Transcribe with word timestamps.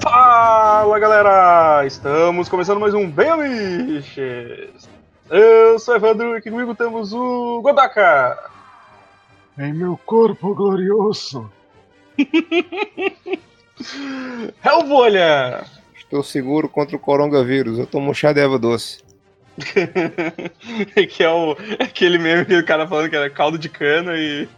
Fala 0.00 0.98
galera! 0.98 1.84
Estamos 1.86 2.48
começando 2.48 2.80
mais 2.80 2.94
um 2.94 3.10
Bem 3.10 3.28
Amiches! 3.28 4.88
Eu 5.28 5.78
sou 5.78 5.94
Evandro 5.94 6.34
e 6.34 6.38
aqui 6.38 6.50
comigo 6.50 6.74
temos 6.74 7.12
o 7.12 7.60
Godaka! 7.62 8.50
Em 9.58 9.72
meu 9.72 9.98
corpo 10.04 10.54
glorioso! 10.54 11.50
Hellbolha! 14.64 15.64
Estou 15.96 16.22
seguro 16.24 16.68
contra 16.68 16.96
o 16.96 17.00
coronavírus. 17.00 17.78
Eu 17.78 17.86
tomo 17.86 18.12
chá 18.12 18.32
de 18.32 18.40
erva 18.40 18.58
doce. 18.58 18.98
que 21.08 21.22
é 21.22 21.30
o, 21.30 21.56
aquele 21.78 22.18
meme 22.18 22.44
que 22.44 22.56
o 22.56 22.64
cara 22.64 22.88
falando 22.88 23.08
que 23.08 23.16
era 23.16 23.30
caldo 23.30 23.58
de 23.58 23.68
cana 23.68 24.16
e, 24.16 24.48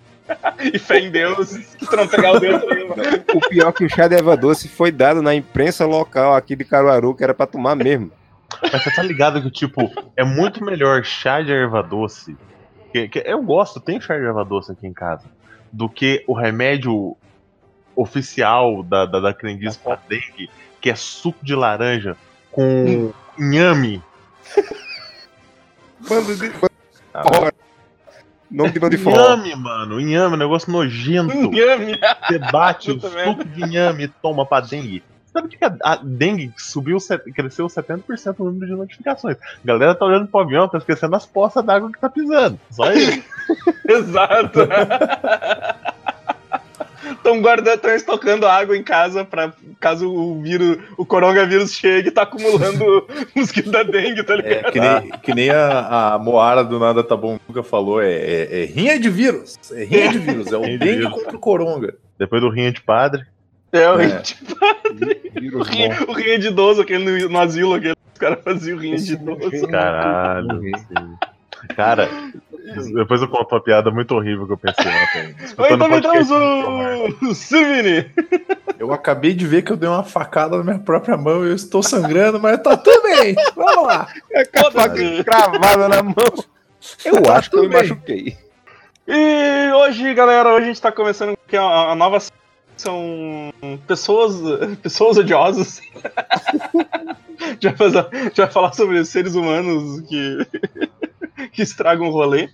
e 0.72 0.78
fé 0.78 1.00
em 1.00 1.10
Deus, 1.10 1.56
que 1.78 1.86
tu 1.86 1.96
não 1.96 2.06
pegar 2.06 2.32
o 2.32 2.40
Deus 2.40 2.62
aí, 2.64 2.88
mano. 2.88 3.02
O 3.34 3.40
pior 3.48 3.68
é 3.68 3.72
que 3.72 3.84
o 3.84 3.88
chá 3.88 4.08
de 4.08 4.14
erva 4.14 4.36
doce 4.36 4.68
foi 4.68 4.90
dado 4.90 5.22
na 5.22 5.34
imprensa 5.34 5.86
local 5.86 6.34
aqui 6.34 6.54
de 6.56 6.64
Caruaru, 6.64 7.14
que 7.14 7.24
era 7.24 7.34
pra 7.34 7.46
tomar 7.46 7.74
mesmo. 7.74 8.10
Mas 8.60 8.82
você 8.82 8.94
tá 8.94 9.02
ligado 9.02 9.40
que, 9.42 9.50
tipo, 9.50 9.90
é 10.16 10.24
muito 10.24 10.64
melhor 10.64 11.04
chá 11.04 11.40
de 11.40 11.52
erva 11.52 11.82
doce. 11.82 12.36
Que, 12.92 13.08
que 13.08 13.22
eu 13.24 13.42
gosto, 13.42 13.80
tem 13.80 14.00
chá 14.00 14.16
de 14.16 14.24
erva 14.24 14.44
doce 14.44 14.72
aqui 14.72 14.86
em 14.86 14.92
casa. 14.92 15.24
Do 15.72 15.88
que 15.88 16.22
o 16.26 16.34
remédio 16.34 17.16
oficial 17.96 18.82
da, 18.82 19.06
da, 19.06 19.20
da 19.20 19.34
crendice 19.34 19.78
pra 19.78 19.98
dengue, 20.08 20.50
que 20.80 20.90
é 20.90 20.94
suco 20.94 21.38
de 21.42 21.54
laranja 21.54 22.16
com 22.50 23.12
inhame. 23.38 24.02
Bando 26.08 26.36
de. 26.36 26.52
Nome 27.14 27.52
de 28.52 28.78
bando 28.78 28.96
de 28.96 29.02
forró. 29.02 29.34
Inhame, 29.34 29.56
mano. 29.56 30.00
Inhame, 30.00 30.36
negócio 30.36 30.70
nojento. 30.70 31.34
Inhame. 31.34 31.98
Você 32.28 32.38
bate 32.38 32.90
o 32.90 33.00
suco 33.00 33.44
de 33.44 33.64
inhame 33.64 34.04
e 34.04 34.08
toma 34.08 34.46
pra 34.46 34.60
dengue. 34.60 35.02
Sabe 35.32 35.48
que 35.48 35.64
a, 35.64 35.74
a 35.82 35.96
dengue 35.96 36.52
subiu, 36.58 36.98
cresceu 37.34 37.66
70% 37.66 38.34
o 38.38 38.44
número 38.44 38.66
de 38.66 38.72
notificações. 38.72 39.38
A 39.38 39.66
galera 39.66 39.94
tá 39.94 40.04
olhando 40.04 40.26
pro 40.28 40.40
avião, 40.40 40.68
tá 40.68 40.76
esquecendo 40.76 41.16
as 41.16 41.24
poças 41.24 41.64
d'água 41.64 41.90
que 41.90 41.98
tá 41.98 42.10
pisando. 42.10 42.60
Só 42.70 42.92
isso. 42.92 43.22
Exato! 43.88 44.60
Estão 47.22 47.40
guardando, 47.40 47.76
estão 47.76 47.94
estocando 47.94 48.46
água 48.48 48.76
em 48.76 48.82
casa 48.82 49.24
pra 49.24 49.52
caso 49.78 50.12
o 50.12 50.42
vírus, 50.42 50.78
o 50.98 51.06
coronavírus 51.06 51.72
chegue 51.72 52.08
e 52.08 52.10
tá 52.10 52.22
acumulando 52.22 53.06
mosquito 53.36 53.70
da 53.70 53.84
dengue, 53.84 54.24
tá 54.24 54.34
ligado? 54.34 54.66
É, 54.66 54.70
que 54.72 54.80
nem, 54.80 55.10
que 55.20 55.34
nem 55.34 55.50
a, 55.50 56.14
a 56.14 56.18
Moara 56.18 56.64
do 56.64 56.80
Nada 56.80 57.04
Tá 57.04 57.16
Bom 57.16 57.38
nunca 57.48 57.62
falou, 57.62 58.02
é, 58.02 58.10
é, 58.12 58.62
é 58.62 58.64
rinha 58.64 58.98
de 58.98 59.08
vírus. 59.08 59.56
É 59.70 59.84
rinha 59.84 60.08
de 60.08 60.18
vírus, 60.18 60.52
é 60.52 60.56
o 60.58 60.62
dengue 60.62 61.08
contra 61.10 61.36
o 61.36 61.38
coronga. 61.38 61.94
Depois 62.18 62.42
do 62.42 62.50
rinha 62.50 62.72
de 62.72 62.80
padre. 62.80 63.24
É, 63.70 63.88
o 63.88 64.00
É. 64.00 64.06
rinha 64.06 64.20
de, 64.20 64.36
o 65.36 65.40
Vírus 65.40 65.68
rinha, 65.68 65.98
o 66.08 66.12
rinha 66.12 66.38
de 66.40 66.48
idoso, 66.48 66.82
aquele 66.82 67.04
no, 67.04 67.28
no 67.28 67.38
asilo, 67.38 67.74
aquele, 67.74 67.94
os 68.12 68.18
caras 68.18 68.42
faziam 68.42 68.78
rinha 68.78 68.96
de 68.96 69.02
Esse 69.02 69.12
idoso. 69.12 69.68
Caralho. 69.68 70.60
Cara, 71.76 72.08
depois 72.94 73.20
eu 73.20 73.28
conto 73.28 73.54
uma 73.54 73.60
piada 73.60 73.90
muito 73.90 74.14
horrível 74.14 74.46
que 74.46 74.52
eu 74.52 74.58
pensei 74.58 74.86
ontem. 74.86 75.36
Oi, 75.58 75.78
também 75.78 77.28
o 77.28 77.34
Silvini! 77.34 78.10
Eu 78.78 78.92
acabei 78.92 79.34
de 79.34 79.46
ver 79.46 79.62
que 79.62 79.72
eu 79.72 79.76
dei 79.76 79.88
uma 79.88 80.04
facada 80.04 80.56
na 80.58 80.64
minha 80.64 80.78
própria 80.78 81.16
mão 81.16 81.44
e 81.44 81.48
eu 81.48 81.54
estou 81.54 81.82
sangrando, 81.82 82.40
mas 82.40 82.60
tá 82.62 82.76
tudo 82.76 83.02
bem. 83.02 83.34
Vamos 83.54 83.86
lá. 83.86 84.08
É 84.32 84.44
com 84.44 84.66
a 84.66 84.70
faca 84.70 85.24
cravada 85.24 85.88
na 85.88 86.02
mão. 86.02 86.14
Eu 87.04 87.32
acho 87.32 87.50
que 87.50 87.56
eu 87.56 87.62
me 87.62 87.68
machuquei. 87.68 88.36
E 89.06 89.72
hoje, 89.72 90.14
galera, 90.14 90.52
hoje 90.52 90.64
a 90.64 90.68
gente 90.68 90.80
tá 90.80 90.92
começando 90.92 91.30
aqui 91.30 91.56
a, 91.56 91.62
a 91.62 91.94
nova 91.94 92.20
são 92.76 93.52
pessoas, 93.86 94.36
pessoas 94.82 95.16
odiosas. 95.16 95.80
gente 97.60 98.36
vai 98.36 98.50
falar 98.50 98.72
sobre 98.72 99.04
seres 99.04 99.34
humanos 99.34 100.00
que, 100.08 100.46
que 101.52 101.62
estragam 101.62 102.08
o 102.08 102.10
rolê. 102.10 102.48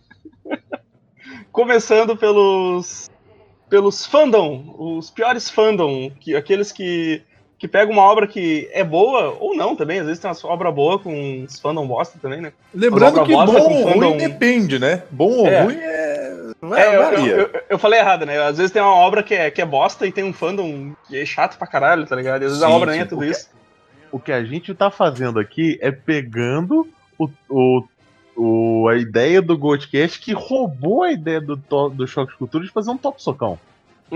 Começando 1.53 2.17
pelos 2.17 3.09
pelos 3.69 4.07
fandom, 4.07 4.75
os 4.79 5.11
piores 5.11 5.51
fandom, 5.51 6.11
que, 6.19 6.35
aqueles 6.35 6.73
que, 6.73 7.21
que 7.59 7.69
pegam 7.69 7.93
uma 7.93 8.03
obra 8.03 8.27
que 8.27 8.67
é 8.73 8.83
boa, 8.83 9.37
ou 9.39 9.55
não 9.55 9.77
também, 9.77 9.99
às 10.01 10.07
vezes 10.07 10.23
tem 10.23 10.31
uma 10.31 10.51
obra 10.55 10.73
boa 10.73 10.99
com 10.99 11.13
uns 11.43 11.61
fandom 11.61 11.87
bosta 11.87 12.19
também, 12.19 12.41
né? 12.41 12.51
Lembrando 12.73 13.23
que 13.25 13.35
obra 13.35 13.59
bom 13.59 13.61
ou 13.61 13.69
ruim 13.83 13.93
fandom- 13.93 14.17
depende, 14.17 14.79
né? 14.79 15.03
Bom 15.11 15.31
ou 15.31 15.47
É. 15.47 15.63
ruim 15.65 15.77
é. 15.77 16.51
vai- 16.63 16.81
É, 16.81 16.97
eu, 16.97 17.03
eu, 17.03 17.39
eu- 17.41 17.51
eu 17.69 17.79
falei 17.79 17.99
errado, 18.01 18.25
né? 18.25 18.39
Às 18.43 18.57
vezes 18.57 18.73
tem 18.73 18.81
uma 18.81 18.95
obra 18.95 19.23
que 19.23 19.35
é, 19.35 19.51
que 19.51 19.61
é 19.61 19.67
bosta 19.67 20.07
e 20.07 20.13
tem 20.13 20.25
um 20.25 20.33
fandom 20.33 20.95
que 21.07 21.19
é 21.21 21.27
chato 21.27 21.59
pra 21.59 21.67
caralho, 21.67 22.07
tá 22.07 22.17
ligado? 22.17 22.41
E 22.43 22.47
às 22.47 22.53
vezes 22.53 22.63
a 22.63 22.69
Sim, 22.69 22.73
obra 22.73 22.91
nem 22.93 23.01
sim. 23.01 23.07
é 23.07 23.09
tudo 23.09 23.23
isso. 23.25 23.51
O 24.11 24.19
que 24.19 24.33
a 24.33 24.43
gente 24.43 24.75
tá 24.75 24.91
fazendo 24.91 25.39
aqui 25.39 25.79
é 25.83 25.91
pegando 25.91 26.89
o, 27.19 27.29
o, 27.51 27.85
o- 28.39 28.89
a 28.89 28.97
ideia 28.97 29.43
do 29.43 29.59
Goldcast 29.59 30.21
que 30.21 30.33
roubou 30.33 31.03
a 31.03 31.13
ideia 31.13 31.41
do, 31.41 31.57
to- 31.57 31.91
do 31.91 32.07
Choque 32.07 32.33
de 32.33 32.39
Cultura 32.39 32.65
de 32.65 32.71
fazer 32.71 32.91
um 32.91 32.97
top 32.99 33.23
socão. 33.23 33.59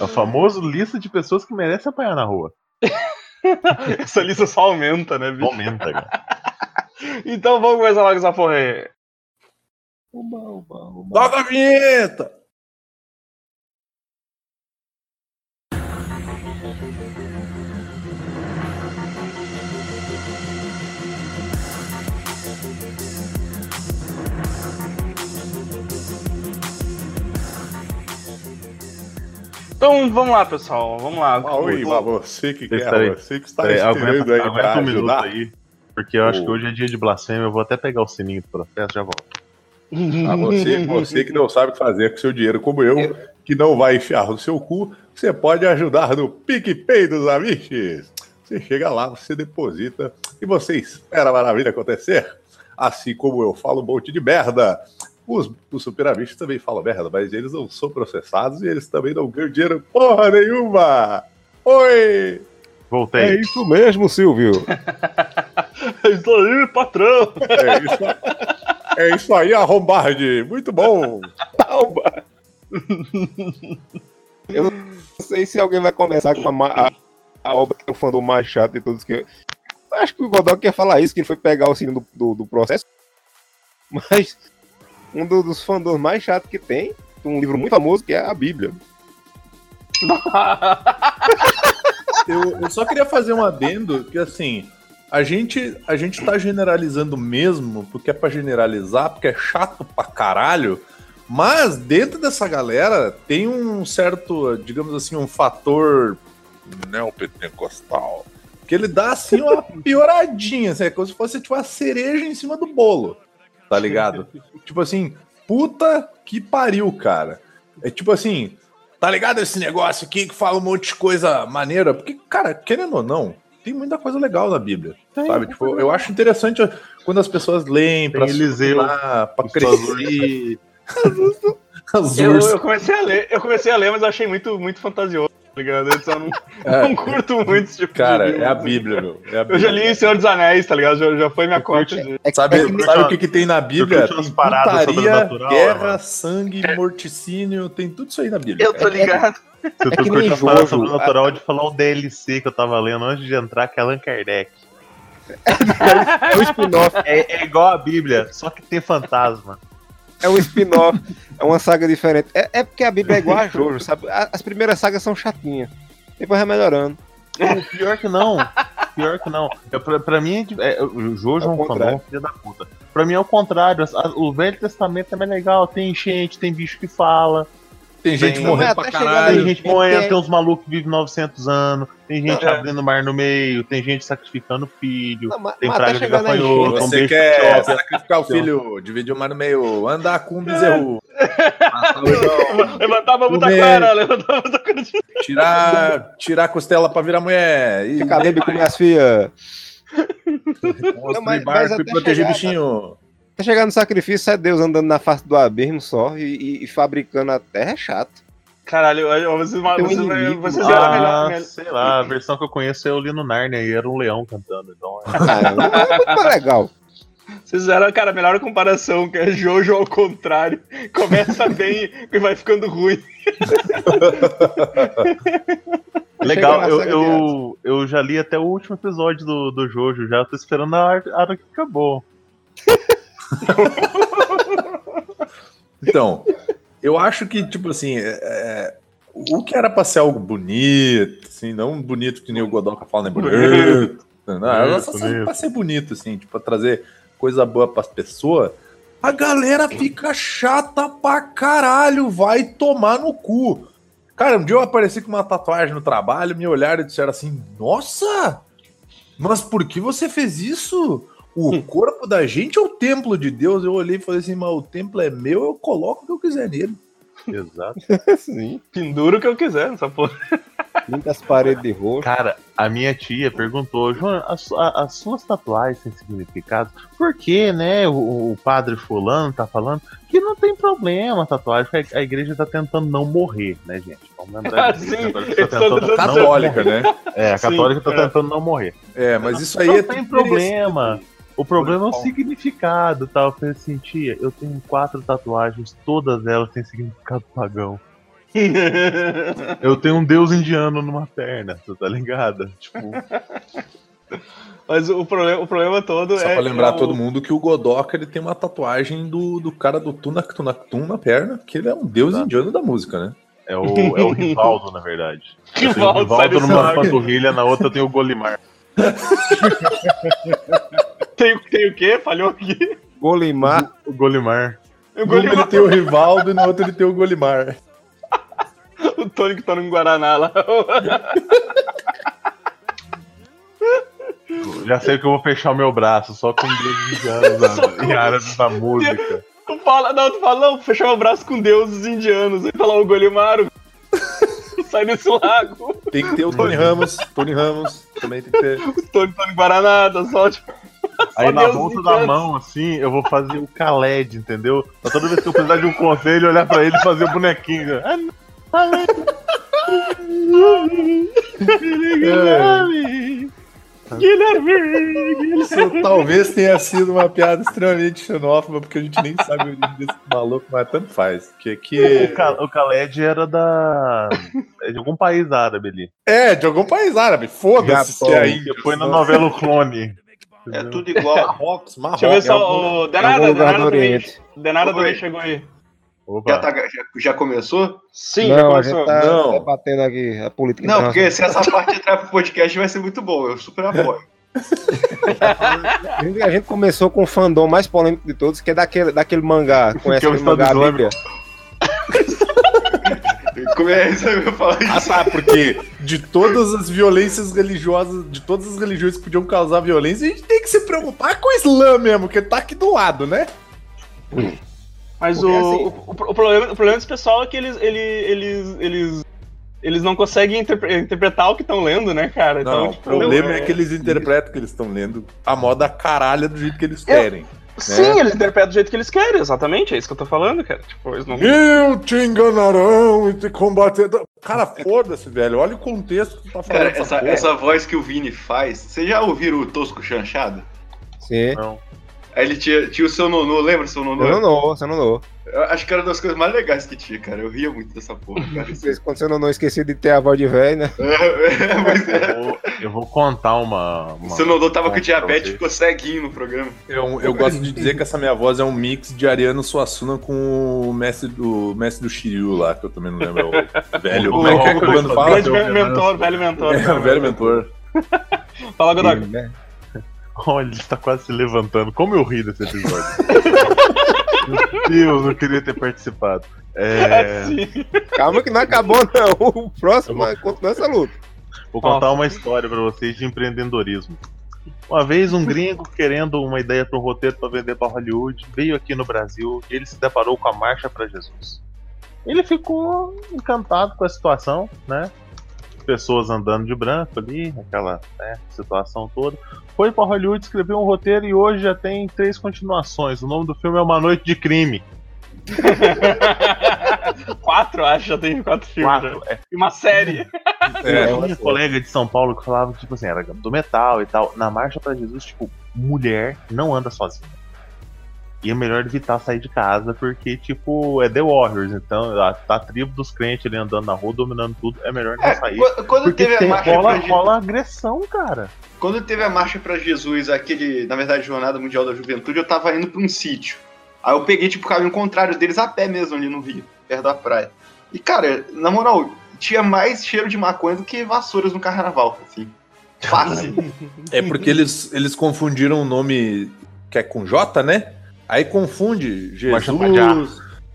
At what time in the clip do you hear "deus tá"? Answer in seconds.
311.86-312.20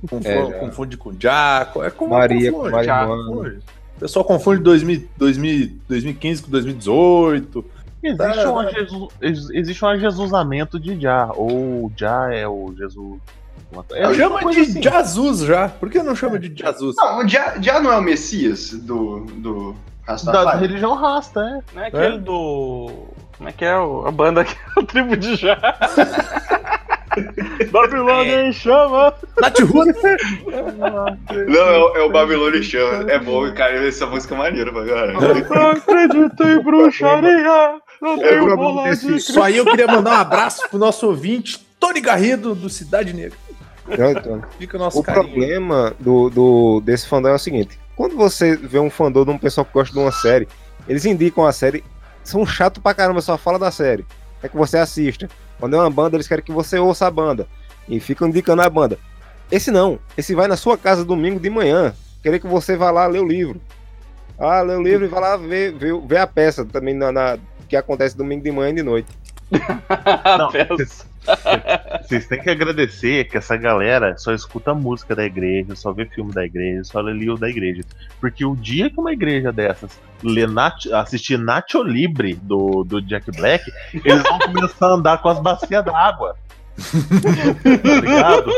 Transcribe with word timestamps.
confu- 0.07 0.27
É, 0.27 0.51
confunde 0.59 0.97
com 0.97 1.13
Jaco, 1.19 1.83
é 1.83 1.89
como 1.89 2.11
Maria, 2.11 2.51
confunde, 2.51 2.71
Maria 2.71 3.05
Joana. 3.05 3.23
confunde. 3.25 3.57
O 3.97 3.99
pessoal 3.99 4.23
confunde 4.25 4.61
2000, 4.63 5.07
2000, 5.17 5.71
2015 5.87 6.43
com 6.43 6.51
2018. 6.51 7.65
Existe, 8.01 8.17
Tá, 8.17 8.51
um, 8.53 8.63
tá. 8.63 8.69
Jesus, 8.71 9.09
ex- 9.21 9.49
existe 9.51 9.83
um 9.83 9.87
ajesusamento 9.89 10.79
de 10.79 10.99
Já. 11.01 11.29
Ou 11.35 11.91
Já 11.97 12.33
é 12.33 12.47
o 12.47 12.73
Jesus. 12.77 13.19
É 13.93 14.07
uma 14.07 14.15
chama 14.15 14.51
de 14.51 14.59
assim. 14.61 14.81
Jesus 14.81 15.39
já. 15.41 15.67
Por 15.67 15.89
que 15.89 16.01
não 16.01 16.15
chama 16.15 16.39
de 16.39 16.51
Jesus? 16.55 16.95
Não, 16.97 17.27
já, 17.27 17.59
já 17.61 17.79
não 17.81 17.91
é 17.91 17.97
o 17.97 18.01
Messias 18.01 18.71
do, 18.71 19.25
do 19.25 19.75
Da, 20.25 20.55
religião 20.55 20.95
rasta, 20.95 21.41
é. 21.41 21.75
Não 21.75 21.83
é 21.83 21.87
aquele 21.87 22.17
do. 22.19 22.89
Como 23.37 23.49
é 23.49 23.51
que 23.51 23.63
é 23.65 23.77
o- 23.77 24.05
a 24.07 24.11
banda 24.11 24.43
que 24.45 24.53
é 24.53 24.81
a 24.81 24.85
tribo 24.85 25.15
de 25.17 25.35
Já? 25.35 25.57
Babilônia 27.65 28.41
em 28.43 28.51
chama! 28.53 29.13
Roots. 29.71 30.01
Não, 31.47 31.67
é, 31.69 31.77
o- 31.77 31.95
é 31.97 32.01
o 32.03 32.09
Babilônia 32.11 32.61
Chama. 32.63 33.11
É 33.11 33.19
bom, 33.19 33.51
cara, 33.53 33.85
essa 33.87 34.05
música 34.05 34.35
é 34.35 34.37
maneira 34.37 34.71
pra 34.71 34.85
caralho. 34.85 35.13
Não 35.49 35.69
acredito 35.71 36.43
em 36.43 36.61
bruxaria! 36.63 37.79
Não 38.01 38.17
tenho 38.17 38.45
problema 38.45 38.55
bola 38.55 38.95
de 38.95 39.15
Isso 39.17 39.41
aí 39.41 39.57
eu 39.57 39.65
queria 39.65 39.87
mandar 39.87 40.11
um 40.11 40.21
abraço 40.21 40.67
pro 40.69 40.79
nosso 40.79 41.05
ouvinte, 41.07 41.59
Tony 41.79 41.99
Garrido, 41.99 42.55
do 42.55 42.69
Cidade 42.69 43.13
Negra. 43.13 43.37
Então, 43.89 44.11
então, 44.11 44.41
Fica 44.57 44.77
o 44.77 44.79
nosso 44.79 44.99
O 44.99 45.03
carinho. 45.03 45.23
problema 45.27 45.93
do, 45.99 46.29
do, 46.29 46.81
desse 46.81 47.07
fandom 47.07 47.29
é 47.29 47.33
o 47.33 47.39
seguinte: 47.39 47.77
quando 47.95 48.15
você 48.15 48.55
vê 48.55 48.79
um 48.79 48.89
fandom 48.89 49.25
de 49.25 49.31
um 49.31 49.37
pessoal 49.37 49.65
que 49.65 49.73
gosta 49.73 49.93
de 49.93 49.99
uma 49.99 50.11
série, 50.11 50.47
eles 50.87 51.05
indicam 51.05 51.45
a 51.45 51.51
série, 51.51 51.83
são 52.23 52.45
chato 52.45 52.79
pra 52.79 52.93
caramba, 52.93 53.19
só 53.21 53.37
fala 53.37 53.57
da 53.59 53.71
série. 53.71 54.05
É 54.41 54.47
que 54.47 54.55
você 54.55 54.77
assista. 54.77 55.27
Quando 55.59 55.75
é 55.75 55.79
uma 55.79 55.89
banda, 55.89 56.15
eles 56.15 56.27
querem 56.27 56.43
que 56.43 56.51
você 56.51 56.79
ouça 56.79 57.05
a 57.07 57.11
banda. 57.11 57.47
E 57.87 57.99
ficam 57.99 58.27
indicando 58.27 58.61
a 58.61 58.69
banda. 58.69 58.97
Esse 59.51 59.71
não. 59.71 59.99
Esse 60.17 60.33
vai 60.35 60.47
na 60.47 60.55
sua 60.55 60.77
casa 60.77 61.03
domingo 61.03 61.39
de 61.39 61.49
manhã. 61.49 61.93
Querer 62.21 62.39
que 62.39 62.47
você 62.47 62.75
vá 62.77 62.91
lá 62.91 63.05
ler 63.07 63.19
o 63.21 63.27
livro. 63.27 63.59
Ah, 64.37 64.61
lê 64.61 64.75
o 64.75 64.81
livro 64.81 65.05
e 65.05 65.09
vai 65.09 65.19
lá 65.21 65.35
ver, 65.37 65.73
ver, 65.73 65.99
ver 66.01 66.17
a 66.17 66.27
peça 66.27 66.63
também 66.63 66.93
na, 66.93 67.11
na- 67.11 67.37
que 67.67 67.75
acontece 67.75 68.15
domingo 68.15 68.43
de 68.43 68.51
manhã 68.51 68.69
e 68.69 68.73
de 68.75 68.83
noite. 68.83 69.07
Não, 70.37 70.51
peça. 70.51 71.05
Vocês 72.03 72.27
têm 72.27 72.41
que 72.41 72.49
agradecer 72.49 73.25
que 73.25 73.37
essa 73.37 73.55
galera 73.57 74.17
só 74.17 74.33
escuta 74.33 74.73
música 74.73 75.15
da 75.15 75.23
igreja, 75.25 75.75
só 75.75 75.91
vê 75.91 76.05
filme 76.05 76.31
da 76.33 76.45
igreja, 76.45 76.83
só 76.83 77.01
lê 77.01 77.13
livro 77.13 77.37
da 77.37 77.49
igreja. 77.49 77.83
Porque 78.19 78.45
o 78.45 78.55
dia 78.55 78.89
que 78.89 78.99
uma 78.99 79.13
igreja 79.13 79.51
dessas 79.51 79.99
lê 80.23 80.47
Nat- 80.47 80.87
assistir 80.93 81.37
Nacho 81.37 81.83
Libre 81.83 82.35
do, 82.35 82.83
do 82.83 83.01
Jack 83.01 83.31
Black, 83.31 83.71
eles 83.93 84.23
vão 84.23 84.39
começar 84.39 84.87
a 84.87 84.93
andar 84.93 85.21
com 85.21 85.29
as 85.29 85.39
bacias 85.39 85.83
d'água. 85.85 86.35
tá 86.79 88.01
ligado? 88.01 88.51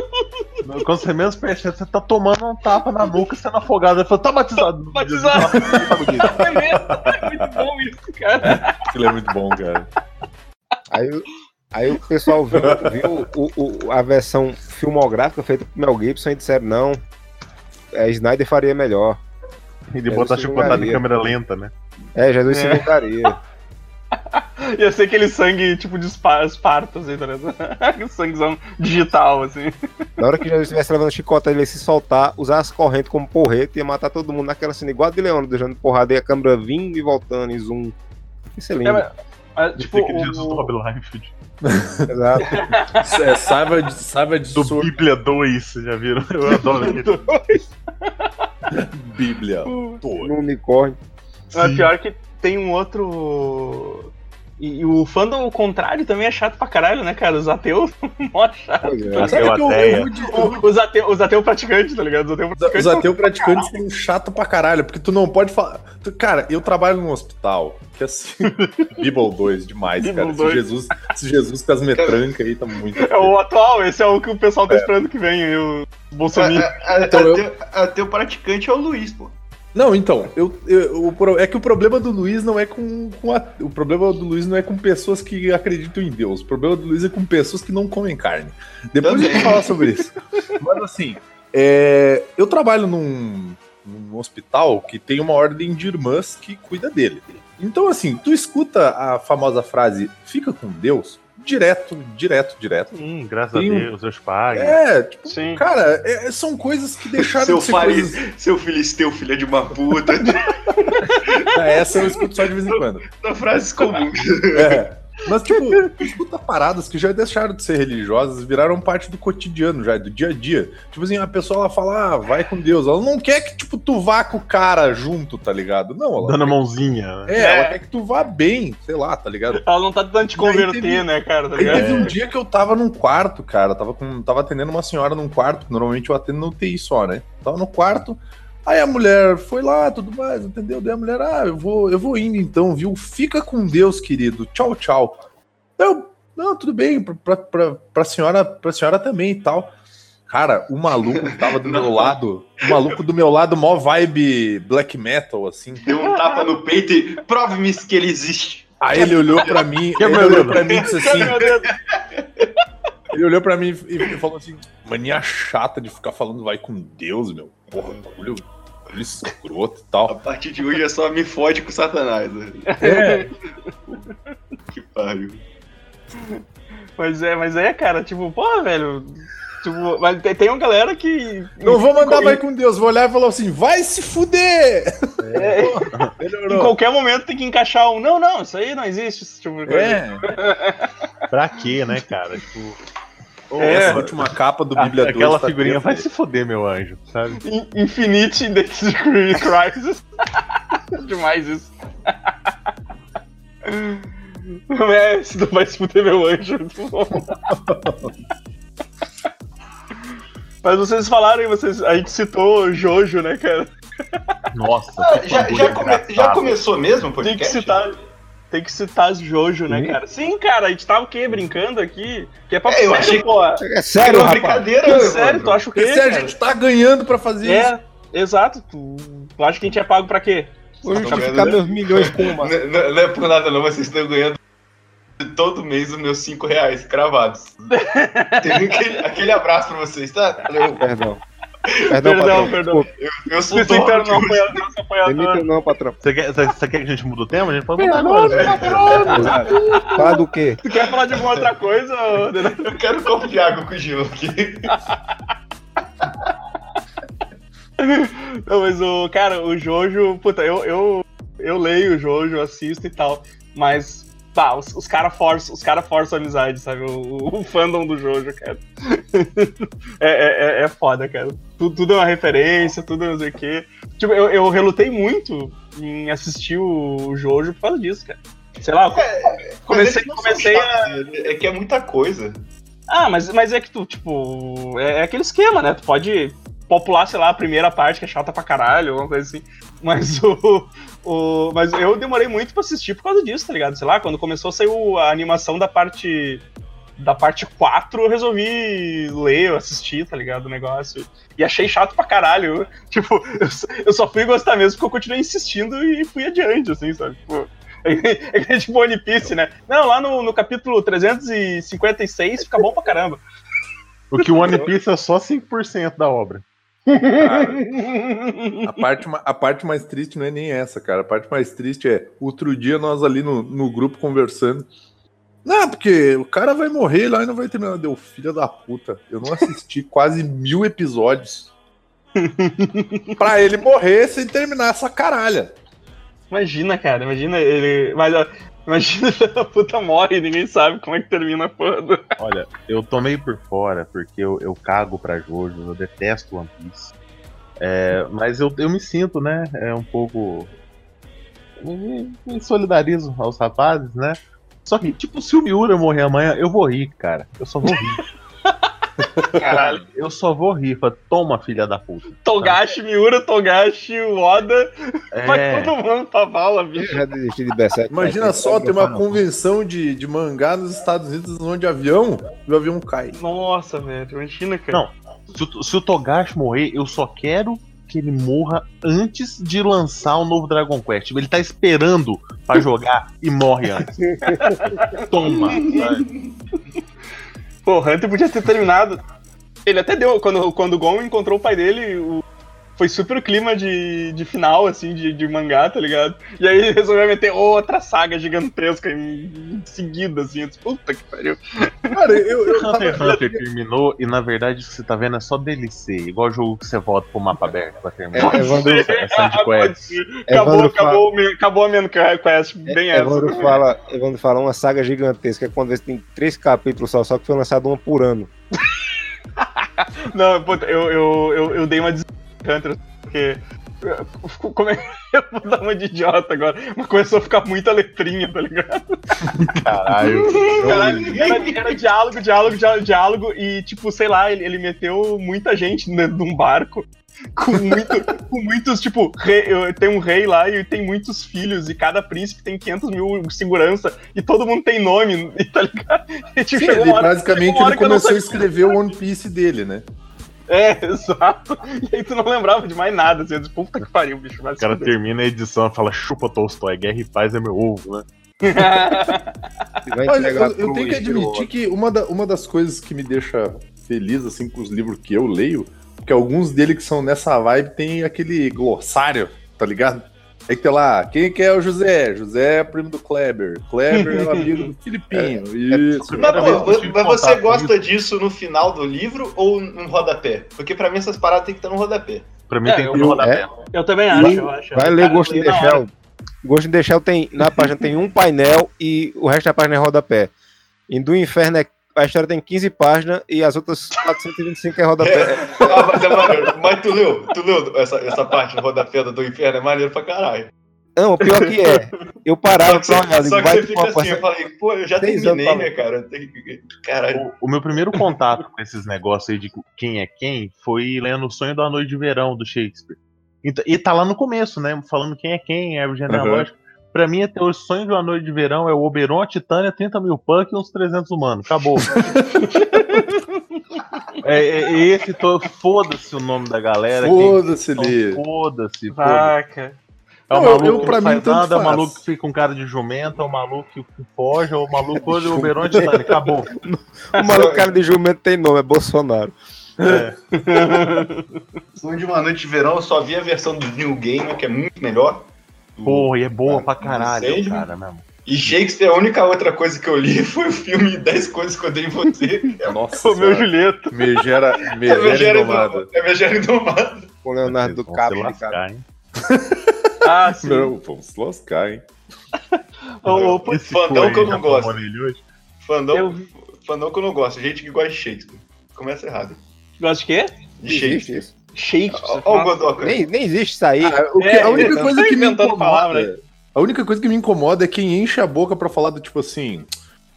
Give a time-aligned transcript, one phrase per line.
[0.85, 3.99] Quando você menos percebe, você tá tomando um tapa na nuca sendo afogado.
[3.99, 4.91] Ele falou, tá batizado.
[4.91, 5.49] Batizado.
[5.51, 6.25] Tá bonito.
[6.39, 6.85] É mesmo?
[7.05, 8.77] É muito bom isso, cara.
[8.93, 9.87] Ele é muito bom, cara.
[10.91, 11.09] Aí,
[11.71, 12.61] aí o pessoal viu,
[12.91, 13.51] viu o-
[13.87, 16.91] o- a versão filmográfica feita por Mel Gibson e disseram: não,
[17.93, 19.17] é, Snyder faria melhor.
[19.93, 20.93] Ele É, botar isso chicotada em varia.
[20.93, 21.71] câmera lenta, né?
[22.15, 22.75] É, Jesus se É.
[22.77, 23.37] vingaria.
[24.77, 27.55] Ia ser aquele sangue tipo de espa- esparto, assim, tá ligado?
[28.11, 29.71] Sanguezão digital, assim.
[30.15, 33.27] Na hora que Jesus estivesse levando chicota, ele ia se soltar, usar as correntes como
[33.27, 36.21] porrete, ia matar todo mundo naquela cena, igual a de Leão, deixando porrada e a
[36.21, 37.91] câmera vindo e voltando em zoom.
[38.57, 38.97] Isso é lindo.
[38.97, 39.11] É,
[39.55, 40.55] mas- mas, tipo, aquele Jesus do o...
[40.55, 41.33] Rob Liefeld.
[42.11, 42.45] Exato.
[43.23, 46.23] É, saiba de, saiba de Do sua Bíblia 2, vocês já viram?
[46.31, 47.61] Eu adoro aquele.
[49.17, 49.67] Bíblia.
[49.67, 50.97] o- No unicórnio.
[51.53, 54.11] É pior que tem um outro.
[54.61, 57.35] E, e o fandom ao contrário também é chato pra caralho, né, cara?
[57.35, 57.89] Os ateus
[58.31, 58.93] mó chato.
[58.93, 59.27] É.
[59.27, 59.95] Sabe Ateu que eu, ateia.
[59.95, 62.27] eu vou de- O- Os ateus os ateu praticantes, tá ligado?
[62.27, 62.87] Os ateus Os praticantes.
[62.87, 65.79] ateus praticantes são chato pra caralho, porque tu não pode falar.
[66.03, 68.35] tu- Cara, eu trabalho num hospital, que assim.
[69.01, 70.31] Bible 2 demais, Bible cara.
[70.31, 70.53] Se 2.
[70.53, 72.99] Jesus, se Jesus com as metrancas aí, tá muito.
[73.03, 76.53] É o atual, esse é o que o pessoal tá esperando que venha, o Bolsonaro.
[77.03, 79.31] Então eu- ateu, ateu praticante é o Luiz, pô.
[79.73, 83.43] Não, então, eu, eu- é que o problema do Luiz não é com, com a-
[83.61, 86.41] o problema do Luiz não é com pessoas que acreditam em Deus.
[86.41, 88.51] O problema do Luiz é com pessoas que não comem carne.
[88.93, 89.27] Depois Também.
[89.29, 90.11] eu vou falar sobre isso.
[90.61, 91.15] Mas assim,
[91.53, 93.51] é, eu trabalho num,
[93.85, 97.21] num hospital que tem uma ordem de irmãs que cuida dele.
[97.59, 102.95] Então, assim, tu escuta a famosa frase "fica com Deus" direto, direto, direto.
[102.95, 104.59] Sim, graças Tem a Deus, Deus pague.
[104.59, 105.55] É, tipo, Sim.
[105.55, 107.93] cara, é- são coisas que deixaram Seu, de ser fari...
[107.93, 108.33] coisas.
[108.37, 110.13] Seu filisteu, filha de uma puta.
[111.61, 113.01] Essa eu escuto só de vez em quando.
[113.21, 114.19] São frases comuns.
[114.57, 114.97] É.
[115.27, 115.59] Mas, tipo,
[115.97, 120.09] tu escuta paradas que já deixaram de ser religiosas, viraram parte do cotidiano já, do
[120.09, 120.71] dia a dia.
[120.91, 122.87] Tipo assim, a pessoa ela fala, ah, vai com Deus.
[122.87, 125.93] Ela não quer que, tipo, tu vá com o cara junto, tá ligado?
[125.95, 126.27] Não, ela.
[126.31, 127.25] Dando a mãozinha.
[127.25, 127.33] né?
[127.35, 129.61] É, ela quer que tu vá bem, sei lá, tá ligado?
[129.65, 131.47] Ela não tá tentando te converter, teve- né, cara?
[131.49, 131.77] Tá Aí ligado?
[131.81, 133.75] teve um dia que eu tava num quarto, cara.
[133.75, 137.05] Tava, com, tava atendendo uma senhora num quarto, que normalmente eu atendo no UTI só,
[137.05, 137.21] né?
[137.43, 138.17] Tava no quarto.
[138.65, 140.79] Aí a mulher foi lá, tudo mais, entendeu?
[140.79, 142.95] Daí a mulher, ah, eu vou, eu vou indo então, viu?
[142.95, 144.45] Fica com Deus, querido.
[144.47, 145.17] Tchau, tchau.
[145.79, 149.73] Eu, não, tudo bem, pra, pra, pra, senhora, pra senhora também e tal.
[150.27, 154.59] Cara, o maluco que tava do meu lado, o maluco do meu lado, mó vibe
[154.59, 155.73] black metal, assim.
[155.73, 158.67] Deu um tapa no peito e prove-me que ele existe.
[158.79, 160.49] Aí ele olhou pra mim, Que ele olhou dedo?
[160.51, 161.19] pra mim e disse assim?
[163.13, 167.33] Ele olhou pra mim e falou assim: mania chata de ficar falando vai com Deus,
[167.33, 167.51] meu.
[167.71, 168.35] Porra, bagulho,
[168.85, 170.19] bagulho escroto e A tal.
[170.19, 172.31] partir de hoje é só me fode com Satanás.
[172.31, 172.51] né?
[172.81, 173.29] É,
[174.73, 175.31] Que pariu.
[176.97, 179.03] Mas é, mas é, cara, tipo, porra, velho.
[179.63, 181.45] Tipo, mas tem, tem uma galera que.
[181.59, 182.77] não vou mandar vai com Deus.
[182.77, 184.83] Vou olhar e falar assim: vai se fuder!
[185.33, 185.61] É,
[186.19, 186.59] em Melhorou.
[186.59, 187.99] qualquer momento tem que encaixar um.
[187.99, 189.23] Não, não, isso aí não existe.
[189.39, 189.61] Tipo.
[189.71, 190.09] É,
[191.29, 192.37] Pra quê, né, cara?
[192.37, 192.75] Tipo,
[193.59, 195.15] essa última capa do a- Bíblia 2.
[195.15, 197.37] aquela tá figurinha vai se foder, meu anjo, sabe?
[197.45, 200.03] In- Infinite Degree Crisis.
[201.07, 201.71] Demais isso.
[204.69, 206.57] Não é, se não vai se fuder meu anjo.
[206.59, 207.05] muito bom.
[210.63, 213.67] Mas vocês falaram vocês, a gente citou Jojo, né, cara?
[214.55, 217.59] Nossa, Ah, já, já, come- já começou mesmo o Tem que podcast?
[217.59, 217.91] citar.
[218.51, 219.87] Tem que citar as Jojo, né, Sim.
[219.87, 220.07] cara?
[220.07, 221.25] Sim, cara, a gente tava o quê?
[221.27, 222.27] Brincando aqui?
[222.49, 223.43] Que é pra É, eu sério, achei- pô.
[223.45, 224.41] É Sério, sério, uma rapaz.
[224.41, 225.43] brincadeira, Sério, Evandro.
[225.45, 225.79] tu acha o quê?
[225.79, 227.69] Esse a gente tá ganhando pra fazer isso.
[227.73, 227.79] É,
[228.13, 228.61] exato.
[228.69, 228.97] Tu,
[229.37, 230.47] tu acha que a gente é pago pra quê?
[230.83, 232.45] Vou justificar meus milhões com uma.
[232.45, 234.35] Não, não- não é por nada não, vocês estão ganhando
[235.37, 237.55] todo mês os meus 5 reais cravados.
[238.43, 240.31] Tem aquele, aquele abraço pra vocês, tá?
[240.51, 240.75] Valeu.
[240.75, 241.17] Perdão.
[241.61, 242.85] Perdão, Perdão, perdão.
[243.29, 245.13] Eu sou Esse então dono não apoiador, nosso apoiador.
[245.13, 245.95] Demita não, patrão.
[245.99, 247.51] Você quer, você, você quer que a gente mude o tema?
[247.51, 248.57] A gente pode mudar agora.
[249.95, 250.57] Fala do quê?
[250.61, 251.93] Tu quer falar de alguma outra coisa?
[252.63, 254.55] Eu quero um copo de água com gelo aqui.
[258.45, 261.05] Não, mas o cara, o Jojo, puta, eu, eu,
[261.39, 263.23] eu leio o Jojo, assisto e tal,
[263.55, 264.00] mas
[264.33, 266.81] pá, os, os caras forçam, os cara forçam a amizade, sabe?
[266.83, 268.57] O, o fandom do Jojo, cara.
[269.99, 271.27] É, é, é- é foda, cara.
[271.57, 273.65] Tudo, tudo é uma referência, tudo não sei o quê.
[273.97, 278.19] Tipo, eu, eu relutei muito em assistir o Jojo por causa disso, cara.
[278.59, 280.87] Sei lá, eu comecei, comecei a.
[281.25, 282.33] É que é muita coisa.
[282.89, 285.73] Ah, mas, mas é que tu, tipo, é, é aquele esquema, né?
[285.73, 286.33] Tu pode
[286.67, 289.43] popular, sei lá, a primeira parte que é chata pra caralho, alguma coisa assim.
[289.81, 290.67] Mas o.
[291.03, 293.77] o mas eu demorei muito pra assistir por causa disso, tá ligado?
[293.77, 296.41] Sei lá, quando começou a sair a animação da parte.
[296.97, 300.45] Da parte 4, eu resolvi ler, assistir, tá ligado?
[300.45, 301.03] O negócio.
[301.35, 302.67] E achei chato pra caralho.
[302.91, 303.19] Tipo,
[303.83, 307.15] eu só fui gostar mesmo porque eu continuei insistindo e fui adiante, assim, sabe?
[307.15, 307.47] Tipo,
[307.83, 309.49] é que é tipo One Piece, né?
[309.67, 313.19] Não, lá no, no capítulo 356 fica bom pra caramba.
[314.11, 316.43] O que o One Piece é só 5% da obra.
[318.67, 321.01] A parte, a parte mais triste não é nem essa, cara.
[321.01, 324.65] A parte mais triste é outro dia nós ali no, no grupo conversando.
[325.45, 327.77] Não, porque o cara vai morrer lá e não vai terminar.
[327.77, 328.99] Deu filha da puta.
[329.09, 331.51] Eu não assisti quase mil episódios
[333.17, 335.53] pra ele morrer sem terminar essa caralha.
[336.29, 337.93] Imagina, cara, imagina ele.
[337.93, 338.13] Mas,
[338.65, 341.81] imagina a puta morre e ninguém sabe como é que termina a porra.
[341.81, 346.35] do- Olha, eu tô meio por fora, porque eu, eu cago pra Jojo, eu detesto
[346.37, 346.93] One Piece.
[347.59, 349.49] É, mas eu, eu me sinto, né?
[349.55, 350.47] É um pouco.
[351.63, 354.13] Me, me solidarizo aos rapazes, né?
[354.65, 357.27] Só que, tipo, se o Miura morrer amanhã, eu vou rir, cara.
[357.39, 358.05] Eu só vou rir.
[359.39, 360.77] Caralho, eu só vou rir.
[360.77, 362.07] Fala, Toma, filha da puta.
[362.23, 364.71] Togashi, Miura, Togashi, Oda,
[365.25, 366.93] vai É, todo mundo pra vala, bicho.
[367.89, 372.55] Imagina só, tem uma convenção de, de mangá nos Estados Unidos onde avião e o
[372.55, 373.11] avião cai.
[373.21, 374.77] Nossa, velho, imagina, cara.
[374.77, 375.35] Não.
[375.35, 380.15] se, o- se o Togashi morrer, eu só quero que ele morra antes de lançar
[380.15, 381.11] o novo Dragon Quest.
[381.11, 383.97] Ele tá esperando pra jogar e morre antes.
[385.11, 385.49] Toma.
[385.51, 386.33] sabe?
[387.63, 388.99] Pô, o Hunter podia ter terminado.
[389.65, 392.23] Ele até deu, quando, quando o Gon encontrou o pai dele, o-
[392.81, 396.15] foi super o clima de, de final, assim, de, de mangá, tá ligado?
[396.39, 400.41] E aí resolveu meter outra saga gigantesca em, em seguida, assim.
[400.41, 401.37] Eu disse, Puta que pariu.
[401.83, 404.95] Cara, eu, eu Hunter x tava- Hunter terminou e na verdade o que você tá
[404.95, 408.33] vendo é só DLC, igual jogo que você volta pro mapa aberto pra terminar.
[408.33, 409.75] É, Evandro- Essa- essa de Ah, quest.
[409.77, 410.01] ser.
[410.27, 413.01] Acabou, Evandro acabou, main- acabou a main quest, bem essa.
[413.03, 417.19] Evandro fala, Evandro fala uma saga gigantesca, é quando você tem três capítulos só, só
[417.19, 418.27] que foi lançado uma por ano.
[420.15, 422.03] Não, puta, eu, eu, eu, eu dei uma des...
[422.47, 423.37] Hunter, porque.
[424.37, 424.83] Como é que
[425.17, 426.55] eu vou dar uma de idiota agora?
[426.77, 428.83] Mas começou a ficar muita letrinha, tá ligado?
[429.63, 430.27] Caralho.
[430.67, 435.55] Caralho, era, era diálogo, diálogo, diálogo, diálogo, e tipo, sei lá, ele, ele meteu muita
[435.55, 436.85] gente dentro de um barco.
[437.35, 439.45] Com, muito, com muitos, tipo, rei-
[439.79, 443.95] tem um rei lá e tem muitos filhos, e cada príncipe tem 500 mil segurança,
[444.15, 446.05] e todo mundo tem nome, e tá ligado?
[446.35, 449.83] E, tipo, Sim, ele, hora- basicamente ele começou a escrever o One Piece dele, né?
[450.51, 451.57] É, exato.
[451.91, 454.43] E aí tu não lembrava de mais nada, assim, eu disse, puta que pariu, bicho,
[454.43, 457.57] vai O cara termina a edição e fala: chupa Tolstói, guerra e paz é meu
[457.57, 458.03] ovo, né?
[458.41, 463.03] Você Olha, eu, eu tenho que admitir que uma, da- uma das coisas que me
[463.03, 463.55] deixa
[463.87, 465.65] feliz, assim, com os livros que eu leio,
[466.05, 470.01] que alguns deles que são nessa vibe tem aquele glossário, tá ligado?
[470.49, 472.15] É que tem lá, quem que é o José?
[472.15, 473.59] José é primo do Kleber.
[473.69, 475.43] Kleber é o amigo do Filipinho.
[475.55, 475.99] Isso.
[475.99, 479.31] Mas, Primeira vez pô, que eu tive mas você gosta disso no final do livro
[479.35, 480.45] ou no rodapé?
[480.55, 482.21] Porque pra mim essas paradas tem que estar no rodapé.
[482.49, 483.47] Pra mim É, tem eu- que ter rodapé.
[483.71, 484.75] Eu também acho, eu acho.
[484.75, 485.23] Vai ler hora.
[485.59, 485.87] Shell.
[486.43, 489.75] Ghost in the Shell tem, na página tem um painel e o resto da página
[489.75, 490.29] é rodapé.
[490.89, 491.65] Em Do Inferno é-
[492.01, 495.37] a história tem 15 páginas e as outras 425 é rodapé.
[495.59, 496.59] Ah, mas é maneiro.
[496.61, 500.03] Mas tu leu, tu leu essa, essa parte do rodapé do inferno, é maneiro pra
[500.03, 500.49] caralho.
[500.97, 501.89] Não, o pior que é,
[502.25, 504.17] eu parava Só que, pra olhar, você, só que vai você fica assim, eu porção-
[504.19, 506.05] falei, pô, eu já terminei, anos né, cara?
[506.83, 507.31] Caralho.
[507.39, 511.25] O, o meu primeiro contato com esses negócios aí de quem é quem foi lendo
[511.27, 512.97] O Sonho da Noite de Verão do Shakespeare.
[513.43, 514.79] E, tá- e tá lá no começo, né?
[514.89, 516.57] Falando quem é quem, árvore genealógica.
[516.91, 519.71] Pra mim, até o Sonho de uma Noite de Verão é o Oberon, a Titânia,
[519.71, 521.45] 30 mil punk e uns 300 humanos.
[521.45, 521.77] Acabou.
[524.25, 527.07] é, é- é esse, to- foda-se o nome da galera.
[527.07, 528.13] Foda-se, então, Lê.
[528.13, 528.89] Foda-se.
[528.89, 529.73] Vaca.
[530.29, 531.63] É o Não, eu- maluco eu, que pra não mim, faz tanto nada, é o
[531.63, 535.11] maluco que fica com cara de jumento, é o maluco que foge, é o maluco
[535.11, 535.99] hoje, o Oberon e a Titânia.
[536.01, 536.45] Acabou.
[537.13, 539.33] O maluco cara de jumento tem nome, é Bolsonaro.
[539.77, 540.13] É.
[541.75, 544.45] Sonho de uma noite de verão, eu só vi a versão do New Game, que
[544.45, 545.23] é muito melhor.
[545.75, 547.99] Porra, e é boa pra caralho, sei, cara, mesmo.
[548.27, 551.65] E Shakespeare, a única outra coisa que eu li foi o filme 10 Coisas que
[551.65, 552.41] eu dei em você.
[552.71, 553.33] Nossa, O meu.
[553.35, 553.89] Julieta.
[553.93, 555.87] Megera, É megera Megera indomada.
[555.93, 557.01] É Megera Indomada.
[557.23, 558.69] Com o Leonardo DiCaprio, cara.
[558.71, 558.83] hein?
[560.07, 560.47] Ah, sim.
[560.49, 561.81] Não, vamos lascar, hein?
[563.01, 564.73] Pô, Esse fandão que eu não gosto.
[565.65, 566.27] Fandom, Eu-
[566.65, 567.39] fandom que eu não gosto.
[567.41, 568.39] Gente que gosta de Shakespeare.
[568.75, 569.35] Começa errado.
[569.79, 570.25] Gosta de quê?
[570.61, 571.25] De Shakespeare.
[571.53, 572.21] Shakespeare.
[572.25, 572.85] Ó, ó o Godoka.
[572.85, 573.83] Nem, nem existe isso aí.
[573.85, 575.57] Ah, o que- É, a única tá coisa que me incomoda.
[575.57, 576.19] palavra
[576.53, 579.19] A única coisa que me incomoda é quem enche a boca pra falar do tipo
[579.19, 579.65] assim.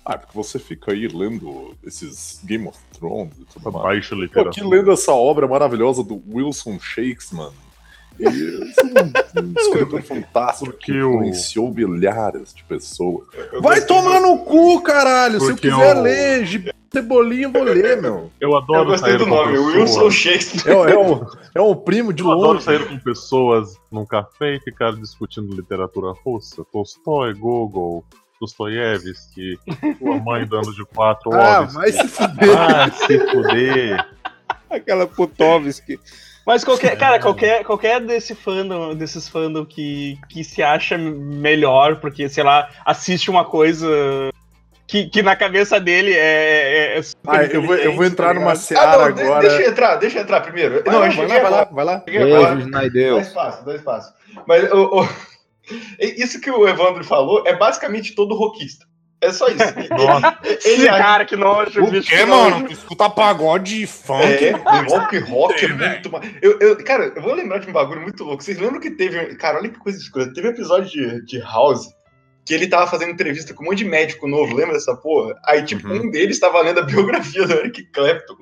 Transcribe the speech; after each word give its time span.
Ah, 0.05 0.19
porque 0.19 0.37
você 0.37 0.59
fica 0.59 0.93
aí 0.93 1.09
lendo 1.09 1.75
esses 1.83 2.41
Game 2.45 2.69
of 2.69 2.77
Thrones 2.93 3.33
e 3.39 3.45
tudo 3.53 3.73
mais. 3.73 3.85
Baixa 3.85 4.11
Tô 4.11 4.15
aqui 4.17 4.23
literatura. 4.27 4.69
lendo 4.69 4.93
essa 4.93 5.13
obra 5.13 5.49
maravilhosa 5.49 6.03
do 6.05 6.23
Wilson 6.31 6.79
Shakespeare. 6.79 7.49
E 7.49 7.64
escritor 8.19 10.03
fantástico 10.03 10.71
que 10.73 10.77
Porque 10.93 11.03
o- 11.03 11.15
influenciou 11.17 11.73
milhares 11.73 12.55
de 12.55 12.63
pessoas. 12.65 13.27
Eu 13.53 13.61
Vai 13.63 13.81
gostei 13.81 13.97
tomar 13.97 14.21
do- 14.21 14.27
no 14.27 14.39
cu, 14.39 14.81
caralho! 14.83 15.41
Se 15.41 15.51
eu 15.51 15.57
quiser 15.57 15.97
o- 15.97 16.01
ler 16.03 16.45
Gibi 16.47 16.73
Cebolinha, 16.93 17.47
eu 17.47 17.51
vou 17.51 17.63
ler, 17.65 18.01
meu. 18.01 18.31
Eu 18.41 18.57
adoro 18.57 18.81
Eu 18.83 18.85
gostei 18.87 19.11
sair 19.11 19.19
do 19.19 19.25
com 19.25 19.31
nome, 19.35 19.53
pessoas- 19.53 19.75
Wilson 19.75 20.11
Shakespeare. 20.13 20.73
É, 20.73 20.77
o- 20.77 20.89
é, 20.89 20.97
um, 20.99 21.27
é 21.57 21.61
um 21.61 21.75
primo 21.75 22.13
de 22.13 22.23
Eu 22.23 22.31
adoro 22.31 22.53
longe. 22.53 22.65
sair 22.65 22.87
com 22.89 22.97
pessoas 23.01 23.77
num 23.91 24.07
café 24.07 24.55
e 24.55 24.61
ficar 24.61 24.93
discutindo 24.93 25.53
literatura 25.57 26.13
russa. 26.25 26.65
Tolstói, 26.73 27.35
Gogol, 27.35 28.05
Dostoiévski, 28.41 29.59
sua 29.99 30.19
mãe 30.21 30.47
dando 30.47 30.73
de 30.73 30.85
quatro 30.85 31.33
Ah, 31.33 31.63
ovos. 31.63 31.75
vai 31.75 31.91
se 31.91 32.07
fuder. 32.07 32.57
Ah, 32.59 32.91
se 32.93 33.19
fuder. 33.31 34.07
Aquela 34.71 35.07
Putovski. 35.09 35.99
Mas 36.47 36.63
qualquer, 36.63 36.97
cara, 36.99 37.19
qualquer, 37.19 37.65
qualquer 37.65 38.01
desse 38.01 38.35
fandom, 38.35 38.95
desses 38.95 39.29
fandom 39.29 39.65
que, 39.65 40.19
que 40.29 40.45
se 40.45 40.63
acha 40.63 40.99
melhor, 40.99 41.97
porque, 41.97 42.29
sei 42.29 42.45
lá, 42.45 42.69
assiste 42.85 43.31
uma 43.31 43.45
coisa 43.45 43.89
que, 44.87 45.07
que 45.07 45.23
na 45.23 45.35
cabeça 45.35 45.81
dele 45.81 46.13
é. 46.13 46.99
é- 46.99 47.03
super 47.03 47.31
Ah, 47.31 47.45
eu 47.45 47.63
vou, 47.63 47.75
eu 47.75 47.93
vou 47.95 48.05
inteligente, 48.05 48.13
entrar 48.13 48.27
tá 48.29 48.35
numa 48.35 48.53
ligado? 48.53 48.57
Ah, 48.57 48.57
seara 48.57 48.99
não, 48.99 49.05
agora. 49.05 49.41
deixa 49.41 49.63
eu 49.63 49.71
entrar, 49.71 49.97
deixa 49.97 50.19
eu 50.19 50.23
entrar 50.23 50.41
primeiro. 50.43 50.83
Vai 50.85 50.93
não, 50.93 51.01
lá, 51.01 51.07
vai 51.07 51.13
cheguei 51.13 51.37
lá, 51.37 51.43
vai 51.43 51.51
lá, 51.51 51.65
vai 51.65 51.85
lá. 51.85 52.03
Cheguei 52.05 52.23
agora. 52.35 52.55
Beijos, 52.55 52.71
Naideu. 52.71 53.15
Dois 53.15 53.29
passos, 53.31 53.65
dois 53.65 53.81
passos. 53.83 54.13
Mas 54.47 54.71
o, 54.71 55.01
o- 55.01 55.09
isso 55.99 56.41
que 56.41 56.51
o 56.51 56.69
Evandro 56.69 57.03
falou 57.05 57.43
é 57.47 57.57
basicamente 57.57 58.15
todo 58.15 58.35
rockista. 58.35 58.85
É 59.25 59.33
só 59.33 59.47
isso. 59.49 59.59
Nossa. 59.91 60.39
Ele 60.65 60.87
cara, 60.87 61.25
que 61.25 61.37
nojo, 61.37 61.83
O 61.85 61.91
bicho. 61.91 62.09
quê, 62.09 62.19
que 62.19 62.25
mano? 62.27 62.67
Tu 62.67 62.73
escuta 62.73 63.09
pagode 63.11 63.87
funk? 63.87 64.45
É, 64.45 64.51
rock, 64.53 65.19
rock 65.19 65.65
é 65.65 65.69
muito. 65.69 66.11
Eu, 66.43 66.59
eu, 66.61 66.85
cara, 66.85 67.13
eu 67.17 67.23
vou 67.23 67.35
lembrar 67.35 67.59
de 67.59 67.69
um 67.69 67.73
bagulho 67.73 68.03
muito 68.03 68.23
louco. 68.25 68.43
Vocês 68.43 68.59
lembram 68.59 68.81
que 68.81 68.91
teve. 68.91 69.35
Cara, 69.37 69.59
olha 69.59 69.69
que 69.71 69.79
coisa 69.79 69.99
escura. 69.99 70.33
Teve 70.33 70.49
um 70.49 70.51
episódio 70.51 70.91
de, 70.91 71.25
de 71.25 71.39
House 71.41 71.89
que 72.47 72.53
ele 72.53 72.67
tava 72.67 72.87
fazendo 72.87 73.11
entrevista 73.11 73.55
com 73.55 73.63
um 73.63 73.67
monte 73.69 73.79
de 73.79 73.85
médico 73.87 74.29
novo, 74.29 74.55
lembra 74.55 74.75
dessa 74.75 74.95
porra? 74.95 75.35
Aí, 75.47 75.65
tipo, 75.65 75.89
Uhum. 75.89 76.03
um 76.03 76.11
deles 76.11 76.39
tava 76.39 76.61
lendo 76.61 76.81
a 76.81 76.83
biografia 76.83 77.47
do 77.47 77.55
Eric 77.55 77.85
Clapton. 77.85 78.35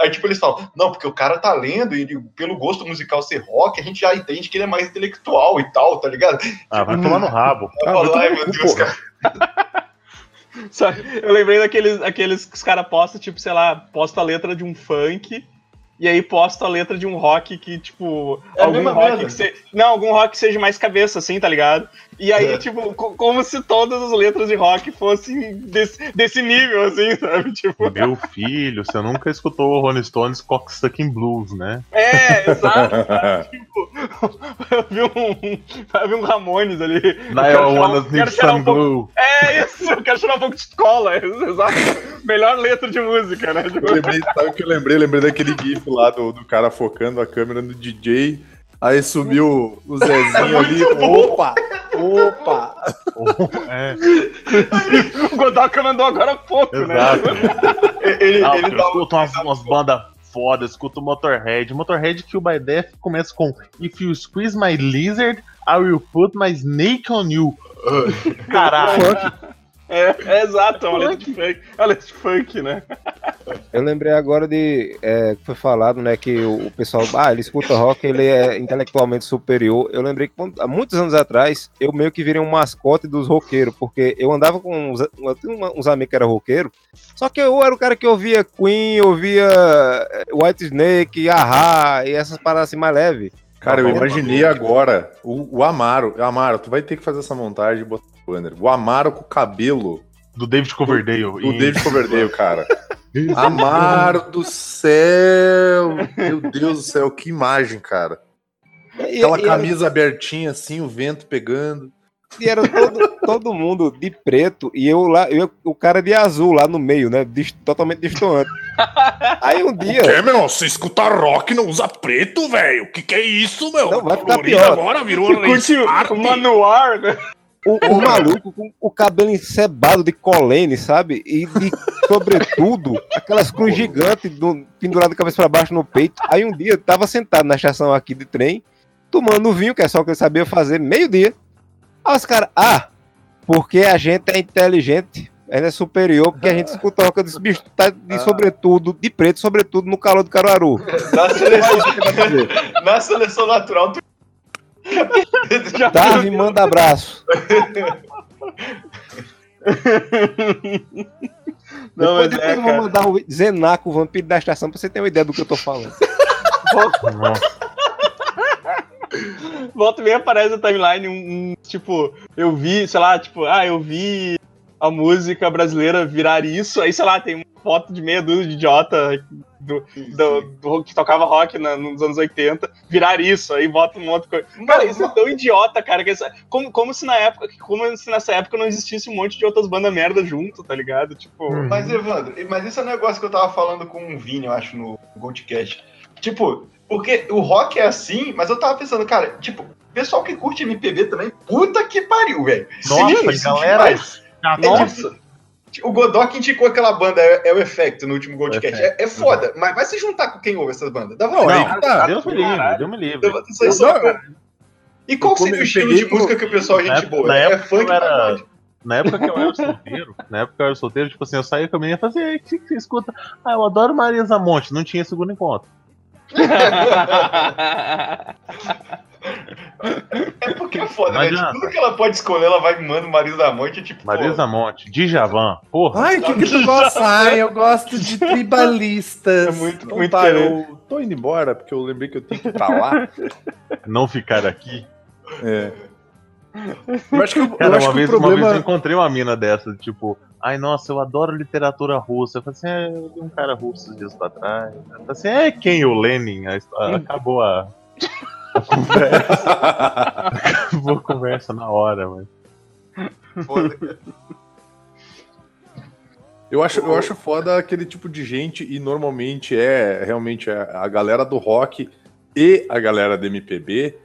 Aí, 0.00 0.08
tipo, 0.08 0.26
eles 0.26 0.38
falam: 0.38 0.66
Não, 0.74 0.90
porque 0.90 1.06
o 1.06 1.12
cara 1.12 1.36
tá 1.38 1.52
lendo 1.52 1.94
e 1.94 2.00
ele, 2.00 2.18
pelo 2.34 2.56
gosto 2.56 2.86
musical 2.86 3.20
ser 3.20 3.44
rock, 3.46 3.78
a 3.78 3.84
gente 3.84 4.00
já 4.00 4.14
entende 4.14 4.48
que 4.48 4.56
ele 4.56 4.64
é 4.64 4.66
mais 4.66 4.86
intelectual 4.88 5.60
e 5.60 5.70
tal, 5.72 6.00
tá 6.00 6.08
ligado? 6.08 6.38
Ah, 6.70 6.84
vai 6.84 6.96
tomar 6.98 7.18
no 7.18 7.26
rabo. 7.28 7.68
Ah, 7.86 7.92
vai 7.92 8.02
Ai, 8.02 8.06
tomar 8.08 8.30
meu 8.30 8.38
no 8.38 8.44
cu, 8.46 8.50
Deus, 8.52 8.72
porra." 8.72 8.96
cara. 9.22 9.89
Sabe? 10.70 11.02
Eu 11.22 11.32
lembrei 11.32 11.58
daqueles 11.58 12.00
aqueles 12.02 12.44
que 12.44 12.56
os 12.56 12.62
caras 12.62 12.86
postam, 12.88 13.20
tipo, 13.20 13.38
sei 13.40 13.52
lá, 13.52 13.76
posta 13.76 14.20
a 14.20 14.24
letra 14.24 14.54
de 14.54 14.64
um 14.64 14.74
funk 14.74 15.44
e 15.98 16.08
aí 16.08 16.22
posto 16.22 16.64
a 16.64 16.68
letra 16.68 16.96
de 16.96 17.06
um 17.06 17.16
rock 17.16 17.58
que, 17.58 17.78
tipo, 17.78 18.42
É 18.56 18.62
algum 18.62 18.82
rock 18.84 18.96
merda. 19.10 19.24
que 19.26 19.32
se... 19.32 19.54
Não, 19.72 19.88
algum 19.88 20.10
rock 20.12 20.30
que 20.30 20.38
seja 20.38 20.58
mais 20.58 20.78
cabeça, 20.78 21.18
assim, 21.18 21.38
tá 21.38 21.46
ligado? 21.48 21.88
E 22.20 22.32
aí, 22.34 22.52
É. 22.52 22.58
tipo, 22.58 22.92
co- 22.94 23.14
como 23.14 23.42
se 23.42 23.62
todas 23.62 24.00
as 24.02 24.12
letras 24.12 24.48
de 24.48 24.54
rock 24.54 24.92
fossem 24.92 25.56
desse, 25.56 26.12
desse 26.14 26.42
nível, 26.42 26.82
assim, 26.84 27.16
sabe? 27.16 27.50
Tipo, 27.52 27.90
Meu 27.90 28.14
filho, 28.14 28.84
você 28.84 29.00
nunca 29.00 29.30
escutou 29.30 29.70
o 29.72 29.80
Rolling 29.80 30.02
Stones 30.04 30.42
Cocksucking 30.42 31.10
Blues, 31.10 31.52
né? 31.54 31.82
é, 31.90 32.50
exato. 32.50 32.94
tipo, 33.50 33.90
eu 34.70 34.84
vi 34.90 35.02
um, 35.02 35.60
eu 36.02 36.08
vi 36.08 36.14
um 36.14 36.20
Ramones 36.20 36.80
ali. 36.80 37.00
Wanna 37.34 38.00
um- 38.00 38.06
sniff 38.06 38.36
pouco- 38.64 38.74
glue. 38.74 39.08
É 39.16 39.64
isso, 39.64 39.90
eu 39.90 40.02
quero 40.02 40.18
tirar 40.18 40.36
um 40.36 40.40
pouco 40.40 40.54
de 40.54 40.60
escola, 40.60 41.14
é 41.16 41.24
exato. 41.24 41.72
Melhor 42.24 42.58
letra 42.58 42.90
de 42.90 43.00
música, 43.00 43.54
né? 43.54 43.62
Tipo, 43.62 43.86
Eu 43.86 43.94
lembrei, 43.94 44.20
sabe 44.34 44.48
o 44.48 44.52
que 44.52 44.62
eu 44.62 44.68
lembrei? 44.68 44.98
Lembrei 44.98 45.22
daquele 45.22 45.54
gif 45.62 45.88
lá 45.88 46.10
do, 46.10 46.32
do 46.32 46.44
cara 46.44 46.70
focando 46.70 47.18
a 47.20 47.26
câmera 47.26 47.62
no 47.62 47.74
DJ. 47.74 48.38
Aí 48.80 49.02
sumiu 49.02 49.82
o 49.86 49.98
Zezinho 49.98 50.58
ali. 50.58 50.84
Opa! 50.84 51.54
Opa! 51.94 52.94
É, 53.68 53.94
o 55.32 55.36
Godoka 55.36 55.82
mandou 55.82 56.06
agora 56.06 56.32
há 56.32 56.36
pouco, 56.36 56.74
né? 56.76 56.94
exato. 56.94 57.28
Ele, 58.20 58.44
Ah, 58.44 58.56
ele 58.56 58.66
eu 58.66 58.76
dá 58.76 58.84
um- 58.84 58.88
escuto 58.88 59.16
umas, 59.16 59.34
umas 59.36 59.62
bandas 59.64 60.02
foda, 60.32 60.64
escuto 60.64 61.02
Motorhead. 61.02 61.74
Motorhead 61.74 62.22
Kill 62.22 62.40
by 62.40 62.58
Death 62.58 62.92
começa 63.00 63.34
com 63.34 63.52
If 63.80 64.00
you 64.00 64.14
squeeze 64.14 64.56
my 64.56 64.76
lizard, 64.76 65.42
I 65.68 65.76
will 65.78 66.00
put 66.12 66.36
my 66.36 66.50
snake 66.54 67.10
on 67.12 67.28
you. 67.30 67.54
Caralho. 68.50 69.02
É, 69.90 70.14
é 70.24 70.44
exato, 70.44 70.86
é 70.86 70.88
uma 70.88 70.98
letra 70.98 71.16
de 71.16 71.24
funk. 71.26 71.60
É 71.76 71.80
uma 71.82 71.86
letra 71.86 72.06
de 72.06 72.12
funk, 72.12 72.62
né? 72.62 72.82
Eu 73.72 73.82
lembrei 73.82 74.12
agora 74.12 74.46
de 74.46 74.96
é, 75.02 75.34
que 75.34 75.44
foi 75.44 75.54
falado, 75.56 76.00
né, 76.00 76.16
que 76.16 76.38
o, 76.38 76.66
o 76.66 76.70
pessoal, 76.70 77.02
ah, 77.14 77.32
ele 77.32 77.40
escuta 77.40 77.74
rock, 77.74 78.06
ele 78.06 78.24
é 78.24 78.56
intelectualmente 78.56 79.24
superior. 79.24 79.90
Eu 79.92 80.02
lembrei 80.02 80.28
que 80.28 80.34
quando- 80.36 80.60
há 80.62 80.68
muitos 80.68 80.96
anos 80.98 81.12
atrás 81.14 81.70
eu 81.80 81.92
meio 81.92 82.12
que 82.12 82.22
virei 82.22 82.40
um 82.40 82.48
mascote 82.48 83.08
dos 83.08 83.26
roqueiros, 83.26 83.74
porque 83.74 84.14
eu 84.18 84.30
andava 84.30 84.60
com 84.60 84.92
uns, 84.92 85.00
eu 85.00 85.34
tinha 85.34 85.72
uns 85.74 85.86
amigos 85.88 86.10
que 86.10 86.16
eram 86.16 86.28
roqueiros, 86.28 86.70
só 87.16 87.28
que 87.28 87.40
eu 87.40 87.60
era 87.62 87.74
o 87.74 87.78
cara 87.78 87.96
que 87.96 88.06
ouvia 88.06 88.44
Queen, 88.44 89.00
ouvia 89.00 89.48
é, 89.50 90.24
White 90.32 90.64
Snake, 90.66 91.28
Ahá 91.28 92.06
e 92.06 92.12
essas 92.12 92.38
paradas 92.38 92.68
assim 92.68 92.76
mais 92.76 92.94
leves. 92.94 93.32
Cara, 93.60 93.82
eu 93.82 93.90
Tá 93.90 93.96
imaginei 93.96 94.44
agora 94.44 95.12
o, 95.22 95.58
o 95.58 95.62
Amaro. 95.62 96.14
Amaro, 96.22 96.58
tu 96.58 96.70
vai 96.70 96.80
ter 96.82 96.96
que 96.96 97.02
fazer 97.04 97.18
essa 97.20 97.34
montagem 97.34 97.82
e 97.82 97.86
botar 97.86 98.04
o 98.26 98.32
banner. 98.32 98.54
O 98.58 98.68
Amaro 98.68 99.12
com 99.12 99.20
o 99.20 99.24
cabelo 99.24 100.02
Do 100.36 100.46
David 100.46 100.74
Coverdale. 100.74 101.22
do 101.22 101.40
em- 101.40 101.58
David 101.58 101.82
Coverdale, 101.82 102.28
cara. 102.30 102.66
Amaro 103.36 104.30
do 104.30 104.42
céu! 104.44 105.96
Meu 106.16 106.40
Deus 106.40 106.76
do 106.78 106.82
céu, 106.82 107.10
que 107.10 107.28
imagem, 107.28 107.78
cara. 107.80 108.20
Aquela 108.98 109.40
camisa 109.40 109.86
abertinha 109.86 110.50
assim, 110.52 110.80
o 110.80 110.88
vento 110.88 111.26
pegando. 111.26 111.92
E 112.38 112.48
era 112.48 112.66
todo, 112.66 113.08
todo 113.24 113.54
mundo 113.54 113.90
de 113.90 114.10
preto 114.10 114.70
e 114.74 114.88
eu 114.88 115.02
lá, 115.06 115.28
eu, 115.30 115.50
o 115.64 115.74
cara 115.74 116.00
de 116.00 116.14
azul 116.14 116.52
lá 116.52 116.68
no 116.68 116.78
meio, 116.78 117.10
né? 117.10 117.26
totalmente 117.64 118.00
distoante. 118.00 118.50
Aí 119.42 119.62
um 119.62 119.76
dia. 119.76 120.02
É, 120.02 120.22
meu, 120.22 120.42
você 120.42 120.66
escuta 120.66 121.08
rock 121.08 121.52
e 121.52 121.56
não 121.56 121.66
usa 121.66 121.88
preto, 121.88 122.48
velho? 122.48 122.84
O 122.84 122.92
que, 122.92 123.02
que 123.02 123.14
é 123.14 123.20
isso, 123.20 123.72
meu? 123.72 123.90
Não, 123.90 124.02
vai 124.02 124.16
ficar 124.16 124.38
pior. 124.38 124.72
agora 124.72 125.02
virou 125.02 125.34
Curte 125.40 125.76
o 125.76 126.16
Manuar, 126.16 127.00
né? 127.00 127.16
O, 127.66 127.78
o 127.92 128.00
maluco 128.00 128.52
com 128.52 128.72
o 128.80 128.90
cabelo 128.90 129.28
encebado 129.28 130.02
de 130.02 130.12
colene, 130.12 130.78
sabe? 130.78 131.22
E 131.26 131.44
de, 131.44 131.70
sobretudo, 132.08 132.98
aquelas 133.14 133.50
cruzes 133.50 133.76
gigantes 133.76 134.30
do, 134.30 134.66
penduradas 134.78 135.10
de 135.10 135.16
cabeça 135.16 135.36
pra 135.36 135.48
baixo 135.48 135.74
no 135.74 135.84
peito. 135.84 136.14
Aí 136.30 136.42
um 136.42 136.52
dia 136.52 136.72
eu 136.72 136.78
tava 136.78 137.06
sentado 137.06 137.44
na 137.44 137.56
estação 137.56 137.92
aqui 137.92 138.14
de 138.14 138.24
trem, 138.24 138.62
tomando 139.10 139.52
vinho, 139.52 139.74
que 139.74 139.82
é 139.82 139.88
só 139.88 140.00
o 140.00 140.04
que 140.04 140.10
eu 140.10 140.14
sabia 140.14 140.46
fazer, 140.46 140.80
meio-dia. 140.80 141.34
Aí 142.04 142.16
os 142.16 142.26
caras, 142.26 142.48
ah, 142.56 142.88
porque 143.46 143.80
a 143.80 143.96
gente 143.98 144.30
é 144.30 144.38
inteligente, 144.38 145.30
a 145.50 145.56
gente 145.56 145.66
é 145.66 145.70
superior, 145.70 146.32
porque 146.32 146.48
a 146.48 146.54
gente 146.54 146.68
escuta 146.68 147.04
rock 147.04 147.22
desse 147.22 147.40
bicho, 147.40 147.62
tá 147.76 147.90
de 147.90 148.18
sobretudo, 148.20 148.96
de 148.98 149.10
preto, 149.10 149.40
sobretudo 149.40 149.88
no 149.88 149.98
calor 149.98 150.22
do 150.22 150.30
Caruaru. 150.30 150.78
na, 151.12 151.30
seleção, 151.30 151.78
na 152.84 153.00
seleção 153.00 153.46
natural, 153.46 153.92
tu... 153.92 154.00
Darwin 155.92 156.36
manda 156.36 156.64
abraço. 156.64 157.24
Não, 161.94 162.22
depois 162.22 162.30
mas 162.30 162.40
é, 162.40 162.56
eu 162.56 162.62
vou 162.62 162.76
mandar 162.76 163.06
o 163.08 163.20
Zenaco, 163.30 163.90
o 163.90 163.92
vampiro 163.92 164.26
da 164.26 164.38
estação, 164.38 164.70
pra 164.70 164.78
você 164.78 164.88
ter 164.88 165.00
uma 165.00 165.08
ideia 165.08 165.24
do 165.24 165.32
que 165.32 165.40
eu 165.40 165.46
tô 165.46 165.56
falando. 165.56 165.92
Nossa, 166.72 167.40
Volta 169.74 170.00
e 170.00 170.04
meia 170.04 170.16
aparece 170.18 170.56
na 170.56 170.58
timeline 170.58 171.08
um, 171.08 171.12
um, 171.12 171.54
tipo, 171.62 172.14
eu 172.36 172.54
vi, 172.54 172.86
sei 172.86 173.00
lá, 173.00 173.18
tipo, 173.18 173.44
ah, 173.44 173.66
eu 173.66 173.78
vi 173.80 174.38
a 174.78 174.90
música 174.90 175.50
brasileira 175.50 176.06
virar 176.06 176.44
isso, 176.44 176.80
aí, 176.80 176.92
sei 176.92 177.04
lá, 177.04 177.20
tem 177.20 177.34
uma 177.36 177.44
foto 177.62 177.92
de 177.92 178.00
meia 178.00 178.22
dúzia 178.22 178.46
de 178.46 178.54
idiota 178.54 179.22
do, 179.60 179.84
do, 180.16 180.40
do- 180.62 180.84
que 180.84 180.94
tocava 180.94 181.26
rock 181.26 181.58
na- 181.58 181.76
nos 181.76 182.00
anos 182.00 182.16
80, 182.16 182.70
virar 182.88 183.20
isso, 183.20 183.52
aí 183.52 183.68
bota 183.68 183.98
um 183.98 184.04
monte 184.06 184.22
de 184.22 184.28
coisa. 184.30 184.46
Cara, 184.66 184.84
isso 184.86 185.04
é 185.04 185.08
tão 185.08 185.28
idiota, 185.28 185.82
cara, 185.82 186.02
que 186.02 186.08
essa- 186.10 186.32
como, 186.48 186.72
como 186.72 186.94
se 186.94 187.04
na 187.04 187.14
época, 187.16 187.46
como 187.60 187.94
se 187.96 188.10
nessa 188.10 188.32
época 188.32 188.56
não 188.56 188.64
existisse 188.64 189.10
um 189.10 189.14
monte 189.14 189.38
de 189.38 189.44
outras 189.44 189.66
bandas 189.66 189.92
merda 189.92 190.24
junto, 190.24 190.64
tá 190.64 190.74
ligado? 190.74 191.14
Tipo, 191.14 191.52
Hum. 191.52 191.68
Mas, 191.68 191.90
Evandro, 191.90 192.32
mas 192.48 192.64
isso 192.64 192.80
é 192.80 192.82
um 192.82 192.86
negócio 192.86 193.20
que 193.20 193.26
eu 193.26 193.30
tava 193.30 193.52
falando 193.52 193.84
com 193.84 194.14
o 194.14 194.18
Vini, 194.18 194.46
eu 194.46 194.52
acho, 194.52 194.74
no 194.78 194.98
Goldcast. 195.18 195.84
Tipo, 196.22 196.66
porque 196.90 197.26
o 197.30 197.40
rock 197.40 197.78
é 197.78 197.86
assim, 197.86 198.34
mas 198.36 198.50
eu 198.50 198.58
tava 198.58 198.76
pensando, 198.76 199.06
cara, 199.06 199.36
tipo, 199.40 199.62
o 199.62 199.66
pessoal 199.94 200.22
que 200.24 200.34
curte 200.36 200.64
MPB 200.64 201.04
também, 201.04 201.30
puta 201.46 201.84
que 201.84 202.02
pariu, 202.02 202.44
velho. 202.44 202.66
Nossa, 202.88 203.06
Sim, 203.16 203.30
isso 203.30 203.44
galera. 203.44 203.84
demais. 203.84 204.22
É 204.42 204.56
nossa. 204.66 205.16
tipo, 205.70 205.88
o 205.88 205.92
Godok 205.92 206.36
indicou 206.36 206.66
aquela 206.66 206.92
banda, 206.92 207.20
é, 207.22 207.48
é 207.48 207.54
o 207.54 207.58
Efecto, 207.58 208.06
no 208.08 208.14
último 208.14 208.36
Goldcast. 208.36 208.82
É, 208.82 208.96
é 208.98 209.06
foda, 209.06 209.52
mas 209.56 209.74
vai 209.74 209.84
se 209.84 209.98
juntar 209.98 210.32
com 210.32 210.40
quem 210.40 210.56
ouve 210.56 210.72
essas 210.72 210.90
bandas. 210.90 211.16
Dá 211.16 211.28
Não, 211.28 211.42
vontade. 211.42 211.74
aí 211.74 211.80
tá. 211.80 212.06
Deus 212.06 212.24
me 212.26 212.34
livre, 212.34 212.76
Deus 212.78 212.90
me 212.90 212.96
livre. 212.96 213.32
Isso 213.48 213.64
aí 213.64 213.72
só, 213.72 214.02
Não. 214.02 214.18
E 215.08 215.16
qual 215.16 215.32
eu 215.34 215.36
seria 215.38 215.54
o 215.54 215.58
eu 215.58 215.62
estilo 215.64 215.94
de 215.94 216.04
música 216.06 216.36
que 216.36 216.44
o 216.44 216.50
pessoal 216.50 216.80
é 216.80 216.82
gente 216.84 216.92
época- 216.98 217.10
boa? 217.10 217.28
na 217.28 217.36
É 217.38 217.42
época 217.52 217.68
funk 217.68 217.82
eu 217.88 217.92
era-. 217.94 218.36
Na 218.84 218.96
época 218.96 219.18
que 219.18 219.28
eu 219.30 219.36
era 219.38 219.54
solteiro, 219.54 220.16
na 220.30 220.38
época 220.40 220.54
que 220.56 220.62
eu 220.62 220.66
era 220.66 220.74
solteiro, 220.74 221.08
tipo 221.10 221.22
assim, 221.22 221.36
eu 221.36 221.42
saía 221.42 221.68
com 221.68 221.76
a 221.76 221.78
menina 221.78 221.98
e 221.98 222.00
falava 222.00 222.18
assim, 222.18 222.28
"Ei, 222.28 222.36
o 222.36 222.40
que 222.40 222.58
que 222.58 222.66
você 222.68 222.76
escuta? 222.76 223.12
Ah, 223.44 223.52
eu 223.52 223.62
adoro 223.64 223.94
Marisa 223.94 224.38
Monte, 224.38 224.72
não 224.72 224.82
tinha 224.82 225.04
segundo 225.04 225.30
encontro. 225.32 225.68
É 230.40 230.54
porque 230.54 230.78
é 230.78 230.86
foda, 230.86 231.18
né? 231.18 231.26
adianta. 231.28 231.52
Tudo 231.52 231.68
que 231.68 231.76
ela 231.78 231.92
pode 231.96 232.16
escolher, 232.16 232.44
ela 232.46 232.60
vai 232.60 232.80
manda 232.80 233.06
Marisa 233.08 233.36
da 233.36 233.52
Monte, 233.52 233.82
tipo. 233.82 234.06
Marisa 234.06 234.46
Monte, 234.46 234.90
Djavan, 234.90 235.58
porra. 235.70 236.02
Ai, 236.06 236.18
o 236.18 236.22
que, 236.22 236.34
que 236.34 236.46
tu 236.46 236.64
gosta? 236.64 237.00
Ai, 237.04 237.40
eu 237.40 237.50
gosto 237.52 237.98
de 237.98 238.18
tribalistas. 238.18 239.48
É 239.48 239.52
muito- 239.52 239.86
Então 239.86 239.98
muito 239.98 240.10
tá, 240.10 240.28
eu 240.28 240.78
tô 240.88 241.00
indo 241.00 241.14
embora, 241.14 241.54
porque 241.54 241.72
eu 241.74 241.80
lembrei 241.82 242.08
que 242.08 242.18
eu 242.18 242.22
tenho 242.22 242.40
que 242.40 242.48
ir 242.48 242.52
pra 242.52 242.68
lá. 242.68 243.08
Não 243.86 244.06
ficar 244.08 244.46
aqui. 244.46 244.86
É. 245.42 245.72
Eu 247.12 247.22
acho 247.22 247.34
que, 247.34 247.40
eu 247.40 247.50
Cara, 247.50 247.76
acho 247.76 247.86
uma 247.86 247.92
que 247.92 247.98
vez, 247.98 248.10
o 248.10 248.18
uma 248.18 248.28
vez 248.28 248.38
eu 248.38 248.44
problema. 248.44 248.56
encontrei 248.58 248.96
uma 248.96 249.08
mina 249.08 249.36
dessa, 249.36 249.74
tipo, 249.76 250.18
ai 250.42 250.58
nossa, 250.58 250.92
eu 250.92 251.00
adoro 251.00 251.36
literatura 251.36 251.96
russa. 251.98 252.38
Eu 252.38 252.42
falei 252.42 252.56
assim, 252.56 252.68
é, 252.68 252.88
eu 252.88 253.12
vi 253.14 253.20
um 253.20 253.28
cara 253.28 253.54
russo 253.54 253.86
esses 253.86 253.96
dias 253.96 254.14
pra 254.14 254.30
trás. 254.30 254.74
Eu 254.74 254.82
falei 254.90 255.06
assim, 255.08 255.28
é 255.28 255.50
quem? 255.52 255.84
O 255.84 255.94
Lenin? 255.94 256.46
Aí, 256.46 256.60
ah, 256.76 256.96
acabou 256.96 257.42
a. 257.42 257.68
a 258.54 258.60
conversa. 258.60 259.42
acabou 260.66 260.96
a 260.96 261.00
conversa 261.00 261.52
na 261.52 261.70
hora, 261.70 262.08
mas. 262.08 262.26
Eu 266.50 266.64
acho, 266.64 266.80
eu 266.80 266.96
acho 266.96 267.14
foda 267.14 267.56
aquele 267.56 267.86
tipo 267.86 268.08
de 268.08 268.24
gente, 268.24 268.66
e 268.68 268.80
normalmente 268.80 269.56
é 269.56 270.02
realmente 270.04 270.50
a, 270.50 270.82
a 270.82 270.88
galera 270.88 271.24
do 271.24 271.38
rock 271.38 271.88
e 272.34 272.66
a 272.68 272.80
galera 272.80 273.16
do 273.16 273.24
MPB 273.24 273.96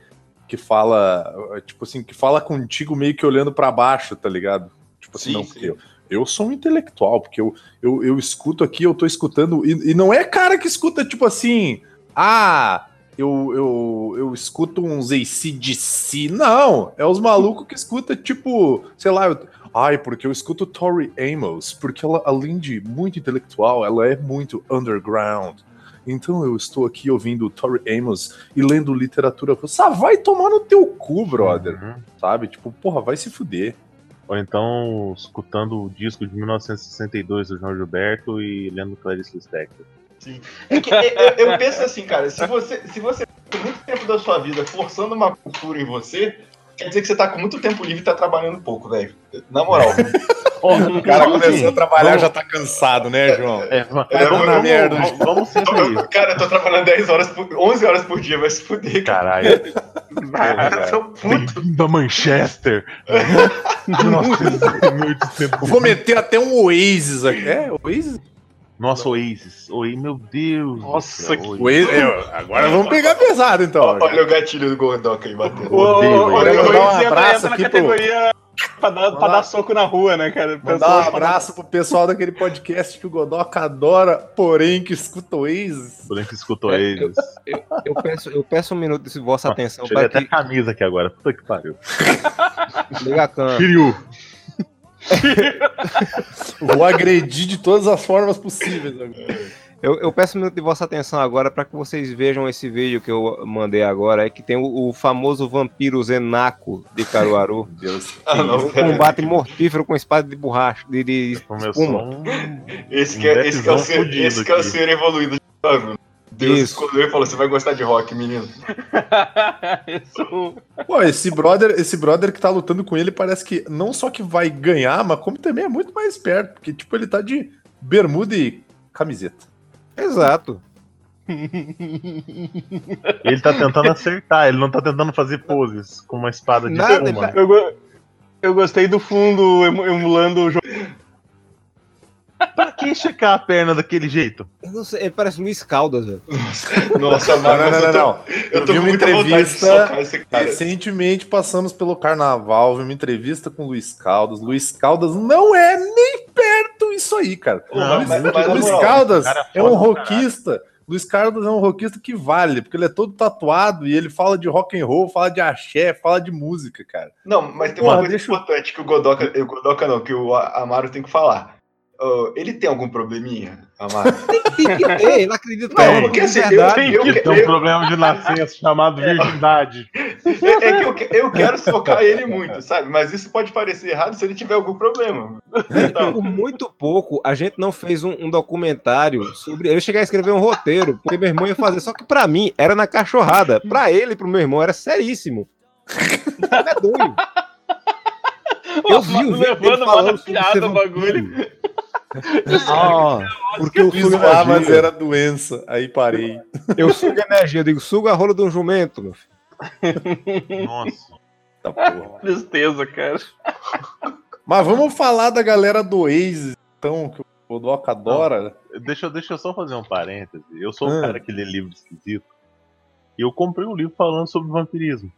que 0.47 0.57
fala, 0.57 1.61
tipo 1.65 1.83
assim, 1.83 2.03
que 2.03 2.13
fala 2.13 2.39
contigo 2.41 2.95
meio 2.95 3.15
que 3.15 3.25
olhando 3.25 3.51
pra 3.51 3.71
baixo, 3.71 4.15
tá 4.15 4.29
ligado? 4.29 4.71
Tipo 4.99 5.17
assim, 5.17 5.31
Sim, 5.31 5.33
não, 5.33 5.43
sim. 5.43 5.49
porque 5.49 5.69
eu, 5.69 5.77
eu 6.09 6.25
sou 6.25 6.47
um 6.47 6.51
intelectual, 6.51 7.21
porque 7.21 7.41
eu, 7.41 7.53
eu, 7.81 8.03
eu 8.03 8.19
escuto 8.19 8.63
aqui, 8.63 8.83
eu 8.83 8.93
tô 8.93 9.05
escutando, 9.05 9.65
e, 9.65 9.91
e 9.91 9.93
não 9.93 10.13
é 10.13 10.23
cara 10.23 10.57
que 10.57 10.67
escuta, 10.67 11.03
tipo 11.03 11.25
assim, 11.25 11.81
ah, 12.15 12.87
eu, 13.17 13.51
eu, 13.55 14.15
eu 14.17 14.33
escuto 14.33 14.85
uns 14.85 15.11
ACDC, 15.11 16.29
não, 16.29 16.91
é 16.97 17.05
os 17.05 17.19
malucos 17.19 17.67
que 17.67 17.75
escuta, 17.75 18.15
tipo, 18.15 18.83
sei 18.97 19.11
lá, 19.11 19.27
eu, 19.27 19.47
Ai, 19.77 19.97
porque 19.97 20.25
eu 20.25 20.31
escuto 20.31 20.65
Tori 20.65 21.11
Amos, 21.19 21.73
porque 21.73 22.05
ela, 22.05 22.21
além 22.25 22.57
de 22.57 22.79
muito 22.79 23.19
intelectual, 23.19 23.85
ela 23.85 24.07
é 24.07 24.15
muito 24.15 24.63
underground. 24.71 25.57
Então 26.05 26.43
eu 26.43 26.55
estou 26.55 26.85
aqui 26.85 27.09
ouvindo 27.09 27.49
Tori 27.49 27.81
Amos 27.97 28.37
e 28.55 28.61
lendo 28.61 28.93
literatura 28.93 29.53
russa. 29.53 29.85
Ah, 29.85 29.89
vai 29.89 30.17
tomar 30.17 30.49
no 30.49 30.59
teu 30.59 30.85
cu, 30.85 31.25
brother. 31.25 31.81
Uhum. 31.81 31.95
Sabe? 32.19 32.47
Tipo, 32.47 32.71
porra, 32.71 33.01
vai 33.01 33.17
se 33.17 33.29
fuder. 33.29 33.75
Ou 34.27 34.37
então, 34.37 35.13
escutando 35.15 35.83
o 35.83 35.89
disco 35.89 36.25
de 36.25 36.35
1962 36.35 37.49
do 37.49 37.59
João 37.59 37.75
Gilberto 37.75 38.41
e 38.41 38.69
lendo 38.71 38.95
Clarice 38.95 39.35
Lispector. 39.35 39.85
É 40.69 40.81
que, 40.81 40.93
é, 40.93 41.39
eu, 41.39 41.51
eu 41.51 41.57
penso 41.57 41.83
assim, 41.83 42.03
cara, 42.05 42.29
se 42.29 42.45
você, 42.47 42.81
se 42.87 42.99
você 42.99 43.25
tem 43.49 43.61
muito 43.61 43.79
tempo 43.85 44.05
da 44.05 44.17
sua 44.17 44.39
vida 44.39 44.65
forçando 44.65 45.13
uma 45.13 45.35
cultura 45.35 45.79
em 45.79 45.85
você, 45.85 46.39
quer 46.77 46.87
dizer 46.89 47.01
que 47.01 47.07
você 47.07 47.15
tá 47.15 47.27
com 47.27 47.39
muito 47.39 47.59
tempo 47.59 47.83
livre 47.83 48.01
e 48.01 48.05
tá 48.05 48.13
trabalhando 48.13 48.61
pouco, 48.61 48.89
velho. 48.89 49.13
Na 49.49 49.63
moral. 49.63 49.89
O 50.65 51.01
cara 51.03 51.25
começou 51.25 51.69
a 51.69 51.71
trabalhar 51.71 52.17
já 52.17 52.27
tá 52.27 52.43
cansado, 52.43 53.07
né, 53.07 53.35
João? 53.35 53.61
É, 53.69 53.83
vamos, 53.83 54.07
É, 54.09 54.25
vamos, 54.25 54.47
na 54.47 54.59
merda. 54.59 54.95
vamos, 54.95 55.17
vamos 55.19 55.49
ser 55.49 55.61
isso. 55.61 56.07
cara, 56.09 56.31
eu 56.31 56.37
tô 56.39 56.47
trabalhando 56.47 56.85
10 56.85 57.07
horas 57.07 57.27
por, 57.27 57.47
11 57.55 57.85
horas 57.85 58.03
por 58.05 58.19
dia, 58.19 58.39
vai 58.39 58.49
se 58.49 58.63
fuder, 58.63 59.03
cara. 59.03 59.41
Caralho. 60.31 60.75
Eu 60.81 60.87
sou 60.87 61.03
puto. 61.03 61.53
Bem-vindo 61.53 61.83
a 61.83 61.87
Manchester. 61.87 62.83
1800. 63.87 65.69
Vou 65.69 65.79
meter 65.81 66.17
até 66.17 66.39
um 66.39 66.51
Oasis 66.63 67.25
aqui. 67.25 67.47
É, 67.47 67.69
Oasis? 67.83 68.19
Nossa, 68.77 69.07
Oasis. 69.07 69.69
Oi, 69.69 69.95
meu 69.95 70.15
Deus. 70.31 70.81
Nossa, 70.81 71.37
que- 71.37 71.47
Oasis. 71.47 71.61
Oasis 71.61 71.89
é, 71.93 72.37
agora 72.37 72.69
vamos 72.69 72.89
pegar 72.89 73.15
pesado, 73.15 73.63
então. 73.63 73.81
Olha 74.01 74.23
o 74.23 74.27
gatilho 74.27 74.69
do 74.69 74.75
Gordoca 74.77 75.27
aí 75.29 75.35
batendo. 75.35 75.73
O, 75.73 75.77
o, 75.77 75.97
Odeio, 75.97 76.11
o, 76.11 76.25
o, 76.25 76.41
eu 76.41 76.55
mandar 76.65 76.79
um 76.79 76.83
Oasis 76.85 77.01
entra- 77.05 77.07
abraço 77.07 77.47
aqui 77.47 77.55
pro- 77.55 77.63
categoria 77.71 78.31
pra 78.79 78.89
dar, 78.89 79.11
pra 79.13 79.27
dar 79.29 79.43
soco 79.43 79.73
na 79.73 79.83
rua, 79.85 80.17
né, 80.17 80.29
cara? 80.31 80.59
Mandar 80.61 80.89
um 81.05 81.07
abraço 81.07 81.53
pro 81.53 81.63
pessoal 81.63 82.05
daquele 82.05 82.33
podcast 82.33 82.99
que 82.99 83.07
o 83.07 83.09
Godoca 83.09 83.61
adora, 83.61 84.17
porém 84.17 84.83
que 84.83 84.91
escuta 84.93 85.37
Oasis. 85.37 86.03
Por 86.05 86.25
que 86.25 86.33
escutou 86.35 86.73
É, 86.73 86.77
Oasis. 86.77 87.15
Eu 87.85 87.95
peço, 87.95 88.29
eu 88.29 88.43
peço 88.43 88.73
um 88.75 88.77
minuto 88.77 89.09
de 89.09 89.19
vossa 89.19 89.49
atenção 89.49 89.85
Tirei 89.85 90.09
para 90.09 90.19
até 90.19 90.25
que 90.25 90.29
camisa 90.29 90.71
aqui 90.71 90.83
agora. 90.83 91.09
Puta 91.09 91.31
que 91.33 91.43
pariu. 91.45 91.75
liga 93.03 93.23
a 93.23 93.27
câmera. 93.29 93.57
Kiryu. 93.57 93.95
Vou 96.59 96.83
agredir 96.83 97.47
de 97.47 97.57
todas 97.57 97.87
as 97.87 98.05
formas 98.05 98.37
possíveis. 98.37 98.95
Eu, 99.81 99.99
eu 99.99 100.11
peço 100.11 100.37
um 100.37 100.41
minuto 100.41 100.55
de 100.55 100.61
vossa 100.61 100.85
atenção 100.85 101.19
agora 101.19 101.51
para 101.51 101.63
que 101.63 101.75
vocês 101.75 102.11
vejam 102.11 102.49
esse 102.49 102.69
vídeo 102.69 102.99
que 102.99 103.11
eu 103.11 103.45
mandei 103.45 103.83
agora, 103.83 104.25
é 104.25 104.29
que 104.29 104.41
tem 104.41 104.55
o, 104.55 104.89
o 104.89 104.93
famoso 104.93 105.47
vampiro 105.47 106.01
Zenaco 106.01 106.83
de 106.95 107.05
Caruaru. 107.05 107.69
Deus. 107.79 108.15
Ah, 108.25 108.35
não, 108.35 108.65
um 108.65 108.71
combate 108.71 109.21
mortífero 109.21 109.85
com 109.85 109.95
espada 109.95 110.27
de 110.27 110.35
borracha, 110.35 110.85
de, 110.89 111.03
de 111.03 111.33
espuma. 111.33 111.71
um... 111.77 112.23
Esse 112.89 113.19
que 113.19 113.27
é, 113.27 113.47
esse 113.47 113.61
que 113.61 113.69
é 113.69 113.73
o 113.73 113.77
ser, 113.77 114.11
esse 114.11 114.43
que 114.43 114.51
é 114.51 114.55
o 114.55 114.63
ser 114.63 114.89
evoluído 114.89 115.35
de 115.35 115.41
Bruno. 115.61 115.99
Deus 116.37 116.59
Isso. 116.59 116.83
escolheu 116.83 117.07
e 117.07 117.11
falou: 117.11 117.25
você 117.25 117.35
vai 117.35 117.47
gostar 117.47 117.73
de 117.73 117.83
rock, 117.83 118.13
menino. 118.15 118.47
Isso. 119.87 120.55
Pô, 120.85 121.01
esse 121.01 121.31
brother, 121.31 121.71
esse 121.71 121.95
brother 121.97 122.31
que 122.33 122.39
tá 122.41 122.49
lutando 122.49 122.83
com 122.83 122.97
ele 122.97 123.11
parece 123.11 123.43
que 123.45 123.63
não 123.69 123.93
só 123.93 124.09
que 124.09 124.21
vai 124.23 124.49
ganhar, 124.49 125.03
mas 125.03 125.19
como 125.19 125.37
também 125.37 125.65
é 125.65 125.69
muito 125.69 125.93
mais 125.93 126.09
esperto, 126.15 126.53
porque 126.55 126.73
tipo 126.73 126.95
ele 126.95 127.07
tá 127.07 127.21
de 127.21 127.49
bermuda 127.81 128.35
e 128.35 128.63
camiseta. 128.93 129.45
Exato. 129.97 130.61
Ele 133.23 133.41
tá 133.41 133.51
tentando 133.53 133.89
acertar, 133.91 134.47
ele 134.47 134.57
não 134.59 134.69
tá 134.69 134.79
tentando 134.81 135.11
fazer 135.11 135.39
poses 135.39 135.99
com 136.01 136.17
uma 136.17 136.29
espada 136.29 136.69
de 136.69 136.75
Nada, 136.75 137.09
espuma. 137.09 137.29
ele 137.29 137.39
Eu, 137.39 137.47
go- 137.47 137.73
eu 138.41 138.53
gostei 138.53 138.87
do 138.87 138.99
fundo 138.99 139.65
emu- 139.65 139.85
emulando 139.87 140.41
o 140.41 140.51
jogo. 140.51 140.65
Pra 142.55 142.71
que 142.71 142.93
checar 142.93 143.33
a 143.33 143.39
perna 143.39 143.73
daquele 143.73 144.09
jeito? 144.09 144.47
Eu 144.61 144.71
não 144.71 144.83
sei, 144.83 145.01
ele 145.01 145.09
parece 145.11 145.39
Luiz 145.41 145.63
Caldas, 145.63 146.05
velho. 146.05 146.21
Nossa, 146.99 147.35
Não, 147.37 147.41
não, 147.43 147.57
mas 147.57 147.71
não, 147.71 147.79
eu 147.79 147.85
não, 147.85 147.91
tô, 147.91 147.97
não. 147.97 148.19
eu 148.51 148.65
tô 148.65 148.73
vi 148.73 148.79
com 148.79 148.85
uma 148.85 148.89
entrevista. 148.95 149.85
Recentemente 150.31 151.25
passamos 151.25 151.71
pelo 151.73 151.95
carnaval, 151.95 152.75
vi 152.77 152.83
uma 152.83 152.93
entrevista 152.93 153.49
com 153.49 153.63
o 153.63 153.67
Luiz 153.67 153.93
Caldas. 153.93 154.39
Luiz 154.41 154.71
Caldas 154.71 155.15
não 155.15 155.55
é 155.55 155.77
nem 155.77 156.25
perto 156.33 156.91
isso 156.93 157.15
aí, 157.15 157.35
cara. 157.37 157.63
Não, 157.73 158.05
mas- 158.05 158.21
mas 158.21 158.23
na 158.47 158.53
Luiz 158.53 158.65
moral, 158.65 158.79
Caldas 158.81 159.23
cara 159.23 159.47
é 159.53 159.59
é 159.59 159.63
um 159.63 159.69
pra 159.69 159.77
rockista. 159.77 160.61
Luiz 160.87 161.03
Caldas 161.03 161.43
é 161.45 161.49
um 161.49 161.57
rockista 161.59 161.99
que 161.99 162.15
vale, 162.15 162.61
porque 162.61 162.77
ele 162.77 162.85
é 162.85 162.89
todo 162.89 163.11
tatuado 163.13 163.87
e 163.87 163.95
ele 163.95 164.07
fala 164.09 164.37
de 164.37 164.47
rock 164.47 164.79
and 164.79 164.85
roll, 164.85 165.09
fala 165.09 165.29
de 165.29 165.41
axé, 165.41 165.95
fala 165.95 166.19
de 166.21 166.31
música, 166.31 166.85
cara. 166.87 167.11
Não, 167.25 167.41
mas 167.41 167.71
tem 167.73 167.81
Porra, 167.81 167.93
uma 167.95 167.99
coisa 168.01 168.09
deixa 168.11 168.31
eu- 168.31 168.35
importante 168.35 168.71
que 168.73 168.81
o 168.81 168.83
Godoka, 168.83 169.33
o 169.41 169.45
Godoka 169.47 169.87
não, 169.87 169.99
que 169.99 170.13
o 170.13 170.35
Amaro 170.35 170.89
tem 170.91 171.01
que 171.01 171.09
falar. 171.09 171.54
Ah, 171.99 172.31
ele 172.35 172.53
tem 172.53 172.69
algum 172.69 172.89
probleminha, 172.89 173.67
Amaro? 173.79 174.11
Tem 174.55 174.77
que 174.77 174.85
ter, 174.85 175.19
ele 175.21 175.33
acredita 175.33 175.73
Não, 175.77 175.95
que 175.95 176.01
porque 176.03 176.19
é 176.21 176.23
assim, 176.23 176.39
eu, 176.39 176.47
verdade. 176.49 176.93
eu, 176.93 177.03
Tem 177.23 177.31
um 177.31 177.35
eu- 177.35 177.45
problema 177.45 177.85
de 177.87 177.95
nascença 177.97 178.55
chamado 178.55 179.01
virgindade. 179.01 179.89
é, 179.93 180.67
é 180.69 180.93
que 180.93 181.03
eu, 181.13 181.23
eu 181.25 181.31
quero 181.31 181.57
socar 181.57 182.01
ele 182.01 182.25
muito, 182.25 182.61
sabe? 182.61 182.89
Mas 182.89 183.11
isso 183.13 183.29
pode 183.29 183.51
parecer 183.51 183.89
errado 183.91 184.13
se 184.15 184.23
ele 184.23 184.33
tiver 184.33 184.53
algum 184.55 184.75
problema. 184.75 185.41
Então, 185.71 186.13
Por 186.13 186.23
muito 186.23 186.69
pouco, 186.69 187.19
a 187.23 187.33
gente 187.35 187.55
não 187.57 187.71
fez 187.71 188.03
um, 188.03 188.11
um 188.19 188.29
documentário 188.29 189.23
sobre. 189.35 189.73
Eu 189.73 189.79
cheguei 189.81 189.99
a 190.01 190.03
escrever 190.05 190.31
um 190.31 190.39
roteiro, 190.39 190.97
porque 191.03 191.17
meu 191.17 191.27
irmão 191.29 191.45
ia 191.47 191.55
fazer. 191.55 191.79
Só 191.81 191.91
que 191.93 192.03
pra 192.05 192.25
mim 192.27 192.53
era 192.57 192.75
na 192.75 192.87
cachorrada. 192.87 193.59
Pra 193.59 193.91
ele 193.91 194.13
e 194.13 194.15
pro 194.15 194.27
meu 194.27 194.39
irmão 194.41 194.61
era 194.63 194.71
seríssimo. 194.73 195.49
Não 196.39 196.59
é 196.59 196.73
doido. 196.75 197.15
Eu 198.89 199.01
vi 199.01 199.25
o 199.25 199.31
levando 199.35 199.83
uma 199.83 200.17
piada 200.17 200.65
o 200.67 200.69
bagulho. 200.73 201.49
Ah, 202.69 203.19
porque 203.57 203.81
eu 203.81 203.91
Fiz 203.91 204.03
sugo 204.03 204.17
lá, 204.17 204.45
mas 204.45 204.69
era 204.69 204.91
doença. 204.91 205.63
Aí 205.67 205.87
parei. 205.87 206.39
Eu 206.77 206.93
sugo 206.93 207.19
energia. 207.19 207.59
Eu 207.61 207.63
digo, 207.65 207.79
suga 207.79 208.11
a 208.11 208.15
rola 208.15 208.33
de 208.33 208.41
um 208.41 208.49
jumento, 208.49 209.01
meu 209.01 209.13
filho. 209.13 210.65
Nossa. 210.65 211.13
Tá 211.63 211.73
porra. 211.73 212.19
Tristeza, 212.21 212.85
cara. 212.85 213.19
Mas 214.45 214.65
vamos 214.65 214.93
falar 214.93 215.29
da 215.31 215.41
galera 215.41 215.83
do 215.83 215.99
Oasis, 216.01 216.55
então, 216.77 217.09
que 217.09 217.21
o 217.21 217.25
Godoka 217.49 217.91
adora. 217.91 218.55
Deixa, 218.85 219.07
eu- 219.07 219.09
deixa 219.11 219.33
eu 219.33 219.37
só 219.37 219.53
fazer 219.53 219.75
um 219.75 219.83
parêntese. 219.83 220.43
Eu 220.59 220.71
sou 220.71 220.89
um 220.89 220.99
Ah. 220.99 221.01
cara 221.01 221.19
que 221.19 221.31
lê 221.31 221.43
livro 221.43 221.71
esquisito. 221.73 222.25
E 223.17 223.21
eu 223.23 223.31
comprei 223.31 223.65
um 223.67 223.75
livro 223.75 223.93
falando 223.97 224.27
sobre 224.27 224.51
vampirismo. 224.51 225.11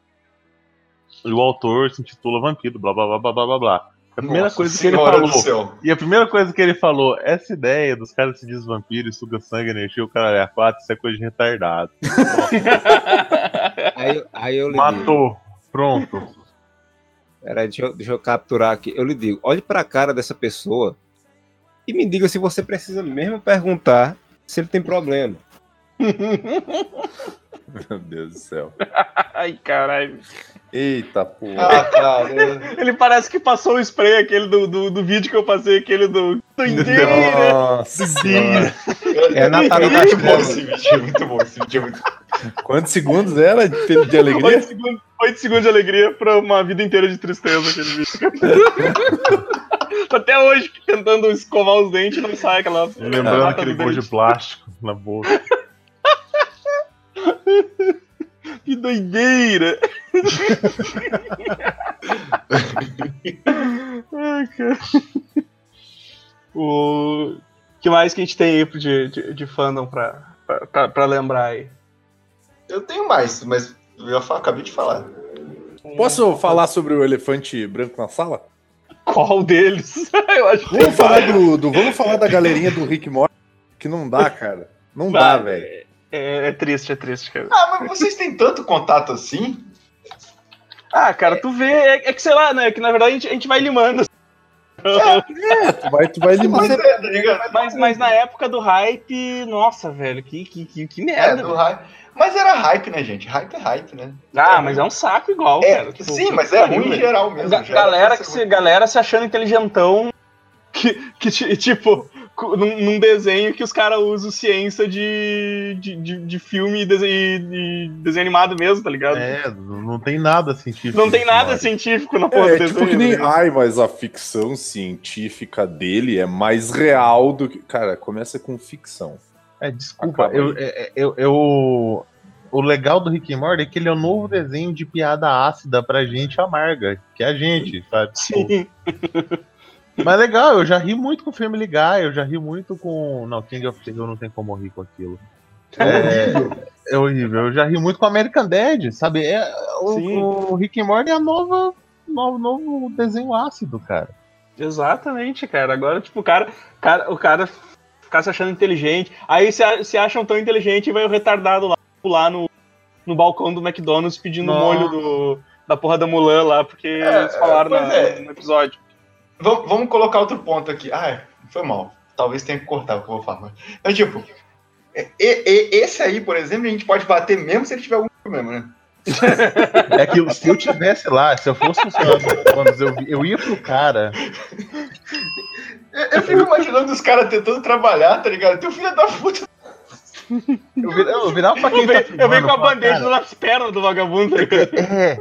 E 1.26 1.32
o 1.34 1.40
autor 1.42 1.90
se 1.92 2.02
intitula 2.02 2.40
Vampiro, 2.40 2.78
blá 2.80 2.94
blá 2.94 3.08
blá 3.08 3.20
blá 3.20 3.34
blá 3.34 3.46
blá 3.46 3.60
blá. 3.60 3.90
A 4.18 4.22
primeira 4.22 4.46
nossa 4.46 4.56
coisa 4.56 4.80
que 4.80 4.88
ele 4.88 4.98
falou. 4.98 5.22
do 5.22 5.38
céu. 5.38 5.74
E 5.84 5.92
a 5.92 5.96
primeira 5.96 6.26
coisa 6.26 6.52
que 6.52 6.60
ele 6.60 6.74
falou, 6.74 7.16
essa 7.22 7.54
ideia 7.54 7.96
dos 7.96 8.12
caras 8.12 8.40
se 8.40 8.48
diz 8.48 8.66
vampiro 8.66 9.08
e 9.08 9.14
suga 9.14 9.40
sangue, 9.40 9.70
energia, 9.70 10.04
o 10.04 10.10
cara 10.10 10.38
é 10.38 10.42
a 10.42 10.48
quatro, 10.48 10.82
isso 10.82 10.92
é 10.92 10.96
coisa 10.96 11.18
de 11.18 11.24
retardado. 11.24 11.92
Aí, 13.96 14.24
aí 14.34 14.56
eu 14.58 14.70
lhe 14.70 14.74
digo. 14.74 14.84
Matou. 14.84 15.38
Pronto. 15.72 16.22
Peraí, 17.44 17.68
deixa 17.68 17.84
eu, 17.84 17.94
deixa 17.94 18.12
eu 18.12 18.20
capturar 18.20 18.72
aqui. 18.72 18.92
Eu 18.96 19.04
lhe 19.04 19.14
digo, 19.14 19.40
olhe 19.44 19.62
pra 19.62 19.84
cara 19.84 20.14
dessa 20.14 20.34
pessoa 20.34 20.98
e 21.88 21.94
me 21.94 22.06
diga 22.06 22.28
se 22.28 22.40
você 22.40 22.64
precisa 22.64 23.04
mesmo 23.04 23.40
perguntar 23.40 24.18
se 24.48 24.60
ele 24.60 24.68
tem 24.68 24.82
problema. 24.82 25.36
Meu 27.68 28.00
Deus 28.00 28.34
do 28.34 28.40
céu. 28.40 28.74
Ai, 29.34 29.60
caralho. 29.64 30.20
Eita 30.72 31.26
porra. 31.26 31.68
Ah, 31.68 31.84
cara. 31.86 32.30
Ele 32.78 32.94
parece 32.94 33.30
que 33.30 33.40
passou 33.40 33.76
o 33.76 33.80
spray 33.80 34.18
aquele 34.18 34.48
do, 34.48 34.68
do, 34.68 34.92
do 34.92 35.04
vídeo 35.04 35.30
que 35.30 35.36
eu 35.36 35.44
passei, 35.44 35.78
aquele 35.78 36.08
do. 36.08 36.42
Doideira! 36.58 37.06
Nossa 37.54 38.06
senhora. 38.08 38.74
É 39.34 39.48
Natália 39.48 39.90
muito 39.90 40.18
bom 40.18 40.38
Castelo. 40.38 40.42
esse 40.42 40.62
vídeo, 40.62 40.90
é 40.92 40.98
muito 40.98 41.26
bom 41.26 41.38
esse 41.42 41.60
vídeo, 41.60 41.78
é 41.78 41.82
muito 41.82 42.02
Quantos 42.64 42.92
segundos 42.92 43.38
era 43.38 43.68
de, 43.70 44.06
de 44.06 44.18
alegria? 44.18 44.46
8 44.46 44.68
segundos, 44.68 45.02
oito 45.22 45.40
segundos 45.40 45.64
de 45.64 45.70
alegria 45.70 46.14
pra 46.14 46.38
uma 46.38 46.64
vida 46.64 46.84
inteira 46.84 47.08
de 47.08 47.18
tristeza 47.18 47.70
aquele 47.70 47.90
vídeo. 47.90 49.46
Tô 50.10 50.16
Até 50.16 50.38
hoje 50.38 50.72
tentando 50.86 51.30
escovar 51.32 51.76
os 51.76 51.92
dentes 51.92 52.22
não 52.22 52.36
sai 52.36 52.62
aquela. 52.62 52.90
Lembrando 52.98 53.46
aquele 53.46 53.74
do 53.74 53.84
gosto 53.84 54.02
de 54.02 54.10
plástico 54.10 54.70
na 54.82 54.94
boca. 54.94 55.42
Que 58.64 58.76
doideira! 58.78 59.78
Ai, 64.14 64.48
cara. 64.48 64.78
O 66.56 67.36
que 67.80 67.90
mais 67.90 68.14
que 68.14 68.22
a 68.22 68.26
gente 68.26 68.38
tem 68.38 68.58
aí 68.58 68.66
de, 68.66 69.10
de, 69.10 69.34
de 69.34 69.48
fandom 69.48 69.86
pra, 69.86 70.34
pra, 70.72 70.88
pra 70.88 71.06
lembrar 71.06 71.46
aí? 71.48 71.68
Eu 72.70 72.82
tenho 72.82 73.08
mais, 73.08 73.44
mas 73.44 73.76
eu 73.98 74.18
acabei 74.18 74.64
de 74.64 74.72
falar. 74.72 75.06
Posso 75.96 76.36
falar 76.38 76.68
sobre 76.68 76.94
o 76.94 77.04
elefante 77.04 77.66
branco 77.68 78.02
na 78.02 78.08
sala? 78.08 78.46
Qual 79.06 79.44
deles? 79.44 80.10
eu 80.14 80.48
acho 80.50 80.68
que 80.70 80.78
Vamos 80.78 80.96
falar 80.96 81.32
do, 81.32 81.58
do- 81.58 81.72
vamos 81.72 81.96
falar 81.96 82.18
da 82.18 82.28
galerinha 82.28 82.72
do 82.72 82.84
Rick 82.86 83.10
Morty, 83.10 83.34
que 83.80 83.88
não 83.88 84.10
dá, 84.10 84.30
cara. 84.30 84.70
Não 84.96 85.12
dá, 85.12 85.38
velho. 85.38 85.87
É, 86.12 86.48
é 86.48 86.52
triste, 86.52 86.92
é 86.92 86.96
triste, 86.96 87.32
cara. 87.32 87.48
Ah, 87.52 87.78
mas 87.80 87.90
vocês 87.90 88.16
têm 88.16 88.36
tanto 88.38 88.64
contato 88.64 89.12
assim? 89.12 89.64
Ah, 90.94 91.14
cara, 91.14 91.36
tu 91.42 91.52
vê, 91.52 91.72
é, 91.72 92.10
é 92.10 92.14
que 92.14 92.22
sei 92.22 92.34
lá, 92.34 92.54
né? 92.54 92.72
Que 92.72 92.80
na 92.80 92.92
verdade 92.92 93.12
a 93.12 93.14
gente, 93.14 93.28
a 93.28 93.32
gente 93.32 93.48
vai 93.48 93.60
limando. 93.60 94.06
Tu 94.82 95.90
vai, 95.92 96.08
tu 96.08 96.20
vai 96.20 96.36
limar. 96.36 96.62
Mas, 96.62 96.72
é, 96.72 97.38
tá? 97.38 97.50
Mas, 97.52 97.76
mas 97.76 97.98
na 97.98 98.10
época 98.12 98.48
do 98.48 98.60
hype, 98.60 99.46
nossa, 99.46 99.92
velho, 99.92 100.22
que, 100.24 100.46
que, 100.46 100.66
que, 100.66 100.88
que 100.88 101.02
É, 101.02 101.06
merda. 101.06 101.42
do 101.42 101.48
velho. 101.50 101.56
hype. 101.58 101.80
Mas 102.16 102.36
era 102.36 102.54
hype, 102.54 102.90
né, 102.90 103.04
gente? 103.04 103.28
Hype 103.28 103.54
é 103.56 103.60
hype, 103.60 103.96
né? 103.96 104.12
Ah, 104.36 104.62
mas 104.62 104.78
é 104.78 104.84
um 104.84 104.90
saco 104.90 105.32
igual, 105.32 105.62
É, 105.64 105.76
cara. 105.78 105.92
Tipo, 105.94 106.12
sim, 106.12 106.32
mas 106.32 106.52
é 106.54 106.66
ruim 106.66 106.90
em 106.90 106.94
geral 106.94 107.30
mesmo. 107.32 107.50
Ga- 107.50 107.62
galera, 107.62 108.18
que 108.18 108.24
se, 108.26 108.40
ruim. 108.40 108.48
galera 108.50 108.88
se 108.88 108.98
achando 108.98 109.26
inteligentão, 109.26 110.12
que, 110.72 110.94
que 111.20 111.30
ti- 111.30 111.56
tipo, 111.58 112.10
num, 112.40 112.82
num 112.84 113.00
desenho 113.00 113.54
que 113.54 113.64
os 113.64 113.74
caras 113.74 114.00
usam 114.00 114.30
ciência 114.30 114.88
de, 114.88 115.76
de, 115.80 115.96
de, 115.96 116.18
de 116.26 116.40
filme 116.40 116.82
e 116.82 116.86
desenho, 116.86 117.50
de 117.50 117.90
desenho 118.04 118.22
animado 118.22 118.56
mesmo, 118.60 118.84
tá 118.84 118.90
ligado? 118.90 119.18
É, 119.18 119.50
não 119.50 120.00
tem 120.00 120.20
nada 120.20 120.54
científico. 120.54 120.98
Não 120.98 121.10
tem 121.10 121.26
nada 121.26 121.50
lado. 121.52 121.60
científico 121.60 122.20
na 122.20 122.30
porra 122.30 122.52
É, 122.52 122.58
do 122.58 122.68
tipo 122.68 122.74
desenho. 122.80 122.90
que 122.90 122.96
nem. 122.96 123.10
ligado? 123.12 123.34
Ai, 123.36 123.50
mas 123.50 123.80
a 123.80 123.88
ficção 123.88 124.56
científica 124.56 125.66
dele 125.66 126.18
é 126.20 126.26
mais 126.26 126.72
real 126.72 127.34
do 127.34 127.50
que. 127.50 127.60
Cara, 127.60 127.98
começa 127.98 128.38
com 128.38 128.58
ficção. 128.58 129.18
É, 129.60 129.72
desculpa, 129.72 130.30
eu, 130.32 130.50
aí. 130.50 130.56
é- 130.60 130.92
eu, 130.96 131.14
eu- 131.18 132.06
O 132.52 132.62
legal 132.62 133.00
do 133.00 133.10
Rick 133.10 133.34
and 133.34 133.40
Morty 133.40 133.64
é 133.64 133.66
que 133.66 133.78
ele 133.80 133.90
é 133.90 133.92
o 133.92 133.96
novo 133.96 134.28
desenho 134.28 134.72
de 134.74 134.86
piada 134.86 135.48
ácida 135.48 135.82
pra 135.84 136.06
gente 136.06 136.40
amarga, 136.40 137.02
que 137.16 137.24
é 137.24 137.28
a 137.28 137.34
gente, 137.34 137.84
sabe? 137.90 138.12
Sim. 138.14 138.68
Mas 139.98 140.14
é 140.14 140.18
legal, 140.18 140.60
eu 140.60 140.66
já 140.66 140.78
ri 140.78 140.94
muito 140.96 141.24
com 141.24 141.32
o 141.32 141.34
Family 141.34 141.66
Guy, 141.68 142.04
eu 142.04 142.14
já 142.14 142.24
ri 142.24 142.38
muito 142.38 142.78
com. 142.78 143.26
Não, 143.28 143.42
King 143.42 143.66
of 143.68 143.80
eu 143.88 144.08
não 144.08 144.16
tenho 144.16 144.32
como 144.32 144.54
rir 144.56 144.70
com 144.70 144.82
aquilo. 144.82 145.20
É, 145.78 146.94
é 146.94 146.98
horrível. 146.98 147.48
Eu 147.48 147.52
já 147.52 147.66
ri 147.66 147.78
muito 147.80 148.00
com 148.00 148.06
American 148.06 148.48
Dad, 148.48 148.92
sabe? 148.92 149.26
É, 149.26 149.44
o, 149.82 150.52
o 150.52 150.56
Rick 150.56 150.80
and 150.80 150.86
Morty 150.86 151.10
é 151.12 151.14
a 151.14 151.20
nova. 151.20 151.74
Novo, 152.08 152.38
novo 152.38 152.90
desenho 152.96 153.34
ácido, 153.34 153.80
cara. 153.80 154.10
Exatamente, 154.58 155.46
cara. 155.48 155.74
Agora, 155.74 156.00
tipo, 156.02 156.20
o 156.20 156.24
cara, 156.24 156.48
cara, 156.80 157.12
o 157.12 157.18
cara 157.18 157.48
ficar 158.02 158.24
se 158.24 158.30
achando 158.30 158.52
inteligente. 158.52 159.12
Aí 159.28 159.52
se, 159.52 159.62
se 159.84 159.98
acham 159.98 160.24
tão 160.26 160.38
inteligente 160.38 160.90
e 160.90 160.94
vai 160.94 161.06
o 161.06 161.10
retardado 161.10 161.68
lá 161.68 161.76
pular 162.02 162.30
no, 162.32 162.50
no 163.06 163.16
balcão 163.16 163.54
do 163.54 163.60
McDonald's 163.62 164.18
pedindo 164.18 164.48
Nossa. 164.48 164.60
molho 164.80 164.90
do, 164.90 165.40
da 165.68 165.76
porra 165.76 165.98
da 165.98 166.08
Mulan 166.08 166.44
lá, 166.44 166.64
porque 166.64 166.88
É, 166.88 167.22
eles 167.22 167.36
falaram 167.36 167.70
na- 167.72 167.94
é. 167.94 168.20
no 168.22 168.32
episódio. 168.32 168.80
Vamos, 169.40 169.70
vamos 169.70 169.90
colocar 169.90 170.20
outro 170.20 170.40
ponto 170.40 170.72
aqui. 170.72 170.92
Ah, 170.92 171.22
foi 171.52 171.64
mal. 171.64 171.94
Talvez 172.16 172.44
tenha 172.44 172.60
que 172.60 172.66
cortar 172.66 172.96
o 172.96 173.02
que 173.04 173.10
eu 173.10 173.16
vou 173.16 173.24
falar. 173.24 173.52
Mas, 173.84 173.96
tipo, 173.96 174.24
e- 174.96 175.08
e- 175.20 175.70
esse 175.76 176.02
aí, 176.02 176.20
por 176.20 176.36
exemplo, 176.36 176.66
a 176.68 176.70
gente 176.70 176.86
pode 176.86 177.06
bater 177.06 177.38
mesmo 177.38 177.66
se 177.66 177.74
ele 177.74 177.82
tiver 177.84 177.96
algum 177.98 178.08
problema, 178.24 178.52
né? 178.52 178.64
É 179.98 180.06
que 180.06 180.34
se 180.34 180.50
eu 180.50 180.58
tivesse 180.58 181.08
lá, 181.10 181.38
se 181.38 181.48
eu 181.48 181.56
fosse 181.56 181.80
funcionário 181.82 182.20
do 182.76 182.84
eu, 182.84 182.96
eu 183.08 183.26
ia 183.26 183.38
pro 183.38 183.56
cara. 183.58 184.12
Eu, 185.94 186.04
eu 186.12 186.22
fico 186.24 186.42
imaginando 186.42 186.92
os 186.92 187.00
caras 187.02 187.30
tentando 187.30 187.62
trabalhar, 187.62 188.22
tá 188.22 188.30
ligado? 188.30 188.60
Tem 188.60 188.68
um 188.70 188.72
filho 188.72 188.94
da 188.96 189.08
puta. 189.08 189.48
Eu, 190.30 190.92
vir- 190.92 191.08
eu 191.08 191.32
virava 191.34 191.56
pra 191.62 191.72
quem 191.72 191.84
Eu 191.84 191.88
tá 191.88 191.94
venho, 192.02 192.22
eu 192.22 192.30
venho 192.30 192.44
com 192.44 192.50
a 192.52 192.54
filmando, 192.56 192.76
bandeja 192.76 193.10
nas 193.10 193.34
pernas 193.34 193.72
do 193.72 193.82
vagabundo. 193.82 194.36
tá 194.36 194.42
ligado? 194.42 194.76
É. 194.78 195.20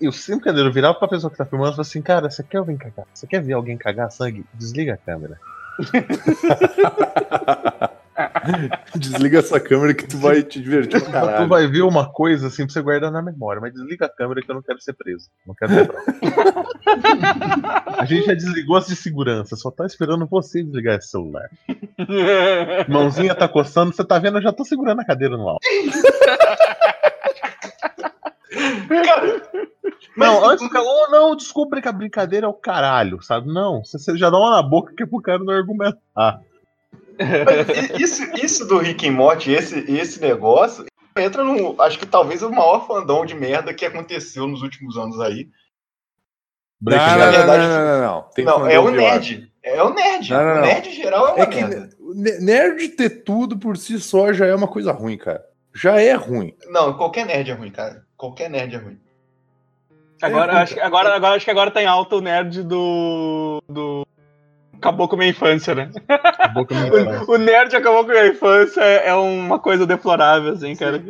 Eu- 0.00 0.12
sempre, 0.12 0.44
quando 0.44 0.58
eu 0.60 0.70
virava 0.72 0.94
pra 0.98 1.08
pessoa 1.08 1.30
que 1.30 1.36
tá 1.38 1.44
filmando, 1.46 1.70
eu 1.70 1.74
falava 1.74 1.88
assim, 1.88 2.02
cara, 2.02 2.28
você 2.30 2.42
quer 2.42 2.58
alguém 2.58 2.76
cagar? 2.76 3.06
Você 3.14 3.26
quer 3.26 3.42
ver 3.42 3.52
alguém 3.54 3.76
cagar 3.78 4.10
sangue? 4.10 4.44
Desliga 4.54 4.94
a 4.94 4.98
câmera. 4.98 5.38
Desliga 8.94 9.38
essa 9.40 9.58
câmera 9.58 9.92
que 9.94 10.06
tu 10.06 10.18
vai 10.18 10.40
te 10.42 10.60
divertir 10.62 11.00
pra 11.00 11.00
Tu 11.00 11.10
caralho. 11.12 11.48
vai 11.48 11.66
ver 11.66 11.82
uma 11.82 12.08
coisa 12.08 12.46
assim 12.46 12.64
pra 12.64 12.72
você 12.72 12.80
guardar 12.82 13.10
na 13.10 13.20
memória, 13.22 13.60
mas 13.60 13.72
desliga 13.72 14.06
a 14.06 14.08
câmera 14.08 14.40
que 14.40 14.48
eu 14.50 14.54
não 14.54 14.62
quero 14.62 14.80
ser 14.80 14.92
preso. 14.92 15.28
Não 15.46 15.54
quero 15.54 15.74
ter 15.74 15.86
prova. 15.86 16.04
A 17.98 18.04
gente 18.04 18.26
já 18.26 18.34
desligou 18.34 18.76
as 18.76 18.86
de 18.86 18.94
segurança, 18.94 19.56
só 19.56 19.70
tá 19.70 19.84
esperando 19.86 20.26
você 20.26 20.62
desligar 20.62 20.98
esse 20.98 21.08
celular. 21.08 21.48
Mãozinha 22.88 23.34
tá 23.34 23.48
coçando, 23.48 23.92
você 23.92 24.04
tá 24.04 24.18
vendo? 24.18 24.38
Eu 24.38 24.42
já 24.42 24.52
tô 24.52 24.64
segurando 24.64 25.00
a 25.00 25.04
cadeira 25.04 25.36
no 25.36 25.48
alto. 25.48 25.66
Cara, 29.04 29.42
mas 30.16 30.28
Não, 30.28 30.44
antes 30.48 30.64
o 30.64 30.70
cara, 30.70 30.84
oh, 30.86 31.10
não, 31.10 31.36
descobre 31.36 31.80
que 31.82 31.88
a 31.88 31.92
brincadeira 31.92 32.46
é 32.46 32.48
o 32.48 32.54
caralho, 32.54 33.20
sabe? 33.22 33.52
Não, 33.52 33.82
você, 33.84 34.16
já 34.16 34.30
dá 34.30 34.36
uma 34.38 34.50
na 34.50 34.62
boca 34.62 34.94
que 34.96 35.02
é 35.02 35.06
pro 35.06 35.20
cara 35.20 35.38
não 35.38 35.52
argumentar. 35.52 36.40
Isso, 37.98 38.22
isso 38.42 38.66
do 38.66 38.78
Rick 38.78 39.08
and 39.08 39.12
Morty, 39.12 39.52
esse, 39.52 39.78
esse 39.90 40.20
negócio, 40.20 40.84
entra 41.16 41.44
no. 41.44 41.80
Acho 41.80 41.98
que 41.98 42.06
talvez 42.06 42.42
o 42.42 42.50
maior 42.50 42.86
fandom 42.86 43.24
de 43.24 43.34
merda 43.34 43.72
que 43.74 43.84
aconteceu 43.84 44.46
nos 44.46 44.62
últimos 44.62 44.96
anos 44.96 45.20
aí. 45.20 45.48
Não, 46.80 46.96
não, 46.96 47.30
verdade- 47.30 47.62
não, 47.62 47.68
não, 47.68 47.84
não, 47.86 48.00
não. 48.02 48.22
Tem 48.34 48.44
não, 48.44 48.66
é 48.66 48.78
o 48.78 48.84
pior. 48.84 48.96
nerd. 48.96 49.50
É 49.62 49.82
o 49.82 49.94
nerd. 49.94 50.30
Não, 50.30 50.44
não, 50.44 50.56
O 50.56 50.60
nerd 50.60 50.90
geral 50.92 51.28
é 51.28 51.32
uma 51.32 51.42
É 51.42 51.46
que 51.46 51.56
merda. 51.64 51.88
ne- 52.14 52.38
nerd 52.40 52.88
ter 52.90 53.10
tudo 53.24 53.56
por 53.58 53.76
si 53.78 53.98
só 53.98 54.32
já 54.32 54.44
é 54.46 54.54
uma 54.54 54.68
coisa 54.68 54.92
ruim, 54.92 55.16
cara. 55.16 55.42
Já 55.74 56.00
é 56.00 56.12
ruim. 56.12 56.54
Não, 56.68 56.92
qualquer 56.94 57.24
nerd 57.26 57.50
é 57.50 57.54
ruim, 57.54 57.70
cara. 57.70 58.04
Qualquer 58.16 58.48
nerd 58.50 58.74
é 58.74 58.78
ruim. 58.78 58.98
Agora, 60.22 60.52
É, 60.52 60.56
acho, 60.62 60.74
que- 60.74 60.80
agora, 60.80 61.14
agora 61.14 61.36
acho 61.36 61.44
que 61.44 61.50
agora 61.50 61.70
tá 61.70 61.82
em 61.82 61.86
alta 61.86 62.16
o 62.16 62.20
nerd 62.20 62.62
do. 62.62 63.62
do. 63.68 64.06
Acabou 64.76 65.08
com 65.08 65.14
a 65.16 65.18
minha 65.18 65.30
infância, 65.30 65.74
né? 65.74 65.90
Acabou 66.08 66.66
com 66.66 66.74
a 66.74 66.76
minha 66.78 66.88
infância. 67.00 67.34
O 67.34 67.38
nerd 67.38 67.76
acabou 67.76 68.04
com 68.04 68.10
a 68.10 68.14
minha 68.14 68.26
infância 68.28 68.80
é 68.82 69.08
é 69.08 69.14
uma 69.14 69.58
coisa 69.58 69.86
deplorável, 69.86 70.52
assim, 70.52 70.74
cara. 70.76 71.02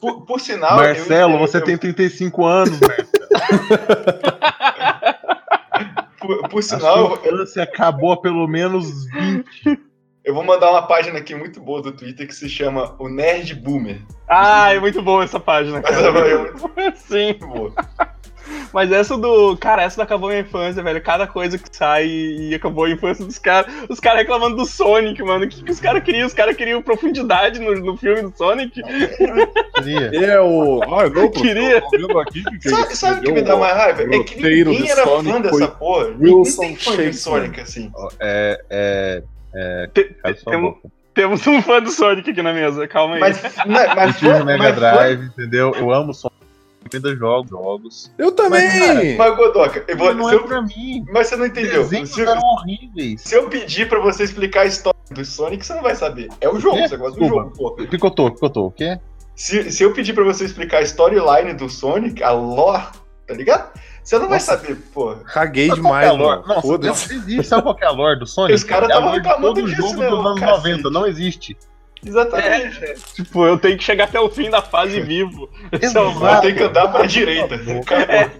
Por, 0.00 0.22
por 0.26 0.40
sinal. 0.40 0.76
Marcelo, 0.76 1.34
eu- 1.34 1.38
você 1.38 1.58
eu- 1.58 1.64
tem 1.64 1.76
35 1.78 2.44
anos, 2.44 2.78
Marcelo. 2.80 3.08
Por, 6.20 6.48
por 6.48 6.58
A 6.60 6.62
sinal, 6.62 7.06
sua 7.16 7.26
infância 7.28 7.62
acabou 7.62 8.12
há 8.12 8.16
pelo 8.20 8.46
menos 8.48 9.04
20. 9.10 9.78
Eu 10.24 10.32
vou 10.32 10.42
mandar 10.42 10.70
uma 10.70 10.86
página 10.86 11.18
aqui 11.18 11.34
muito 11.34 11.60
boa 11.60 11.82
do 11.82 11.92
Twitter 11.92 12.26
que 12.26 12.34
se 12.34 12.48
chama 12.48 12.94
O 12.98 13.08
Nerd 13.08 13.54
Boomer. 13.54 14.00
Ah, 14.26 14.72
é 14.72 14.80
muito 14.80 15.02
boa 15.02 15.22
essa 15.22 15.38
página, 15.38 15.80
Mas 15.82 15.94
cara. 15.94 16.06
ela 16.06 16.18
é 16.26 16.52
muito 16.52 16.98
Sim. 16.98 17.34
boa. 17.34 17.72
Mas 18.72 18.90
essa 18.90 19.16
do. 19.16 19.56
Cara, 19.56 19.82
essa 19.82 20.02
acabou 20.02 20.28
minha 20.28 20.40
infância, 20.40 20.82
velho. 20.82 21.00
Cada 21.00 21.26
coisa 21.26 21.56
que 21.56 21.74
sai 21.74 22.06
e 22.06 22.54
acabou 22.54 22.84
a 22.84 22.90
infância 22.90 23.24
dos 23.24 23.38
caras. 23.38 23.72
Os 23.88 24.00
caras 24.00 24.20
reclamando 24.20 24.56
do 24.56 24.66
Sonic, 24.66 25.22
mano. 25.22 25.44
O 25.44 25.48
que, 25.48 25.62
que 25.62 25.70
os 25.70 25.80
caras 25.80 26.02
queriam? 26.02 26.26
Os 26.26 26.34
caras 26.34 26.56
queriam 26.56 26.82
profundidade 26.82 27.58
no, 27.60 27.74
no 27.74 27.96
filme 27.96 28.22
do 28.22 28.36
Sonic. 28.36 28.82
Queria. 28.82 30.10
É 30.26 30.40
o. 30.40 30.82
Ah, 30.82 31.08
não, 31.08 31.30
Queria. 31.30 31.80
Tô 31.80 31.90
vendo 31.90 32.18
aqui 32.18 32.42
que 32.60 32.68
Sabe, 32.68 32.96
sabe 32.96 33.20
o 33.20 33.22
que 33.22 33.32
me 33.32 33.42
dá 33.42 33.56
mais 33.56 33.76
raiva? 33.76 34.02
É 34.02 34.22
que 34.24 34.36
ninguém 34.42 34.90
era 34.90 35.04
Sonic 35.04 35.32
fã 35.32 35.40
dessa 35.40 35.68
porra. 35.68 36.06
Wilson 36.20 36.62
ninguém 36.62 36.76
tem 36.76 37.06
fã. 37.06 37.12
Sonic 37.12 37.60
assim. 37.60 37.92
É. 38.20 38.64
É. 38.70 39.22
É. 39.54 39.86
Te- 39.92 40.16
temos, 40.44 40.74
boca. 40.74 40.88
temos 41.14 41.46
um 41.46 41.62
fã 41.62 41.80
do 41.80 41.90
Sonic 41.90 42.30
aqui 42.30 42.42
na 42.42 42.52
mesa, 42.52 42.86
calma 42.88 43.14
aí. 43.14 43.20
Mas, 43.20 43.40
mas, 43.66 43.88
Eu 43.88 43.94
mas, 43.96 44.18
tive 44.18 44.30
fã- 44.32 44.42
o 44.42 44.44
Mega 44.46 44.58
mas 44.64 44.74
Drive, 44.76 45.24
entendeu? 45.26 45.72
Eu 45.74 45.92
amo 45.92 46.12
Sonic. 46.14 46.34
Eu 46.92 46.98
ainda 46.98 47.16
jogo 47.16 47.48
jogos. 47.48 48.12
Eu 48.18 48.30
também! 48.32 49.16
Mas, 49.16 49.36
Godoka, 49.36 49.82
eu 49.88 49.96
vou, 49.96 50.14
não 50.14 50.28
se 50.28 50.34
é 50.34 50.36
eu- 50.36 50.44
pra 50.44 50.60
mim. 50.60 51.04
mas 51.12 51.28
você 51.28 51.36
não 51.36 51.44
Os 51.44 51.50
entendeu. 51.50 51.82
desenhos 51.82 52.10
Se, 52.10 52.20
eram 52.20 52.40
horríveis. 52.42 53.22
se 53.22 53.34
eu 53.34 53.48
pedir 53.48 53.88
pra 53.88 54.00
você 54.00 54.22
explicar 54.24 54.60
a 54.62 54.66
história 54.66 54.98
do 55.10 55.24
Sonic, 55.24 55.64
você 55.64 55.72
não 55.74 55.82
vai 55.82 55.94
saber. 55.94 56.28
É 56.42 56.48
o 56.48 56.60
jogo, 56.60 56.76
você 56.76 56.96
gosta 56.96 57.18
do 57.18 57.22
Desculpa. 57.24 57.56
jogo, 57.56 57.76
pô. 57.76 57.86
Picotou, 57.86 58.30
picotou, 58.30 58.66
o 58.66 58.70
quê? 58.70 58.98
Se, 59.34 59.72
se 59.72 59.82
eu 59.82 59.92
pedir 59.94 60.12
pra 60.12 60.24
você 60.24 60.44
explicar 60.44 60.78
a 60.78 60.82
storyline 60.82 61.54
do 61.54 61.68
Sonic, 61.70 62.22
a 62.22 62.30
lore, 62.32 62.84
tá 63.26 63.34
ligado? 63.34 63.72
Você 64.04 64.18
não 64.18 64.28
vai 64.28 64.38
Nossa. 64.38 64.58
saber, 64.58 64.76
pô. 64.92 65.14
Caguei 65.32 65.70
é 65.70 65.74
demais, 65.74 66.16
mano. 66.16 66.44
Não, 66.46 66.60
Foda-se. 66.60 67.08
não 67.14 67.20
existe. 67.22 67.44
Sabe 67.44 67.62
qual 67.62 67.74
que 67.74 67.84
é 67.84 67.86
a 67.86 67.90
lore 67.90 68.18
do 68.18 68.26
Sonic? 68.26 68.54
Os 68.54 68.62
caras 68.62 68.90
É 68.90 68.92
a 68.92 68.96
tavam 68.96 69.08
lore 69.10 69.22
de 69.22 69.26
reclamando 69.28 69.54
todo 69.54 69.66
disso, 69.70 69.80
jogo 69.88 70.00
né, 70.02 70.10
dos 70.10 70.18
anos 70.26 70.40
cacete. 70.40 70.58
90, 70.82 70.90
não 70.90 71.06
existe. 71.06 71.56
Exatamente. 72.06 72.94
Tipo, 73.14 73.46
eu 73.46 73.58
tenho 73.58 73.78
que 73.78 73.82
chegar 73.84 74.04
até 74.04 74.20
o 74.20 74.28
fim 74.28 74.50
da 74.50 74.60
fase 74.60 75.00
vivo. 75.00 75.48
Esse 75.72 75.96
é 75.96 76.00
o 76.02 76.10
Vai 76.12 76.38
ter 76.42 76.54
que 76.54 76.62
andar 76.62 76.88
pra 76.88 77.06
direita. 77.06 77.54
Acabou. 77.54 78.30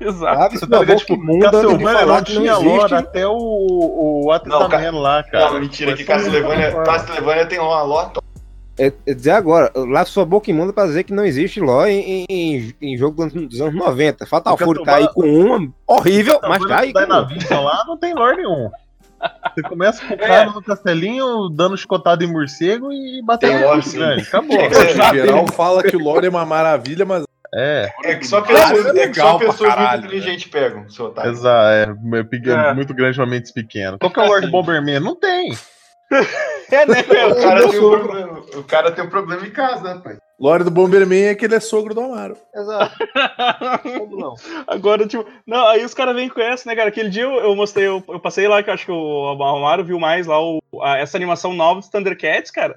Exato. 0.00 0.66
Da 0.66 0.78
Tá 0.78 0.82
ligado? 0.82 0.86
boca 0.86 0.96
Tipo, 0.96 1.14
imunda 1.14 1.50
de 1.50 1.52
Castlevania 1.52 2.06
não 2.06 2.24
tinha 2.24 2.52
existe. 2.52 2.66
lore 2.68 2.94
até 2.94 3.26
o, 3.28 3.36
o 4.26 4.32
Atentamento 4.32 4.98
lá, 4.98 5.22
cara. 5.22 5.50
Não, 5.52 5.60
mentira, 5.60 5.94
que 5.94 6.02
Castlevania, 6.04 7.46
tem 7.48 7.60
uma 7.60 7.80
lore 7.82 8.10
top. 8.12 8.25
É, 8.78 8.92
é 9.06 9.14
dizer 9.14 9.30
agora, 9.30 9.72
lá 9.74 10.04
sua 10.04 10.24
boca 10.26 10.50
imunda 10.50 10.72
pra 10.72 10.86
dizer 10.86 11.04
que 11.04 11.12
não 11.12 11.24
existe 11.24 11.60
lore 11.60 11.90
em, 11.90 12.26
em, 12.28 12.74
em 12.82 12.96
jogo 12.98 13.24
dos 13.24 13.34
anos, 13.34 13.48
dos 13.48 13.60
anos 13.60 13.74
90. 13.74 14.26
Fatal 14.26 14.54
O 14.54 14.58
Fury 14.58 14.84
tá 14.84 14.96
aí 14.96 15.08
com 15.14 15.22
uma 15.22 15.68
horrível, 15.86 16.38
mas 16.42 16.62
tá 16.66 16.80
aí 16.80 16.92
com 16.92 16.98
uma. 16.98 17.24
Dynavision 17.24 17.64
lá 17.64 17.84
não 17.86 17.96
tem 17.96 18.14
lore 18.14 18.36
nenhum. 18.36 18.70
Você 19.54 19.62
começa 19.62 20.04
com 20.06 20.12
o 20.12 20.18
cara 20.18 20.50
no 20.50 20.62
castelinho, 20.62 21.48
dando 21.48 21.76
chicotada 21.76 22.22
em 22.22 22.26
morcego 22.30 22.92
e 22.92 23.22
batendo 23.24 23.54
Tem 23.58 23.64
lore, 23.64 23.82
sim. 23.82 23.96
grande. 23.98 24.22
Acabou. 24.22 24.56
É 24.60 25.14
geral 25.14 25.46
fala 25.48 25.82
que 25.82 25.96
o 25.96 25.98
lore 25.98 26.26
é 26.26 26.28
uma 26.30 26.44
maravilha, 26.44 27.06
mas 27.06 27.24
É, 27.54 27.90
É 28.04 28.14
que 28.16 28.26
só 28.26 28.42
pessoas, 28.42 28.94
é 28.94 29.04
é 29.04 29.08
que 29.08 29.14
só 29.14 29.24
legal 29.24 29.38
pessoas 29.38 29.60
muito 29.60 29.74
caralho, 29.74 30.04
inteligentes 30.04 30.46
pegam, 30.50 30.90
seu 30.90 31.06
otário. 31.06 31.30
exato. 31.30 31.66
É, 31.70 31.82
é 31.84 32.70
É. 32.70 32.74
muito 32.74 32.92
grande 32.92 33.16
pra 33.16 33.24
mentes 33.24 33.50
pequenas. 33.52 33.96
Qual 33.98 34.12
que 34.12 34.20
é 34.20 34.22
o 34.22 34.26
Lord 34.26 34.46
Bomberman? 34.48 35.00
Não 35.00 35.16
tem. 35.16 35.56
É, 36.70 36.86
né, 36.86 37.04
meu? 37.08 37.30
O 37.30 37.34
cara, 37.42 37.68
tem 37.68 37.78
um 37.80 37.90
problema, 37.90 38.38
o 38.56 38.62
cara 38.64 38.90
tem 38.92 39.04
um 39.04 39.08
problema 39.10 39.46
em 39.46 39.50
casa, 39.50 39.94
rapaz. 39.94 40.18
lore 40.38 40.64
do 40.64 40.70
Bomberman 40.70 41.26
é 41.26 41.34
que 41.34 41.44
ele 41.44 41.54
é 41.54 41.60
sogro 41.60 41.94
do 41.94 42.00
Amaro. 42.00 42.36
Exato. 42.54 42.94
Como 43.98 44.16
não? 44.20 44.34
Agora, 44.66 45.06
tipo, 45.06 45.24
não, 45.46 45.66
aí 45.68 45.84
os 45.84 45.94
caras 45.94 46.14
vêm 46.14 46.28
com 46.28 46.40
essa, 46.40 46.68
né, 46.68 46.74
cara? 46.76 46.88
Aquele 46.88 47.08
dia 47.08 47.22
eu, 47.24 47.34
eu 47.36 47.54
mostrei, 47.56 47.86
eu, 47.86 48.02
eu 48.08 48.18
passei 48.20 48.48
lá, 48.48 48.62
que 48.62 48.70
eu 48.70 48.74
acho 48.74 48.84
que 48.86 48.92
o 48.92 49.28
Amaro 49.42 49.84
viu 49.84 49.98
mais 49.98 50.26
lá 50.26 50.40
o, 50.42 50.58
a- 50.82 50.98
essa 50.98 51.16
animação 51.16 51.52
nova 51.54 51.80
dos 51.80 51.88
Thundercats, 51.88 52.50
cara. 52.50 52.76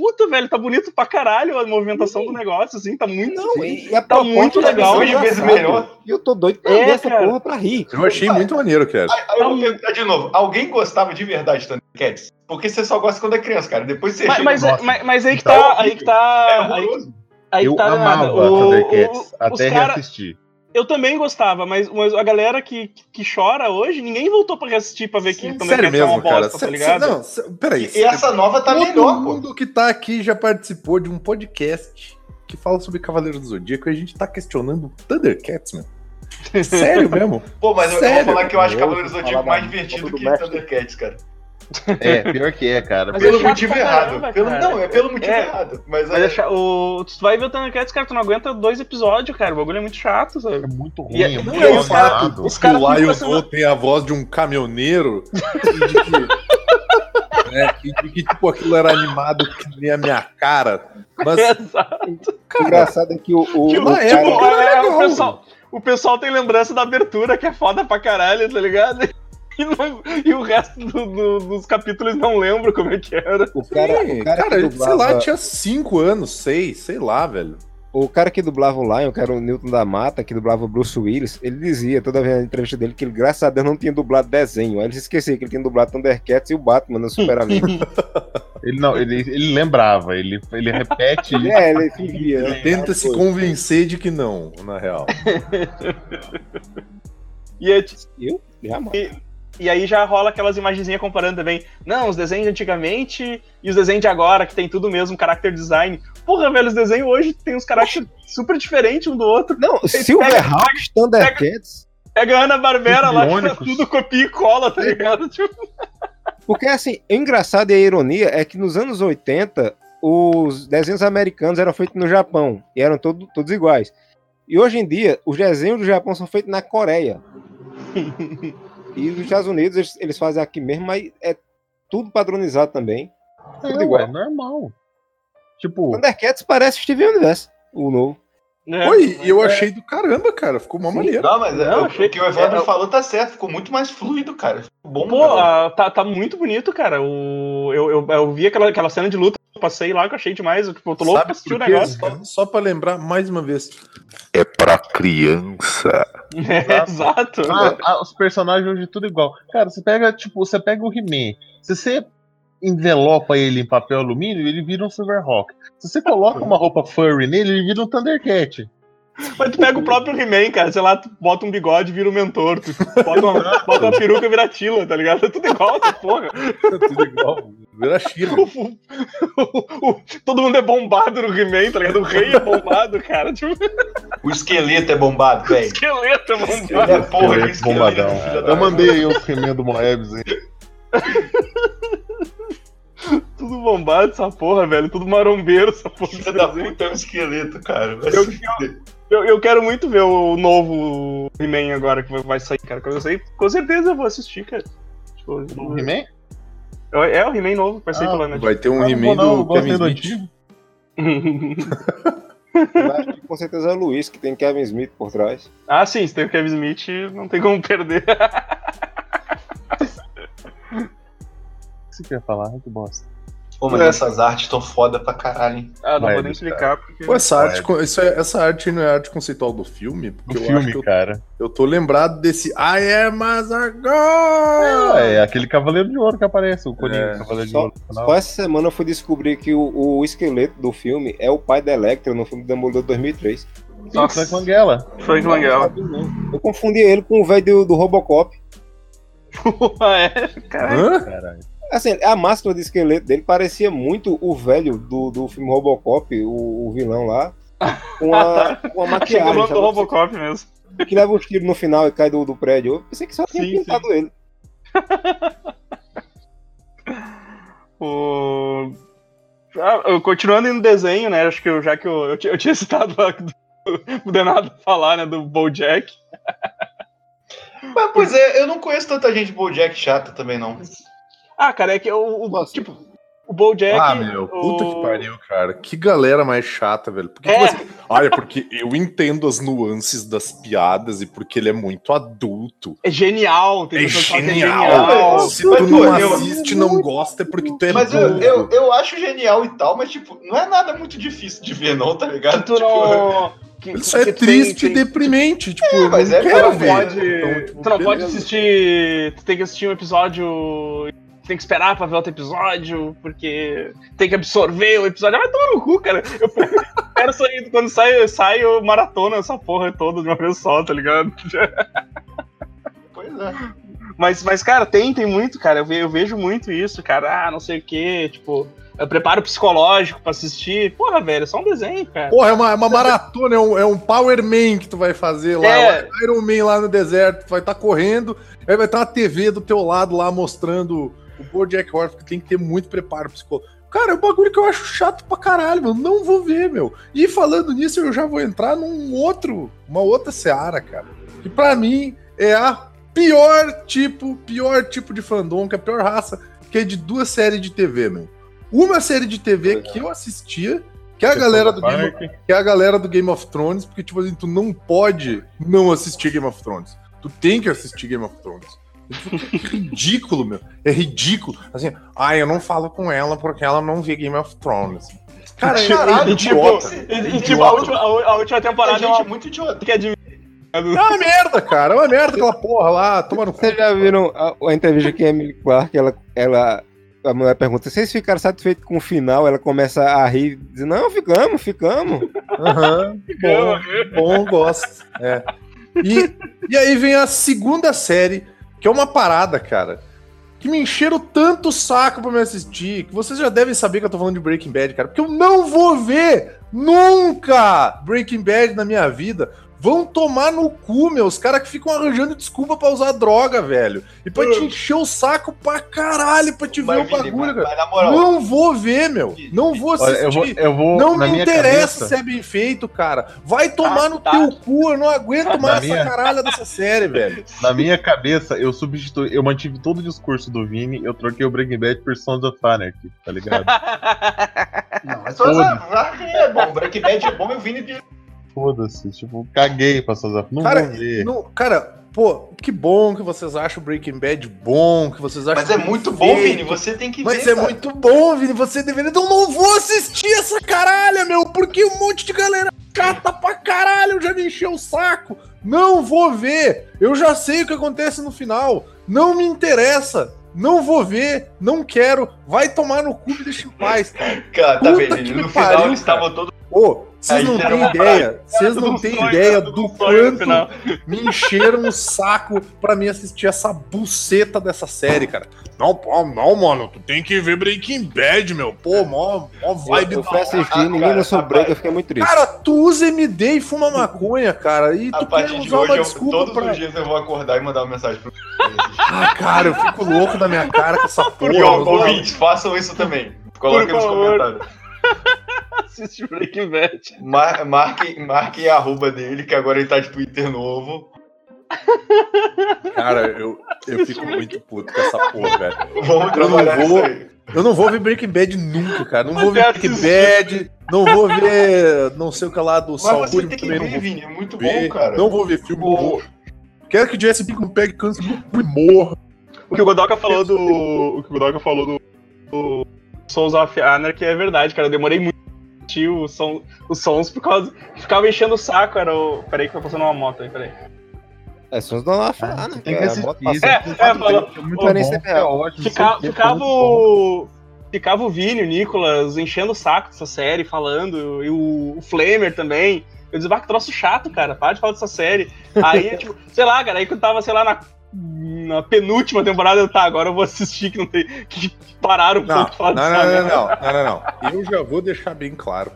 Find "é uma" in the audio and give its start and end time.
26.00-26.12, 332.30-332.50, 332.50-332.68, 380.52-380.98, 381.74-381.88, 398.68-398.86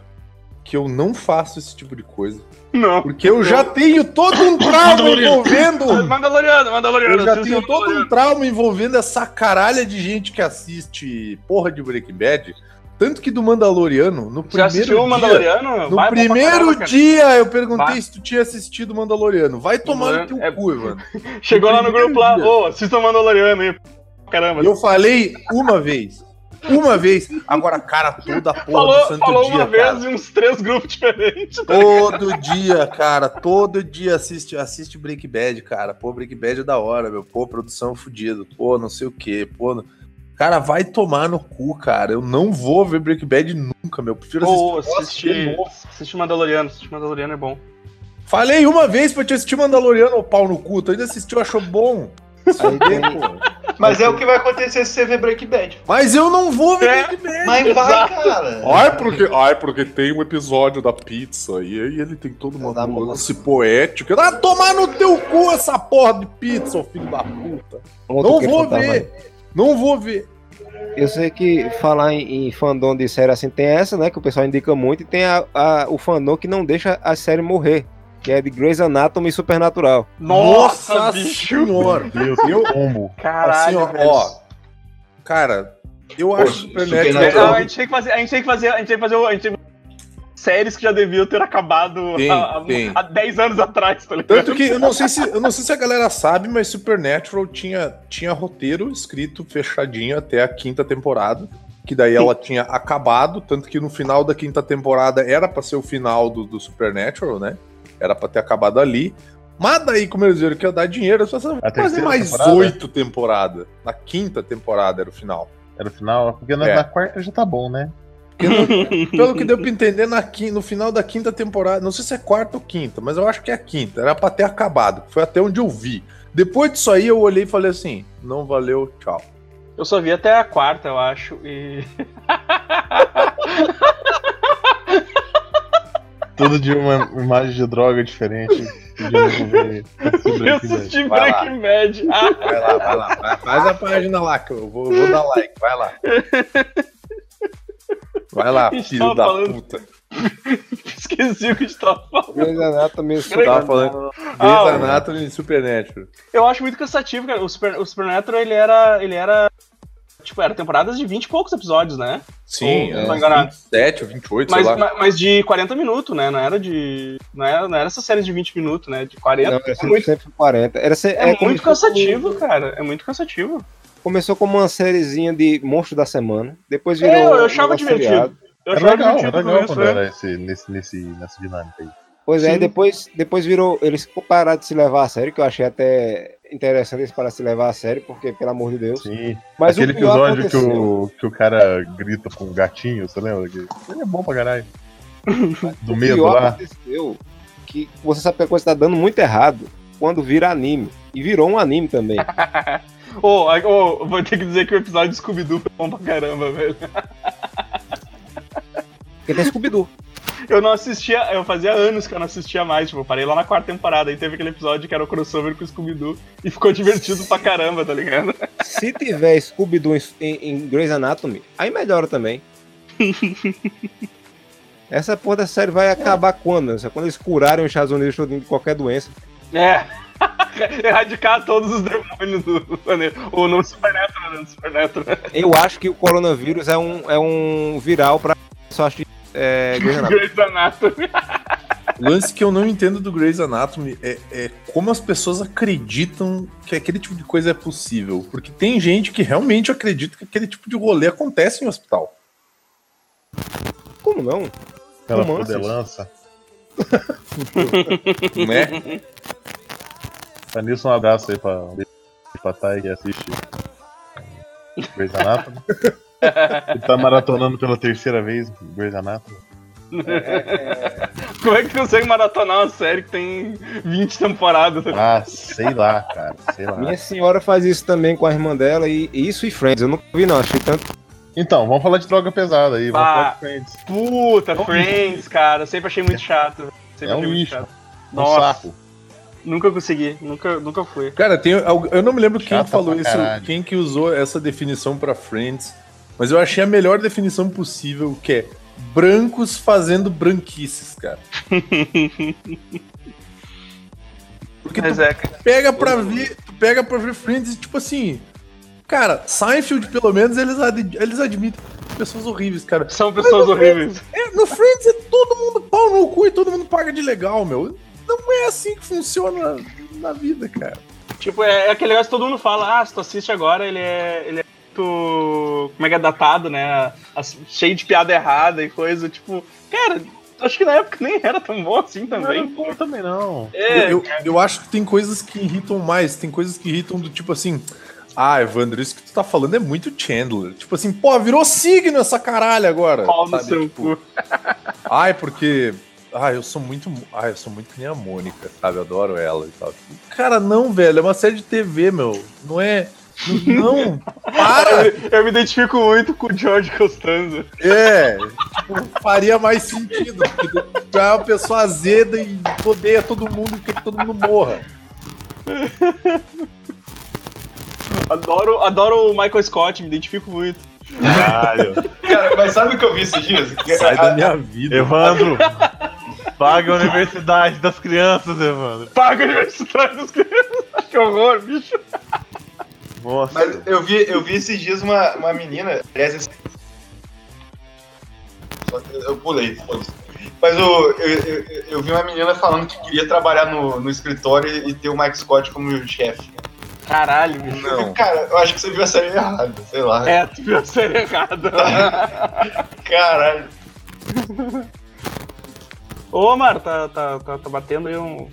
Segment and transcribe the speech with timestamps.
[0.62, 2.40] que eu não faço esse tipo de coisa.
[2.72, 3.02] Não.
[3.02, 5.86] Porque eu já tenho todo um trauma envolvendo.
[6.08, 7.16] Mandaloriano, Mandaloriano.
[7.16, 11.82] Eu já tenho todo um trauma envolvendo essa caralha de gente que assiste porra de
[11.82, 12.54] Breaking Bad.
[12.98, 15.90] Tanto que do Mandaloriano, no Já assistiu primeiro o dia, Mandaloriano?
[15.90, 16.84] no Vai primeiro caramba, cara.
[16.86, 18.00] dia eu perguntei Vai.
[18.02, 19.58] se tu tinha assistido o Mandaloriano.
[19.60, 20.96] Vai tomar no teu É- cu, Ivan.
[21.42, 23.76] Chegou lá no grupo lá, ô, assista o Mandaloriano aí.
[24.30, 24.62] Caramba.
[24.62, 26.24] Eu falei uma vez.
[26.68, 27.28] uma vez.
[27.46, 29.92] Agora, cara, toda a porra do Falou, santo falou dia, uma cara.
[29.94, 31.62] vez em uns três grupos diferentes.
[31.66, 35.92] Todo dia, cara, todo dia assiste, assiste Break Bad, cara.
[35.92, 37.22] Pô, Break Bad é da hora, meu.
[37.24, 38.44] Pô, produção fodida.
[38.56, 39.46] Pô, não sei o quê.
[39.58, 39.84] Pô, não-
[40.36, 42.12] cara, vai tomar no cu, cara.
[42.12, 44.12] Eu não vou ver Break Bad nunca, meu.
[44.12, 45.30] Eu prefiro Ou assistir.
[45.30, 45.56] assistir,
[45.88, 46.68] assistir Mandaloriano.
[46.68, 47.56] Assistir Mandaloriano é bom.
[48.26, 50.80] Falei uma vez pra te assistir Mandaloriano, ô pau no cu.
[50.82, 52.10] Tu ainda assistiu, achou bom.
[52.46, 55.78] Aí Mas é o que vai acontecer se você ver Breaking Bad.
[55.88, 57.06] Mas eu não vou ver É.
[57.06, 57.46] Break Bad.
[57.46, 58.14] Mas vai, Exato.
[58.22, 58.62] cara.
[58.66, 62.72] Ai porque, ai, porque tem um episódio da pizza e aí ele tem todo uma
[62.72, 64.14] Dá nuance poética.
[64.18, 67.80] Ah, tomar no teu cu essa porra de pizza, ô filho da puta.
[68.08, 69.06] outro Não vou aí.
[69.54, 70.28] Não vou ver.
[70.96, 74.10] Eu sei que falar em, em fandom de série assim tem essa, né?
[74.10, 77.16] Que o pessoal indica muito, e tem a, a- o fandom que não deixa a
[77.16, 77.84] série morrer,
[78.22, 80.06] que é de Grey's Anatomy e Supernatural.
[80.18, 81.66] Nossa, bicho.
[81.66, 82.04] senhora.
[82.14, 83.10] Deus, Eu- combo.
[83.20, 84.08] Caralho, assim, ó, velho.
[84.08, 84.30] ó,
[85.24, 85.74] cara,
[86.16, 87.46] eu Pô, acho Supernatural- Supernatural.
[87.48, 89.00] Não, a gente tem que fazer, a gente tem que fazer, a gente tem que
[89.02, 89.63] fazer, o- a gente tem que fazer
[90.44, 92.92] séries que já deviam ter acabado Tem, há, há- tem.
[92.94, 94.36] há 10 anos atrás, tá ligado?
[94.44, 97.46] Tanto que eu não sei se eu não sei se a galera sabe, mas Supernatural
[97.46, 101.48] tinha, tinha roteiro escrito fechadinho até a quinta temporada.
[101.86, 105.76] Que daí ela tinha acabado, tanto que no final da quinta temporada era pra ser
[105.76, 107.58] o final do, do Supernatural, né?
[108.00, 109.14] Era pra ter acabado ali.
[109.58, 112.54] Mas daí, como eles viram que ia dar dinheiro, só fazer A terceira mais temporada?
[112.56, 113.66] oito temporadas.
[113.84, 115.48] Na quinta temporada era o final.
[115.78, 116.74] Era o final, porque na, É.
[116.74, 117.90] na quarta já tá bom, né?
[118.40, 122.04] No- pelo que deu pra entender, na quin- no final da quinta temporada, não sei
[122.04, 124.00] se é quarta ou quinta, mas eu acho que é a quinta.
[124.00, 125.02] Era pra ter acabado.
[125.08, 126.02] Foi até onde eu vi.
[126.32, 129.22] Depois disso aí, eu olhei e falei assim: não valeu, tchau.
[129.76, 131.84] Eu só vi até a quarta, eu acho, e...
[136.36, 138.66] Todo dia uma imagem de droga diferente.
[138.98, 141.40] Eu assisti Vai lá.
[141.44, 142.06] Breaking Bad.
[142.06, 143.14] Vai lá, vai lá.
[143.16, 145.52] vai- faz a página lá que eu vou, vou dar like.
[145.60, 145.92] Vai lá.
[148.32, 149.80] Vai lá, filho da falando- puta.
[150.96, 152.34] esqueci o que a gente tava falando.
[152.34, 156.06] Grey's Anatomy e Eu tava falando Ah, Grey's Anatomy e Supernatural.
[156.32, 157.42] Eu acho muito cansativo, cara.
[157.42, 159.02] O, Super, o Supernatural, ele era.
[159.02, 159.50] Ele era.
[160.22, 162.22] Tipo, era temporadas de 20 e poucos episódios, né?
[162.46, 163.50] Sim, Ou- é, enganado.
[163.50, 164.78] 27 ou 28, Mas, sei lá.
[164.80, 166.30] ma- mas de 40 minutos, né?
[166.30, 167.18] Não era de.
[167.34, 169.04] Não era, não era essa série de 20 minutos, né?
[169.04, 169.50] De 40.
[169.50, 170.78] Não, é era sempre, muito, sempre 40.
[170.78, 172.68] Era se- é começou muito cansativo, cara.
[172.78, 173.62] É muito cansativo.
[174.04, 176.56] Começou como uma sériezinha de monstro da semana.
[176.68, 177.14] Depois virou.
[177.14, 178.04] É, eu um achava negócio divertido.
[178.04, 178.38] seriado.
[178.66, 179.90] Eu Era achava legal, divertido era no legal quando né?
[179.90, 181.88] era esse, nesse, nesse, nessa dinâmica aí.
[182.26, 182.58] Pois é, Sim.
[182.58, 183.78] depois, depois virou.
[183.82, 187.34] Eles pararam de se levar a sério, que eu achei até interessante eles parar de
[187.34, 189.02] se levar a sério, porque, pelo amor de Deus.
[189.02, 189.36] Sim.
[189.58, 190.82] Mas Aquele episódio que aconteceu.
[190.82, 193.48] o, que o cara grita com um gatinho, você lembra?
[193.48, 194.64] Que- Ele é bom pra caralho.
[195.82, 196.48] Do O medo pior lá.
[196.48, 197.16] aconteceu
[197.66, 199.66] que você sabe que a coisa tá dando muito errado
[199.98, 200.88] quando vira anime.
[201.14, 202.16] E virou um anime também.
[203.22, 205.98] Ô, a- ô, vou ter que dizer que o episódio de Scooby-Doo foi bom pra
[205.98, 206.76] caramba, velho.
[209.18, 209.88] Porque tem Scooby-Doo.
[210.48, 213.34] Eu não assistia, eu fazia anos que eu não assistia mais, tipo, eu parei lá
[213.34, 216.50] na quarta temporada e teve aquele episódio que era o crossover com o Scooby-Doo e
[216.50, 218.34] ficou divertido pra caramba, tá ligado?
[218.62, 222.42] Se tiver Scooby-Doo em, em Grey's Anatomy, aí melhora também.
[224.90, 226.76] Essa porra da série vai acabar quando?
[226.90, 229.08] Quando eles curarem os Estados Unidos de qualquer doença.
[229.52, 229.84] É.
[230.84, 233.18] Erradicar todos os demônios do planeta.
[233.32, 234.38] Ou no Supernatural, né?
[234.40, 235.18] No Supernatural.
[235.32, 238.36] Eu acho que o coronavírus é um, é um viral pra
[238.70, 240.16] só assistir é, Grey's Anatomy.
[240.16, 241.10] Grey's Anatomy.
[242.00, 246.48] O lance que eu não entendo do Grey's Anatomy é, é como as pessoas acreditam
[246.66, 248.26] que aquele tipo de coisa é possível.
[248.30, 252.16] Porque tem gente que realmente acredita que aquele tipo de rolê acontece em hospital.
[254.02, 254.50] Como não?
[255.04, 255.54] Aquela Romances.
[255.54, 256.10] fodelança.
[258.46, 259.00] Né?
[260.54, 261.60] Tá nisso um abraço aí pra,
[262.40, 263.22] pra Thay que assiste
[264.96, 265.56] Grey's Anatomy.
[266.68, 269.36] Ele tá maratonando pela terceira vez Grey's Anatomy.
[271.42, 273.52] Como é que consegue maratonar uma série que tem
[273.84, 274.84] 20 temporadas?
[274.96, 276.34] Ah, sei lá, cara.
[276.54, 276.76] Sei lá.
[276.76, 279.82] Minha senhora faz isso também com a irmã dela, e, isso e Friends.
[279.82, 280.38] Eu nunca vi, não.
[280.38, 280.84] Achei tanto.
[281.36, 282.90] Então, vamos falar de droga pesada aí.
[282.90, 283.12] Vamos Ah.
[283.14, 283.76] falar de Friends.
[283.86, 285.66] Puta, Friends, cara.
[285.66, 286.72] Sempre achei muito chato.
[286.96, 287.54] Sempre É um achei muito lixo.
[287.54, 287.68] chato.
[288.12, 288.74] Um Nossa, saco.
[289.44, 290.16] Nunca consegui.
[290.20, 291.10] Nunca, nunca fui.
[291.10, 293.42] Cara, tem, eu não me lembro quem Chata falou isso, caralho.
[293.44, 295.72] quem que usou essa definição pra Friends,
[296.18, 298.46] mas eu achei a melhor definição possível, que é
[298.94, 301.18] brancos fazendo branquices, cara.
[304.62, 305.38] Porque Mas tu é, cara.
[305.44, 308.20] pega pra ver, tu pega pra ver Friends e tipo assim,
[308.88, 311.60] cara, Seinfeld pelo menos eles, ad- eles admitem
[311.98, 312.88] pessoas horríveis, cara.
[312.88, 314.02] São pessoas horríveis.
[314.12, 317.44] É, no Friends é todo mundo pau no cu e todo mundo paga de legal,
[317.44, 317.76] meu.
[318.06, 319.56] Não é assim que funciona
[319.92, 320.76] na vida, cara.
[321.18, 323.78] Tipo, é, é aquele negócio que todo mundo fala, ah, se tu assiste agora, ele
[323.78, 324.24] é.
[324.26, 325.72] Ele é muito.
[325.76, 326.92] como é que é datado, né?
[327.48, 330.02] Cheio de piada errada e coisa, tipo, cara,
[330.40, 332.44] acho que na época nem era tão bom assim também.
[332.44, 333.48] Não, não, também não.
[333.54, 337.08] É, Eu, eu acho que tem coisas que irritam mais, tem coisas que irritam do
[337.08, 337.62] tipo assim.
[338.16, 340.52] Ah, Evandro, isso que tu tá falando é muito Chandler.
[340.54, 343.04] Tipo assim, pô, virou signo essa caralho agora.
[343.04, 344.02] pau no seu Tipo, cu.
[344.88, 345.74] Ai, porque.
[346.14, 346.92] Ai, eu sou muito.
[347.12, 348.78] Ai, eu sou muito que nem a Mônica, sabe?
[348.78, 349.74] Eu adoro ela e tal.
[350.10, 351.00] Cara, não, velho.
[351.00, 352.24] É uma série de TV, meu.
[352.44, 352.88] Não é.
[353.46, 354.86] Não, para!
[355.10, 357.44] Eu me identifico muito com o George Costanza.
[357.60, 360.22] É, tipo, faria mais sentido.
[360.90, 364.60] Tu é uma pessoa azeda e odeia todo mundo e quer que todo mundo morra.
[368.10, 370.58] Adoro, adoro o Michael Scott, me identifico muito.
[371.00, 371.74] Caralho.
[372.02, 373.54] Cara, mas sabe o que eu vi esses dias?
[373.78, 374.76] Sai da minha vida.
[374.76, 375.38] Evandro,
[376.32, 378.86] paga a universidade das crianças, Evandro.
[378.94, 380.64] Paga a universidade dos crianças.
[380.90, 381.78] Que horror, bicho.
[383.02, 383.32] Nossa.
[383.34, 385.80] Mas eu vi, eu vi esses dias uma, uma menina.
[385.94, 386.28] Aliás, esse-
[388.70, 389.90] Só que eu pulei, foda-se.
[390.40, 394.50] Mas o, eu, eu, eu vi uma menina falando que queria trabalhar no, no escritório
[394.50, 396.30] e, e ter o Mike Scott como chefe.
[396.86, 397.62] Caralho, bicho.
[397.62, 397.94] Não.
[397.94, 400.08] Cara, eu acho que você viu a série errada, sei lá.
[400.08, 401.50] É, tu viu a série errada.
[402.84, 403.48] Caralho.
[406.14, 408.28] Ô, Mar, tá, tá, tá, tá batendo aí um.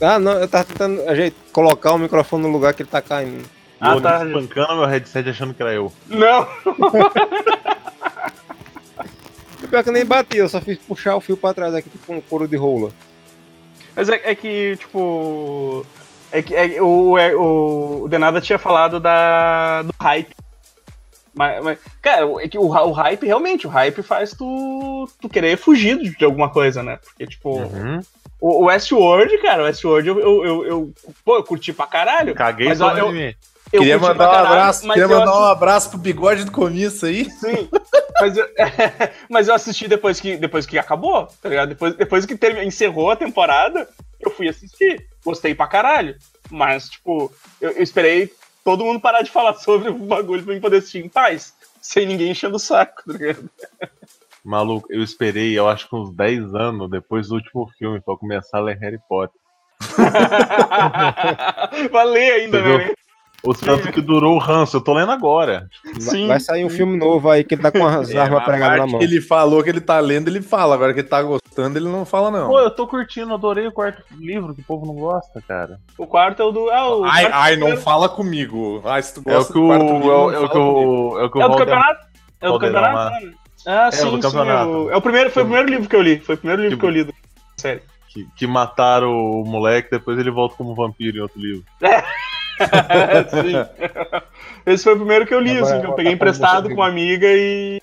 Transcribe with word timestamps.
Ah, 0.00 0.20
não, 0.20 0.34
eu 0.34 0.46
tava 0.46 0.66
tentando 0.66 1.02
ajeit- 1.08 1.34
colocar 1.52 1.92
o 1.92 1.98
microfone 1.98 2.44
no 2.44 2.52
lugar 2.52 2.72
que 2.72 2.82
ele 2.82 2.88
tá 2.88 3.02
caindo. 3.02 3.44
Ah, 3.80 3.96
eu 3.96 4.00
tá. 4.00 4.24
espancando 4.24 4.76
meu 4.76 4.86
headset 4.86 5.28
achando 5.28 5.52
que 5.52 5.60
era 5.60 5.74
eu. 5.74 5.92
Não! 6.06 6.46
Pior 9.68 9.82
que 9.82 9.88
eu 9.88 9.92
nem 9.92 10.06
bati, 10.06 10.36
eu 10.36 10.48
só 10.48 10.60
fiz 10.60 10.78
puxar 10.78 11.16
o 11.16 11.20
fio 11.20 11.36
pra 11.36 11.52
trás 11.52 11.74
aqui, 11.74 11.90
tipo 11.90 12.12
um 12.12 12.20
couro 12.20 12.46
de 12.46 12.56
rola. 12.56 12.92
Mas 13.96 14.08
é, 14.08 14.20
é 14.30 14.34
que, 14.36 14.76
tipo. 14.76 15.84
É 16.30 16.40
que 16.40 16.54
é, 16.54 16.80
o, 16.80 17.18
é, 17.18 17.34
o, 17.34 18.02
o 18.04 18.08
Denada 18.08 18.40
tinha 18.40 18.60
falado 18.60 19.00
da, 19.00 19.82
do 19.82 19.92
hype. 20.00 20.32
Mas, 21.40 21.64
mas, 21.64 21.78
cara, 22.02 22.26
é 22.42 22.48
que 22.48 22.58
o, 22.58 22.64
o 22.66 22.92
hype, 22.92 23.24
realmente, 23.26 23.66
o 23.66 23.70
hype 23.70 24.02
faz 24.02 24.32
tu, 24.34 25.08
tu 25.18 25.26
querer 25.26 25.56
fugir 25.56 25.96
de, 25.96 26.14
de 26.14 26.22
alguma 26.22 26.50
coisa, 26.50 26.82
né? 26.82 26.98
Porque, 27.02 27.26
tipo, 27.26 27.60
Uhum. 27.60 28.00
o, 28.38 28.62
o 28.62 28.64
Westworld, 28.66 29.38
cara, 29.38 29.62
o 29.62 29.64
Westworld 29.64 30.06
eu, 30.06 30.20
eu, 30.20 30.44
eu, 30.44 30.66
eu- 30.66 30.94
pô, 31.24 31.36
eu 31.36 31.42
curti 31.42 31.72
pra 31.72 31.86
caralho. 31.86 32.34
Caguei 32.34 32.68
Mas, 32.68 32.82
ó, 32.82 32.94
eu-. 32.94 33.10
Eu 33.72 33.80
queria 33.80 33.98
mandar 33.98 34.14
pra 34.16 34.28
um 34.28 34.30
caralho, 34.32 34.46
abraço, 34.48 34.88
queria 34.88 35.08
mandar 35.08 35.32
um 35.32 35.44
assi- 35.44 35.52
abraço 35.52 35.88
pro 35.90 35.98
bigode 35.98 36.44
do 36.44 36.52
começo 36.52 37.06
aí. 37.06 37.24
Sim, 37.30 37.68
mas 38.20 38.36
eu, 38.36 38.46
mas 39.30 39.48
eu 39.48 39.54
assisti 39.54 39.88
depois 39.88 40.20
que, 40.20 40.36
depois 40.36 40.66
que 40.66 40.76
acabou, 40.76 41.26
tá 41.40 41.48
ligado? 41.48 41.68
Depois, 41.70 41.94
depois 41.94 42.26
que 42.26 42.36
termi- 42.36 42.66
encerrou 42.66 43.10
a 43.10 43.16
temporada, 43.16 43.88
eu 44.20 44.30
fui 44.30 44.46
assistir. 44.46 45.06
Gostei 45.24 45.54
pra 45.54 45.66
caralho. 45.68 46.16
Mas, 46.50 46.88
tipo, 46.90 47.32
eu, 47.60 47.70
eu 47.70 47.82
esperei 47.82 48.30
todo 48.64 48.84
mundo 48.84 49.00
parar 49.00 49.22
de 49.22 49.30
falar 49.30 49.54
sobre 49.54 49.88
o 49.88 49.94
bagulho 49.94 50.44
pra 50.44 50.54
mim 50.54 50.60
poder 50.60 50.78
assistir 50.78 51.04
em 51.04 51.08
paz. 51.08 51.54
Sem 51.80 52.06
ninguém 52.06 52.30
enchendo 52.30 52.56
o 52.56 52.60
saco, 52.60 53.02
tá 53.06 53.12
ligado? 53.12 53.50
Maluco, 54.44 54.88
eu 54.90 55.02
esperei, 55.02 55.58
eu 55.58 55.68
acho 55.68 55.88
que 55.88 55.94
uns 55.94 56.14
10 56.14 56.54
anos 56.54 56.90
depois 56.90 57.28
do 57.28 57.34
último 57.34 57.70
filme 57.78 58.00
pra 58.00 58.16
começar 58.16 58.58
a 58.58 58.62
ler 58.62 58.78
Harry 58.78 58.98
Potter. 59.08 59.38
Valeu 61.90 62.34
ainda, 62.34 62.58
Entendeu? 62.58 62.94
O 63.42 63.54
tanto 63.54 63.90
que 63.90 64.00
durou 64.02 64.34
o 64.36 64.38
ranço, 64.38 64.76
eu 64.76 64.80
tô 64.82 64.92
lendo 64.92 65.10
agora. 65.12 65.66
Vai- 65.84 66.00
Sim. 66.00 66.26
Vai 66.28 66.38
sair 66.40 66.64
um 66.64 66.68
filme 66.68 66.98
novo 66.98 67.30
aí 67.30 67.42
que 67.42 67.54
ele 67.54 67.62
tá 67.62 67.72
com 67.72 67.86
as 67.86 68.10
É, 68.10 68.18
armas 68.18 68.44
pregadas 68.44 68.78
na 68.78 68.86
mão. 68.86 68.98
que 68.98 69.04
ele 69.04 69.20
falou 69.20 69.62
que 69.62 69.70
ele 69.70 69.80
tá 69.80 69.98
lendo, 69.98 70.28
ele 70.28 70.42
fala. 70.42 70.74
Agora 70.74 70.92
que 70.92 71.00
ele 71.00 71.08
tá 71.08 71.22
gostando, 71.22 71.78
ele 71.78 71.88
não 71.88 72.04
fala, 72.04 72.30
não. 72.30 72.48
Pô, 72.48 72.60
eu 72.60 72.70
tô 72.70 72.86
curtindo, 72.86 73.32
adorei 73.32 73.66
o 73.66 73.72
quarto 73.72 74.02
livro 74.18 74.54
que 74.54 74.60
o 74.60 74.64
povo 74.64 74.84
não 74.84 74.94
gosta, 74.94 75.42
cara. 75.48 75.78
O 75.96 76.06
quarto 76.06 76.42
é 76.42 76.44
o 76.44 76.50
do. 76.52 76.68
Ah, 76.70 76.94
o 76.96 77.04
Ai, 77.04 77.28
ai, 77.32 77.56
não 77.56 77.76
fala 77.78 78.08
comigo. 78.10 78.82
Ai, 78.84 79.02
se 79.02 79.14
tu 79.14 79.22
É 79.26 79.32
o 79.32 79.36
gosta 79.38 79.52
que 79.52 79.58
do 79.58 79.64
o. 79.64 79.68
quarto 79.68 79.84
É 79.84 79.92
livro, 79.92 80.06
o 80.06 80.30
não 80.30 80.32
é 80.34 80.38
o 80.38 80.48
que 80.50 80.58
o. 80.58 81.18
É 81.18 81.24
o 81.24 81.30
que 81.30 81.38
o 81.38 81.40
É 81.40 81.46
o 81.46 81.48
do 81.48 81.56
campeonato? 81.56 82.06
É 82.42 82.48
o 82.48 82.52
do 82.52 82.58
campeonato? 82.58 83.16
Ah, 83.66 83.86
É, 83.86 83.90
sim, 83.90 84.06
o 84.06 84.22
sim. 84.22 84.38
É 84.90 84.96
o 84.96 85.00
primeiro, 85.02 85.30
foi 85.30 85.42
o 85.42 85.46
primeiro 85.46 85.68
livro 85.70 85.88
que 85.88 85.96
eu 85.96 86.02
li. 86.02 86.18
Foi 86.20 86.34
o 86.34 86.38
primeiro 86.38 86.62
livro 86.62 86.76
Que- 86.76 86.80
que 86.80 86.86
eu 86.86 86.90
li. 86.90 87.04
do- 87.04 87.14
Sério. 87.56 87.82
que, 88.08 88.26
que 88.36 88.46
mataram 88.46 89.10
o 89.12 89.44
moleque, 89.44 89.90
depois 89.90 90.18
ele 90.18 90.30
volta 90.30 90.56
como 90.56 90.74
vampiro 90.74 91.16
em 91.18 91.20
outro 91.20 91.40
livro. 91.40 91.62
Sim. 91.78 91.86
Esse 94.66 94.84
foi 94.84 94.94
o 94.94 94.98
primeiro 94.98 95.26
que 95.26 95.34
eu 95.34 95.40
li, 95.40 95.56
Agora 95.56 95.64
assim, 95.72 95.80
que 95.80 95.86
eu 95.86 95.92
peguei 95.94 96.12
emprestado 96.12 96.68
com 96.68 96.74
uma 96.76 96.88
amiga 96.88 97.26
e. 97.26 97.80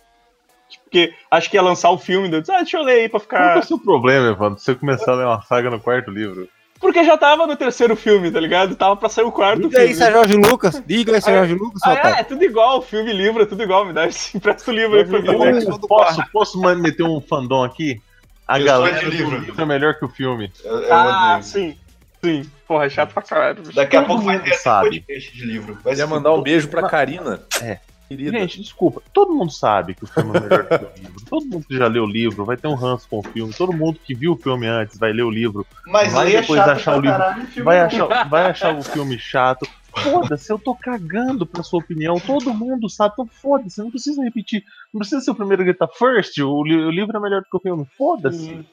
tipo, 0.69 0.83
Porque 0.85 1.13
acho 1.31 1.49
que 1.49 1.57
ia 1.57 1.61
lançar 1.61 1.89
o 1.89 1.97
filme, 1.97 2.31
eu 2.31 2.39
disse, 2.41 2.51
ah, 2.51 2.57
deixa 2.57 2.77
eu 2.77 2.83
ler 2.83 3.01
aí 3.01 3.09
pra 3.09 3.19
Qual 3.19 3.27
que 3.29 3.35
é 3.35 3.47
ficar. 3.49 3.59
o 3.59 3.63
seu 3.67 3.79
problema, 3.79 4.29
Evandro? 4.29 4.59
Você 4.59 4.75
começar 4.75 5.13
a 5.13 5.15
ler 5.15 5.25
uma 5.25 5.41
saga 5.41 5.69
no 5.69 5.79
quarto 5.79 6.11
livro? 6.11 6.47
Porque 6.79 7.03
já 7.03 7.17
tava 7.17 7.47
no 7.47 7.55
terceiro 7.55 7.95
filme, 7.95 8.29
tá 8.29 8.39
ligado? 8.39 8.75
Tava 8.75 8.95
pra 8.95 9.09
sair 9.09 9.25
o 9.25 9.31
quarto 9.31 9.63
Diga 9.63 9.77
filme. 9.79 9.93
isso 9.93 10.03
a 10.03 10.11
Jorge 10.11 10.35
Lucas. 10.35 10.83
Diga 10.85 11.17
isso 11.17 11.29
a 11.29 11.33
Jorge 11.33 11.55
Lucas, 11.55 11.81
Ah, 11.83 11.93
otário. 11.93 12.17
é, 12.17 12.19
é 12.19 12.23
tudo 12.23 12.43
igual, 12.43 12.81
filme 12.83 13.09
e 13.09 13.13
livro, 13.17 13.41
é 13.41 13.45
tudo 13.47 13.63
igual, 13.63 13.83
me 13.83 13.93
dá 13.93 14.05
esse 14.05 14.29
empresta 14.37 14.69
o 14.69 14.73
livro 14.75 14.95
aí 14.95 15.03
pra 15.03 15.19
mim. 15.19 15.27
Né? 15.55 15.61
Posso, 15.87 16.23
posso 16.31 16.61
meter 16.75 17.01
um 17.03 17.19
fandom 17.19 17.63
aqui? 17.63 17.99
A 18.47 18.59
Eu 18.59 18.65
galera 18.65 19.01
do 19.01 19.09
livro. 19.09 19.39
livro 19.39 19.61
é 19.61 19.65
melhor 19.65 19.95
que 19.95 20.05
o 20.05 20.07
filme. 20.07 20.51
Eu, 20.63 20.79
eu 20.83 20.93
Ah, 20.93 21.29
odeio. 21.39 21.43
sim. 21.43 21.77
Sim. 22.23 22.43
Porra, 22.67 22.85
é 22.85 22.89
chato 22.89 23.13
pra 23.13 23.21
caralho. 23.21 23.63
Daqui 23.73 23.95
a 23.95 24.03
pouco 24.03 24.23
vai 24.23 24.39
ter 24.41 24.53
sabe. 24.55 25.01
podcast 25.01 25.33
de 25.35 25.45
livro. 25.45 25.73
Vai 25.83 25.93
Queria 25.93 26.07
mandar 26.07 26.33
um 26.33 26.41
beijo 26.41 26.67
pra 26.67 26.87
Karina. 26.89 27.41
É. 27.61 27.79
Querida. 28.07 28.31
Gente, 28.39 28.61
desculpa, 28.61 29.01
todo 29.11 29.33
mundo 29.35 29.51
sabe 29.51 29.93
que 29.93 30.05
o 30.05 30.07
filme 30.07 30.37
é 30.37 30.39
melhor 30.39 30.65
que 30.65 30.75
o 30.75 30.89
livro. 30.95 31.25
Todo 31.29 31.45
mundo 31.45 31.65
que 31.67 31.77
já 31.77 31.87
leu 31.87 32.03
o 32.03 32.07
livro 32.09 32.45
vai 32.45 32.55
ter 32.55 32.67
um 32.69 32.73
ranço 32.73 33.05
com 33.09 33.19
o 33.19 33.23
filme. 33.23 33.53
Todo 33.53 33.73
mundo 33.73 33.99
que 34.01 34.15
viu 34.15 34.31
o 34.31 34.37
filme 34.37 34.65
antes 34.65 34.97
vai 34.97 35.11
ler 35.11 35.23
o 35.23 35.29
livro. 35.29 35.67
Mas 35.85 36.13
vai 36.13 36.25
leia 36.25 36.39
depois 36.41 36.57
chato 36.57 36.69
achar 36.69 36.97
o 36.97 37.01
livro. 37.01 37.17
caralho 37.17 37.47
filme 37.47 37.63
Vai 37.65 37.79
não. 37.79 37.85
achar, 37.85 38.29
vai 38.29 38.43
achar 38.49 38.75
o 38.77 38.81
filme 38.81 39.19
chato. 39.19 39.67
Foda-se, 39.93 40.49
eu 40.49 40.57
tô 40.59 40.73
cagando 40.73 41.45
pra 41.45 41.63
sua 41.63 41.79
opinião. 41.79 42.17
Todo 42.17 42.53
mundo 42.53 42.87
sabe. 42.89 43.11
Então 43.13 43.27
foda-se, 43.27 43.79
não 43.81 43.89
precisa 43.91 44.23
repetir. 44.23 44.63
Não 44.93 44.99
precisa 44.99 45.19
ser 45.19 45.31
o 45.31 45.35
primeiro 45.35 45.63
a 45.63 45.65
gritar 45.65 45.89
first. 45.89 46.37
O, 46.37 46.63
li- 46.63 46.75
o 46.85 46.91
livro 46.91 47.17
é 47.17 47.19
melhor 47.19 47.41
do 47.41 47.47
que 47.49 47.57
o 47.57 47.59
filme. 47.59 47.85
Foda-se. 47.97 48.65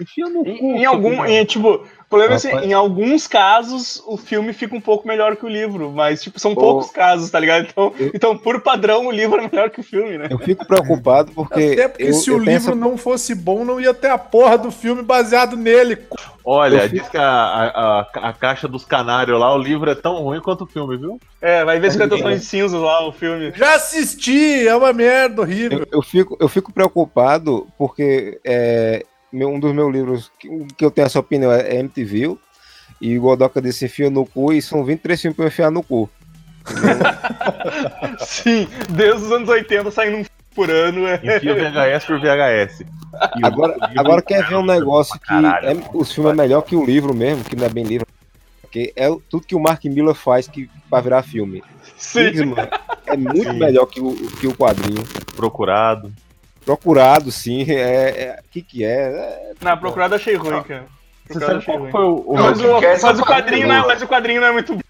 Enfia 0.00 0.26
no 0.28 0.44
cu. 0.44 0.48
Em, 0.48 0.78
em 0.82 0.84
algum, 0.84 1.24
em, 1.24 1.44
tipo, 1.44 1.74
o 1.74 2.08
problema 2.08 2.34
é 2.34 2.36
assim, 2.36 2.48
Rapaz. 2.48 2.66
em 2.68 2.72
alguns 2.72 3.26
casos 3.26 4.00
o 4.06 4.16
filme 4.16 4.52
fica 4.52 4.76
um 4.76 4.80
pouco 4.80 5.06
melhor 5.08 5.34
que 5.36 5.44
o 5.44 5.48
livro, 5.48 5.90
mas 5.90 6.22
tipo, 6.22 6.38
são 6.38 6.54
poucos 6.54 6.90
casos, 6.90 7.30
tá 7.30 7.40
ligado? 7.40 7.66
Então, 7.68 7.92
Eu- 7.98 8.10
então, 8.14 8.38
por 8.38 8.60
padrão, 8.60 9.06
o 9.06 9.10
livro 9.10 9.40
é 9.40 9.48
melhor 9.50 9.70
que 9.70 9.80
o 9.80 9.84
filme, 9.84 10.16
né? 10.16 10.28
Eu 10.30 10.38
fico 10.38 10.64
preocupado 10.64 11.32
porque. 11.32 11.70
Até 11.72 11.88
porque 11.88 12.04
eu, 12.04 12.12
se 12.14 12.30
eu 12.30 12.36
o 12.36 12.38
livro 12.38 12.70
essa- 12.70 12.74
não 12.76 12.96
fosse 12.96 13.34
bom, 13.34 13.64
não 13.64 13.80
ia 13.80 13.92
ter 13.92 14.08
a 14.10 14.18
porra 14.18 14.56
do 14.56 14.70
filme 14.70 15.02
baseado 15.02 15.56
nele. 15.56 15.98
Olha, 16.44 16.82
fico- 16.82 16.94
diz 16.94 17.08
que 17.08 17.16
a, 17.18 17.22
a, 17.22 18.00
a- 18.00 18.28
a 18.28 18.32
caixa 18.32 18.68
dos 18.68 18.84
canários 18.84 19.38
lá, 19.38 19.52
o 19.54 19.58
livro 19.58 19.90
é 19.90 19.94
tão 19.96 20.22
ruim 20.22 20.40
quanto 20.40 20.62
o 20.62 20.66
filme, 20.66 20.96
viu? 20.96 21.18
É, 21.42 21.64
vai 21.64 21.78
ver 21.80 21.90
50 21.90 22.16
tons 22.18 22.38
de 22.40 22.46
cinzas 22.46 22.80
lá, 22.80 23.06
o 23.06 23.12
filme. 23.12 23.52
Já 23.54 23.74
assisti, 23.74 24.66
é 24.66 24.74
uma 24.74 24.92
merda 24.92 25.42
horrível. 25.42 25.80
Eu, 25.80 25.86
eu 25.98 26.02
fico, 26.02 26.36
eu 26.40 26.48
fico 26.48 26.72
preocupado 26.72 27.66
porque 27.76 28.40
é, 28.46 29.04
meu- 29.32 29.48
um 29.50 29.58
dos 29.60 29.72
meus 29.72 29.92
livros 29.92 30.30
que, 30.38 30.48
que 30.76 30.84
eu 30.84 30.90
tenho 30.90 31.06
essa 31.06 31.20
opinião 31.20 31.52
é 31.52 31.76
MTV. 31.76 32.36
E 33.00 33.16
o 33.18 33.22
Godoka 33.22 33.62
disse 33.62 33.84
enfia 33.86 34.10
no 34.10 34.26
cu 34.26 34.52
e 34.52 34.60
são 34.60 34.84
23 34.84 35.20
filmes 35.20 35.36
pra 35.36 35.44
eu 35.44 35.48
enfiar 35.48 35.70
no 35.70 35.82
cu. 35.82 36.10
Sim, 38.20 38.66
desde 38.90 39.22
os 39.26 39.32
anos 39.32 39.48
80 39.48 39.90
saindo 39.90 40.18
um 40.18 40.24
por 40.54 40.70
ano. 40.70 41.06
É. 41.06 41.14
Enfia 41.36 41.54
VHS 41.54 42.04
por 42.04 42.20
VHS. 42.20 42.84
E 43.36 43.44
Agora, 43.44 43.74
agora 43.96 44.22
quer 44.22 44.46
ver 44.46 44.56
um 44.56 44.64
negócio 44.64 45.18
que 45.18 45.26
caralho, 45.26 45.66
é, 45.70 45.76
os 45.94 46.12
filmes 46.12 46.30
é 46.32 46.36
melhor 46.36 46.60
que 46.60 46.76
o 46.76 46.84
livro 46.84 47.14
mesmo, 47.14 47.42
que 47.42 47.56
não 47.56 47.64
é 47.64 47.68
bem 47.68 47.82
livro. 47.82 48.06
Porque 48.60 48.92
é 48.94 49.08
tudo 49.30 49.46
que 49.46 49.54
o 49.56 49.58
Mark 49.60 49.82
Miller 49.86 50.14
faz 50.14 50.46
que, 50.46 50.70
pra 50.90 51.00
virar 51.00 51.22
filme. 51.22 51.62
Sim. 51.96 52.30
Kingsman 52.30 52.68
é 53.06 53.16
muito 53.16 53.50
Sim. 53.50 53.58
melhor 53.58 53.86
que 53.86 53.98
o, 54.00 54.14
que 54.38 54.46
o 54.46 54.54
quadrinho. 54.54 55.02
Procurado. 55.34 56.12
Procurado, 56.68 57.32
sim. 57.32 57.64
É, 57.70 58.38
o 58.44 58.48
que 58.50 58.60
que 58.60 58.84
é? 58.84 58.88
é 58.90 59.52
Na 59.62 59.74
procurada 59.74 60.16
achei 60.16 60.34
ruim, 60.34 60.62
cara. 60.62 60.84
Você 61.26 61.40
sabe 61.40 61.64
qual 61.64 61.78
ruim. 61.78 61.90
foi 61.90 62.04
o, 62.04 62.24
o 62.26 62.34
Não, 62.36 62.42
Mas 62.44 62.60
o, 62.60 62.80
mas 63.06 63.20
quadrinho 63.22 63.64
é 63.64 63.66
não 63.68 63.74
é, 63.74 63.86
mas 63.86 64.02
o 64.02 64.06
quadrinho 64.06 64.40
não 64.42 64.48
é 64.48 64.52
muito 64.52 64.74
bom. 64.74 64.80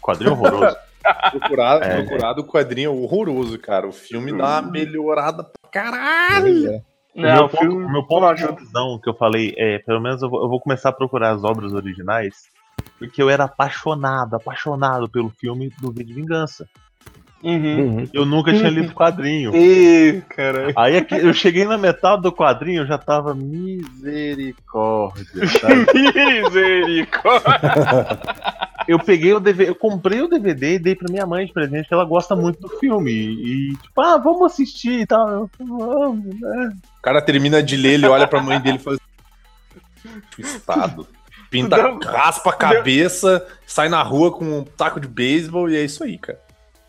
quadrinho 0.00 0.30
horroroso? 0.32 0.76
Procurado, 1.32 1.84
É. 1.84 2.02
procurado 2.02 2.40
o 2.42 2.44
quadrinho 2.46 2.86
é 2.90 2.94
horroroso, 2.94 3.58
cara. 3.58 3.86
O 3.88 3.92
filme 3.92 4.30
dá 4.30 4.60
uma 4.60 4.62
melhorada 4.70 5.42
pra 5.42 5.70
caralho. 5.72 6.70
É. 6.72 6.82
O 7.16 7.20
Não, 7.20 7.34
meu 7.34 7.44
o 7.44 7.48
filme 7.48 7.68
ponto, 7.68 7.78
meu 7.78 7.88
não 7.92 8.06
ponto 8.06 8.34
de 8.34 8.44
ajuda. 8.44 8.60
visão 8.60 9.00
que 9.02 9.08
eu 9.10 9.14
falei 9.14 9.54
é, 9.58 9.80
pelo 9.80 10.00
menos 10.00 10.22
eu 10.22 10.30
vou, 10.30 10.40
eu 10.42 10.48
vou 10.48 10.60
começar 10.60 10.90
a 10.90 10.92
procurar 10.92 11.30
as 11.32 11.42
obras 11.44 11.72
originais, 11.72 12.44
porque 12.98 13.20
eu 13.20 13.28
era 13.28 13.44
apaixonado, 13.44 14.34
apaixonado 14.36 15.08
pelo 15.08 15.30
filme 15.30 15.70
do 15.80 15.92
V 15.92 16.04
de 16.04 16.14
Vingança. 16.14 16.66
Uhum. 17.44 17.78
Uhum. 17.78 18.08
Eu 18.10 18.24
nunca 18.24 18.52
tinha 18.54 18.70
lido 18.70 18.90
o 18.90 18.94
quadrinho. 18.94 19.54
Ih, 19.54 20.22
caralho. 20.30 20.72
Aí 20.74 20.96
aqui, 20.96 21.14
eu 21.14 21.34
cheguei 21.34 21.66
na 21.66 21.76
metade 21.76 22.22
do 22.22 22.32
quadrinho, 22.32 22.80
eu 22.82 22.86
já 22.86 22.96
tava 22.96 23.34
misericórdia. 23.34 25.26
sabe? 25.60 25.86
Misericórdia. 26.42 27.60
eu 28.88 28.98
peguei 28.98 29.34
o 29.34 29.40
DVD, 29.40 29.68
eu 29.68 29.74
comprei 29.74 30.22
o 30.22 30.28
DVD 30.28 30.76
e 30.76 30.78
dei 30.78 30.94
pra 30.94 31.12
minha 31.12 31.26
mãe 31.26 31.44
de 31.44 31.52
presente, 31.52 31.86
que 31.86 31.92
ela 31.92 32.06
gosta 32.06 32.34
muito 32.34 32.58
do 32.60 32.70
filme. 32.78 33.12
E, 33.12 33.76
tipo, 33.76 34.00
ah, 34.00 34.16
vamos 34.16 34.50
assistir 34.50 35.00
e 35.00 35.06
tal. 35.06 35.28
Eu, 35.28 35.50
vamos, 35.58 36.24
né? 36.40 36.72
O 36.98 37.02
cara 37.02 37.20
termina 37.20 37.62
de 37.62 37.76
ler, 37.76 37.94
ele 37.94 38.06
olha 38.06 38.26
pra 38.26 38.42
mãe 38.42 38.58
dele 38.58 38.78
e 38.78 38.80
fala 38.80 38.96
assim, 38.96 39.04
Twistado. 40.30 41.06
Pinta, 41.50 41.76
raspa 42.04 42.50
a 42.50 42.54
cabeça, 42.54 43.46
sai 43.66 43.88
na 43.88 44.02
rua 44.02 44.32
com 44.32 44.44
um 44.44 44.64
taco 44.64 44.98
de 44.98 45.06
beisebol 45.06 45.70
e 45.70 45.76
é 45.76 45.84
isso 45.84 46.02
aí, 46.02 46.18
cara. 46.18 46.40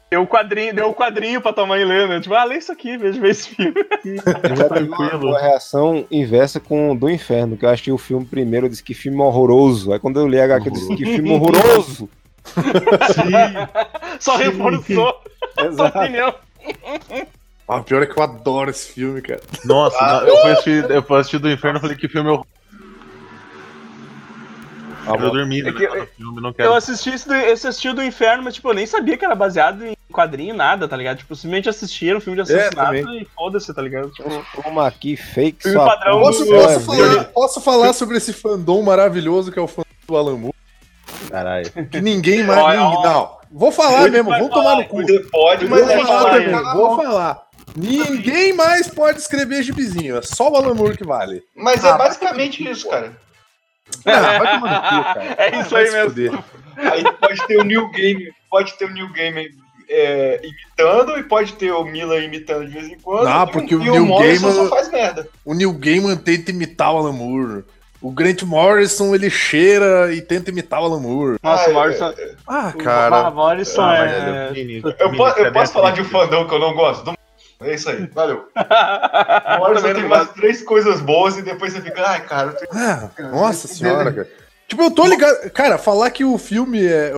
Deu 0.09 0.21
o 0.21 0.27
quadrinho, 0.27 0.73
deu 0.73 0.89
o 0.89 0.93
quadrinho 0.93 1.41
pra 1.41 1.51
tua 1.51 1.65
mãe 1.65 1.83
ler, 1.83 2.07
né? 2.07 2.21
Tipo, 2.21 2.35
ah, 2.35 2.43
lê 2.43 2.57
isso 2.57 2.71
aqui, 2.71 2.95
veja 2.95 3.19
ver 3.19 3.31
esse 3.31 3.49
filme. 3.49 3.73
Eu 4.05 4.55
já 4.55 4.69
tive 4.69 4.89
uma, 5.25 5.39
reação 5.39 6.05
inversa 6.11 6.59
com 6.59 6.91
o 6.91 6.95
do 6.95 7.09
Inferno, 7.09 7.57
que 7.57 7.65
eu 7.65 7.69
achei 7.69 7.91
o 7.91 7.97
filme 7.97 8.23
primeiro, 8.25 8.67
eu 8.67 8.69
disse 8.69 8.83
que 8.83 8.93
filme 8.93 9.19
horroroso. 9.19 9.91
Aí 9.91 9.99
quando 9.99 10.19
eu 10.19 10.27
li 10.27 10.39
a 10.39 10.45
HQ, 10.45 10.67
eu 10.67 10.73
disse 10.73 10.95
que 10.95 11.05
filme 11.05 11.31
horroroso. 11.31 12.07
Só 14.19 14.37
reforçou 14.37 15.21
a 15.57 15.65
Exato. 15.65 15.97
opinião. 15.97 16.33
Ah, 17.67 17.81
pior 17.81 18.03
é 18.03 18.05
que 18.05 18.17
eu 18.17 18.23
adoro 18.23 18.69
esse 18.69 18.91
filme, 18.91 19.21
cara. 19.21 19.41
Nossa, 19.65 19.97
Ah, 19.99 20.23
eu, 20.25 20.37
fui 20.37 20.51
assistir, 20.51 20.91
eu 20.91 21.01
fui 21.03 21.19
assistir 21.19 21.39
do 21.39 21.49
inferno 21.49 21.79
e 21.79 21.81
falei 21.81 21.97
que 21.97 22.07
filme 22.07 22.29
eu. 25.07 25.15
eu 25.15 25.31
dormi 25.31 25.59
É 25.67 25.71
que 25.71 25.83
eu- 25.83 26.01
do 26.01 26.07
filme, 26.07 26.41
não 26.41 26.49
Eu 26.49 26.53
quero. 26.53 26.73
assisti 26.73 27.09
esse 27.11 27.27
do, 27.27 27.35
esse 27.35 27.67
assisti 27.67 27.91
do 27.93 28.03
Inferno, 28.03 28.43
mas 28.43 28.55
tipo, 28.55 28.69
eu 28.69 28.73
nem 28.73 28.85
sabia 28.85 29.17
que 29.17 29.25
era 29.25 29.35
baseado 29.35 29.85
em 29.85 29.95
quadrinho, 30.11 30.55
nada, 30.55 30.87
tá 30.87 30.95
ligado? 30.95 31.17
Tipo, 31.17 31.35
simplesmente 31.35 31.69
assisti, 31.69 32.07
era 32.09 32.17
um 32.17 32.21
filme 32.21 32.35
de 32.35 32.41
assassinato 32.43 32.75
também. 32.99 33.21
e 33.21 33.25
foda-se, 33.35 33.73
tá 33.73 33.81
ligado? 33.81 34.09
Tipo, 34.11 34.45
Toma 34.63 34.87
aqui, 34.87 35.15
fake 35.17 35.63
Filme 35.63 35.77
padrão 35.77 36.19
Posso, 36.21 36.45
posso 36.45 36.69
é 36.69 36.79
falar, 36.79 37.23
posso 37.25 37.61
falar 37.61 37.93
sobre 37.93 38.17
esse 38.17 38.31
fandom 38.33 38.81
maravilhoso 38.81 39.51
que 39.51 39.59
é 39.59 39.61
o 39.61 39.67
fandom 39.67 39.85
do 40.07 40.15
Alan 40.17 40.37
Moore? 40.37 40.55
Caralho. 41.29 41.69
Que 41.91 42.01
ninguém 42.01 42.43
mais. 42.43 42.59
Olha, 42.63 42.79
ninguém- 42.79 43.03
não, 43.03 43.37
vou 43.51 43.71
falar 43.71 44.09
mesmo, 44.09 44.29
vai 44.29 44.39
vou 44.39 44.49
tomar 44.49 44.75
no 44.77 44.85
cu. 44.85 45.01
Você 45.01 45.19
pode, 45.31 45.67
mas 45.67 45.81
Vou 45.81 45.89
é 45.89 45.99
falar 46.05 46.17
falar, 46.39 46.57
a 46.71 46.73
vou 46.75 46.95
falar. 46.95 47.45
Ninguém 47.75 48.53
mais 48.53 48.87
pode 48.87 49.19
escrever 49.19 49.61
gibizinho, 49.63 50.17
é 50.17 50.21
só 50.21 50.49
o 50.49 50.55
Alan 50.55 50.73
Moore 50.73 50.95
que 50.97 51.03
vale. 51.03 51.43
Mas 51.55 51.83
Ah, 51.83 51.89
é 51.89 51.97
basicamente 51.97 52.67
isso, 52.69 52.87
cara. 52.89 53.11
Ah, 54.05 54.37
vai 54.39 54.53
tomar 54.53 54.71
no 54.73 54.81
cu, 54.81 55.03
cara. 55.13 55.35
É 55.37 55.59
isso 55.61 55.69
Vai 55.69 55.85
aí 55.87 55.91
mesmo. 55.91 56.43
Aí 56.77 57.03
pode 57.19 57.47
ter 57.47 57.57
o 57.57 57.63
New 57.63 57.89
Game, 57.91 58.31
pode 58.49 58.73
ter 58.77 58.85
o 58.85 58.91
New 58.93 59.11
Game 59.13 59.49
é, 59.89 60.41
imitando 60.43 61.17
e 61.17 61.23
pode 61.23 61.53
ter 61.53 61.71
o 61.71 61.83
Mila 61.85 62.17
imitando 62.17 62.65
de 62.67 62.73
vez 62.73 62.87
em 62.89 62.97
quando. 62.99 63.27
E 63.29 63.51
porque 63.51 63.75
o 63.75 63.81
e 63.81 63.89
Neil 63.89 64.05
Morrison 64.05 64.47
Gaiman- 64.47 64.63
só 64.63 64.69
faz 64.75 64.91
merda. 64.91 65.27
O 65.45 65.53
Neil 65.53 65.71
Gaiman 65.73 66.15
tenta 66.17 66.51
imitar 66.51 66.93
o 66.93 66.97
Alan 66.97 67.13
Moore. 67.13 67.63
O 68.01 68.11
Grant 68.11 68.43
Morrison, 68.43 69.15
ele 69.15 69.29
cheira 69.31 70.13
e 70.13 70.21
tenta 70.21 70.51
imitar 70.51 70.79
o 70.81 70.85
Alan 70.85 70.99
Moore. 70.99 71.37
Nossa, 71.41 71.65
Ah, 71.65 71.69
o 71.69 71.73
Morrison. 71.73 72.13
Ah, 72.47 72.71
O 72.75 72.77
cara. 72.77 73.31
Morrison 73.31 73.81
Ah, 73.83 73.95
é. 73.97 74.47
mas 74.49 74.57
ele- 74.57 74.81
Eu, 74.99 75.11
po- 75.15 75.27
eu 75.29 75.51
posso 75.53 75.73
falar 75.73 75.91
de 75.91 76.01
um 76.01 76.03
um 76.03 76.07
fandom 76.09 76.47
que 76.47 76.53
eu 76.53 76.59
não 76.59 76.73
gosto? 76.75 77.05
Do- 77.05 77.15
É 77.61 77.73
isso 77.73 77.89
aí, 77.89 78.05
valeu. 78.07 78.47
O 78.55 79.57
Morrison 79.59 79.81
Também 79.87 79.95
tem 79.95 80.05
umas 80.05 80.29
três 80.31 80.61
coisas 80.63 80.99
boas 81.01 81.37
e 81.37 81.41
depois 81.41 81.73
você 81.73 81.81
fica, 81.81 82.05
ai, 82.07 82.25
cara, 82.25 82.49
eu 82.49 82.55
tô- 82.55 82.77
Ah, 82.77 83.09
nossa 83.31 83.67
senhora, 83.67 84.11
cara. 84.11 84.29
Tipo, 84.67 84.83
eu 84.83 84.91
tô 84.91 85.05
ligado. 85.05 85.49
Cara, 85.51 85.77
falar 85.77 86.09
que 86.11 86.25
o 86.25 86.37
filme 86.37 86.83
é. 86.85 87.15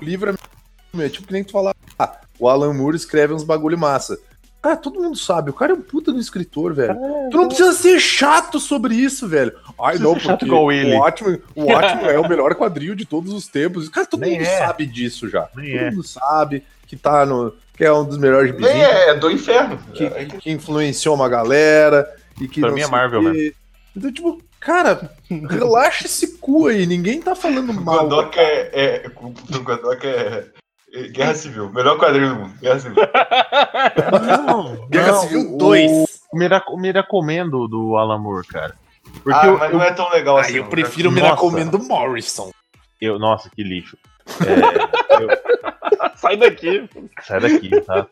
O 0.00 0.04
livro 0.04 0.30
é. 0.30 1.04
É 1.04 1.08
tipo 1.08 1.26
que 1.26 1.32
nem 1.32 1.44
tu 1.44 1.52
falar. 1.52 1.74
Ah, 1.98 2.16
o 2.38 2.48
Alan 2.48 2.72
Moore 2.72 2.96
escreve 2.96 3.34
uns 3.34 3.44
bagulho 3.44 3.78
massa. 3.78 4.18
Cara, 4.60 4.76
todo 4.76 5.00
mundo 5.00 5.16
sabe, 5.16 5.50
o 5.50 5.52
cara 5.54 5.70
é 5.70 5.74
um 5.74 5.80
puta 5.80 6.10
do 6.12 6.18
escritor, 6.18 6.74
velho. 6.74 6.96
tu 7.30 7.36
não 7.36 7.46
precisa 7.46 7.72
ser 7.72 8.00
chato 8.00 8.58
sobre 8.58 8.94
isso, 8.94 9.28
velho. 9.28 9.52
Ai, 9.80 9.98
não, 9.98 10.14
porque 10.18 10.50
o 10.50 10.98
Watchmen, 10.98 11.40
o 11.54 11.64
Watchmen 11.66 12.06
é 12.10 12.18
o 12.18 12.28
melhor 12.28 12.54
quadril 12.56 12.96
de 12.96 13.04
todos 13.04 13.32
os 13.32 13.46
tempos. 13.46 13.88
Cara, 13.88 14.06
todo 14.06 14.20
Nem 14.20 14.32
mundo 14.32 14.42
é. 14.48 14.58
sabe 14.58 14.84
disso 14.86 15.28
já. 15.28 15.48
Nem 15.54 15.70
todo 15.72 15.84
é. 15.84 15.90
mundo 15.90 16.02
sabe 16.02 16.64
que 16.88 16.96
tá 16.96 17.24
no. 17.24 17.54
que 17.76 17.84
é 17.84 17.92
um 17.92 18.04
dos 18.04 18.18
melhores 18.18 18.48
gibizinhos, 18.50 18.88
é, 18.88 19.10
é 19.10 19.14
do 19.14 19.30
inferno. 19.30 19.78
que, 19.94 20.08
que 20.38 20.50
influenciou 20.50 21.14
uma 21.14 21.28
galera. 21.28 22.08
E 22.40 22.48
que 22.48 22.60
Pra 22.60 22.72
mim 22.72 22.80
é 22.80 22.86
Marvel 22.88 23.32
quê. 23.32 23.54
Então, 23.96 24.12
tipo, 24.12 24.42
cara, 24.60 25.10
relaxa 25.48 26.06
esse 26.06 26.38
cu 26.38 26.68
aí. 26.68 26.86
Ninguém 26.86 27.20
tá 27.20 27.34
falando 27.34 27.70
O 27.70 27.80
mal. 27.84 28.08
Godok 28.08 28.38
é, 28.38 28.70
é, 28.72 29.06
o 29.16 29.60
Godok 29.62 30.06
é, 30.06 30.44
é 30.94 31.02
Guerra 31.08 31.34
Civil, 31.34 31.68
melhor 31.72 31.98
quadrinho 31.98 32.28
do 32.30 32.40
mundo, 32.42 32.54
Guerra 32.60 32.78
Civil. 32.80 33.02
Não, 34.46 34.86
Guerra 34.90 35.12
não, 35.12 35.20
Civil 35.22 35.54
o- 35.54 35.58
2. 35.58 35.90
O 36.32 36.36
Mirac- 36.38 36.70
o 36.70 36.76
Miracomendo 36.76 37.66
do 37.68 37.96
Alan 37.96 38.18
Moore, 38.18 38.46
cara. 38.46 38.74
Porque 39.24 39.32
ah, 39.32 39.46
eu, 39.46 39.58
mas 39.58 39.72
eu, 39.72 39.78
não 39.78 39.84
é 39.84 39.92
tão 39.92 40.10
legal 40.10 40.36
Ah, 40.38 40.42
assim. 40.42 40.56
eu 40.58 40.62
não, 40.64 40.70
prefiro 40.70 41.08
o. 41.08 41.12
Miracomendo 41.12 41.78
do 41.78 41.84
Morrison. 41.84 42.50
eu- 43.00 43.18
Nossa, 43.18 43.50
que 43.50 43.62
lixo. 43.64 43.96
É, 44.46 45.22
eu- 45.24 45.28
Sai 46.16 46.36
daqui. 46.36 46.88
sai 47.22 47.40
daqui, 47.40 47.80
tá? 47.82 48.06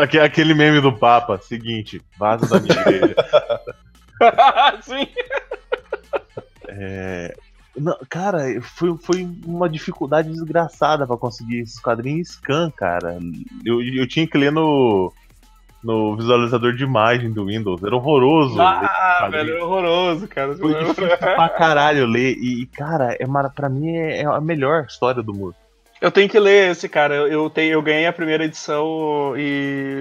Aque- 0.00 0.18
Aquele 0.20 0.54
meme 0.54 0.80
do 0.80 0.92
Papa, 0.92 1.38
seguinte, 1.38 2.00
vaza 2.18 2.46
da 2.46 2.60
minha 2.60 2.80
igreja. 2.80 3.14
Sim. 4.82 5.06
É, 6.68 7.34
não, 7.76 7.96
cara, 8.08 8.40
foi, 8.60 8.96
foi 8.98 9.28
uma 9.44 9.68
dificuldade 9.68 10.30
desgraçada 10.30 11.06
pra 11.06 11.16
conseguir 11.16 11.60
esses 11.60 11.78
quadrinhos 11.80 12.28
scan, 12.30 12.70
cara. 12.70 13.18
Eu, 13.64 13.80
eu 13.82 14.06
tinha 14.06 14.26
que 14.26 14.36
ler 14.36 14.50
no, 14.52 15.12
no 15.82 16.16
visualizador 16.16 16.74
de 16.74 16.82
imagem 16.84 17.32
do 17.32 17.46
Windows. 17.46 17.82
Era 17.82 17.94
horroroso. 17.96 18.60
Ah, 18.60 19.28
velho, 19.30 19.56
é 19.56 19.62
horroroso, 19.62 20.26
cara. 20.28 20.56
Foi 20.56 20.74
difícil 20.74 21.08
pra 21.18 21.48
caralho 21.48 22.06
ler. 22.06 22.36
E, 22.36 22.66
cara, 22.66 23.16
é, 23.18 23.24
pra 23.54 23.68
mim 23.68 23.88
é, 23.96 24.22
é 24.22 24.26
a 24.26 24.40
melhor 24.40 24.84
história 24.88 25.22
do 25.22 25.32
Moore. 25.32 25.56
Eu 26.00 26.10
tenho 26.10 26.28
que 26.28 26.38
ler 26.38 26.70
esse, 26.70 26.88
cara. 26.88 27.14
Eu, 27.14 27.50
tenho, 27.50 27.72
eu 27.72 27.82
ganhei 27.82 28.06
a 28.06 28.12
primeira 28.12 28.44
edição 28.44 29.34
e. 29.36 29.98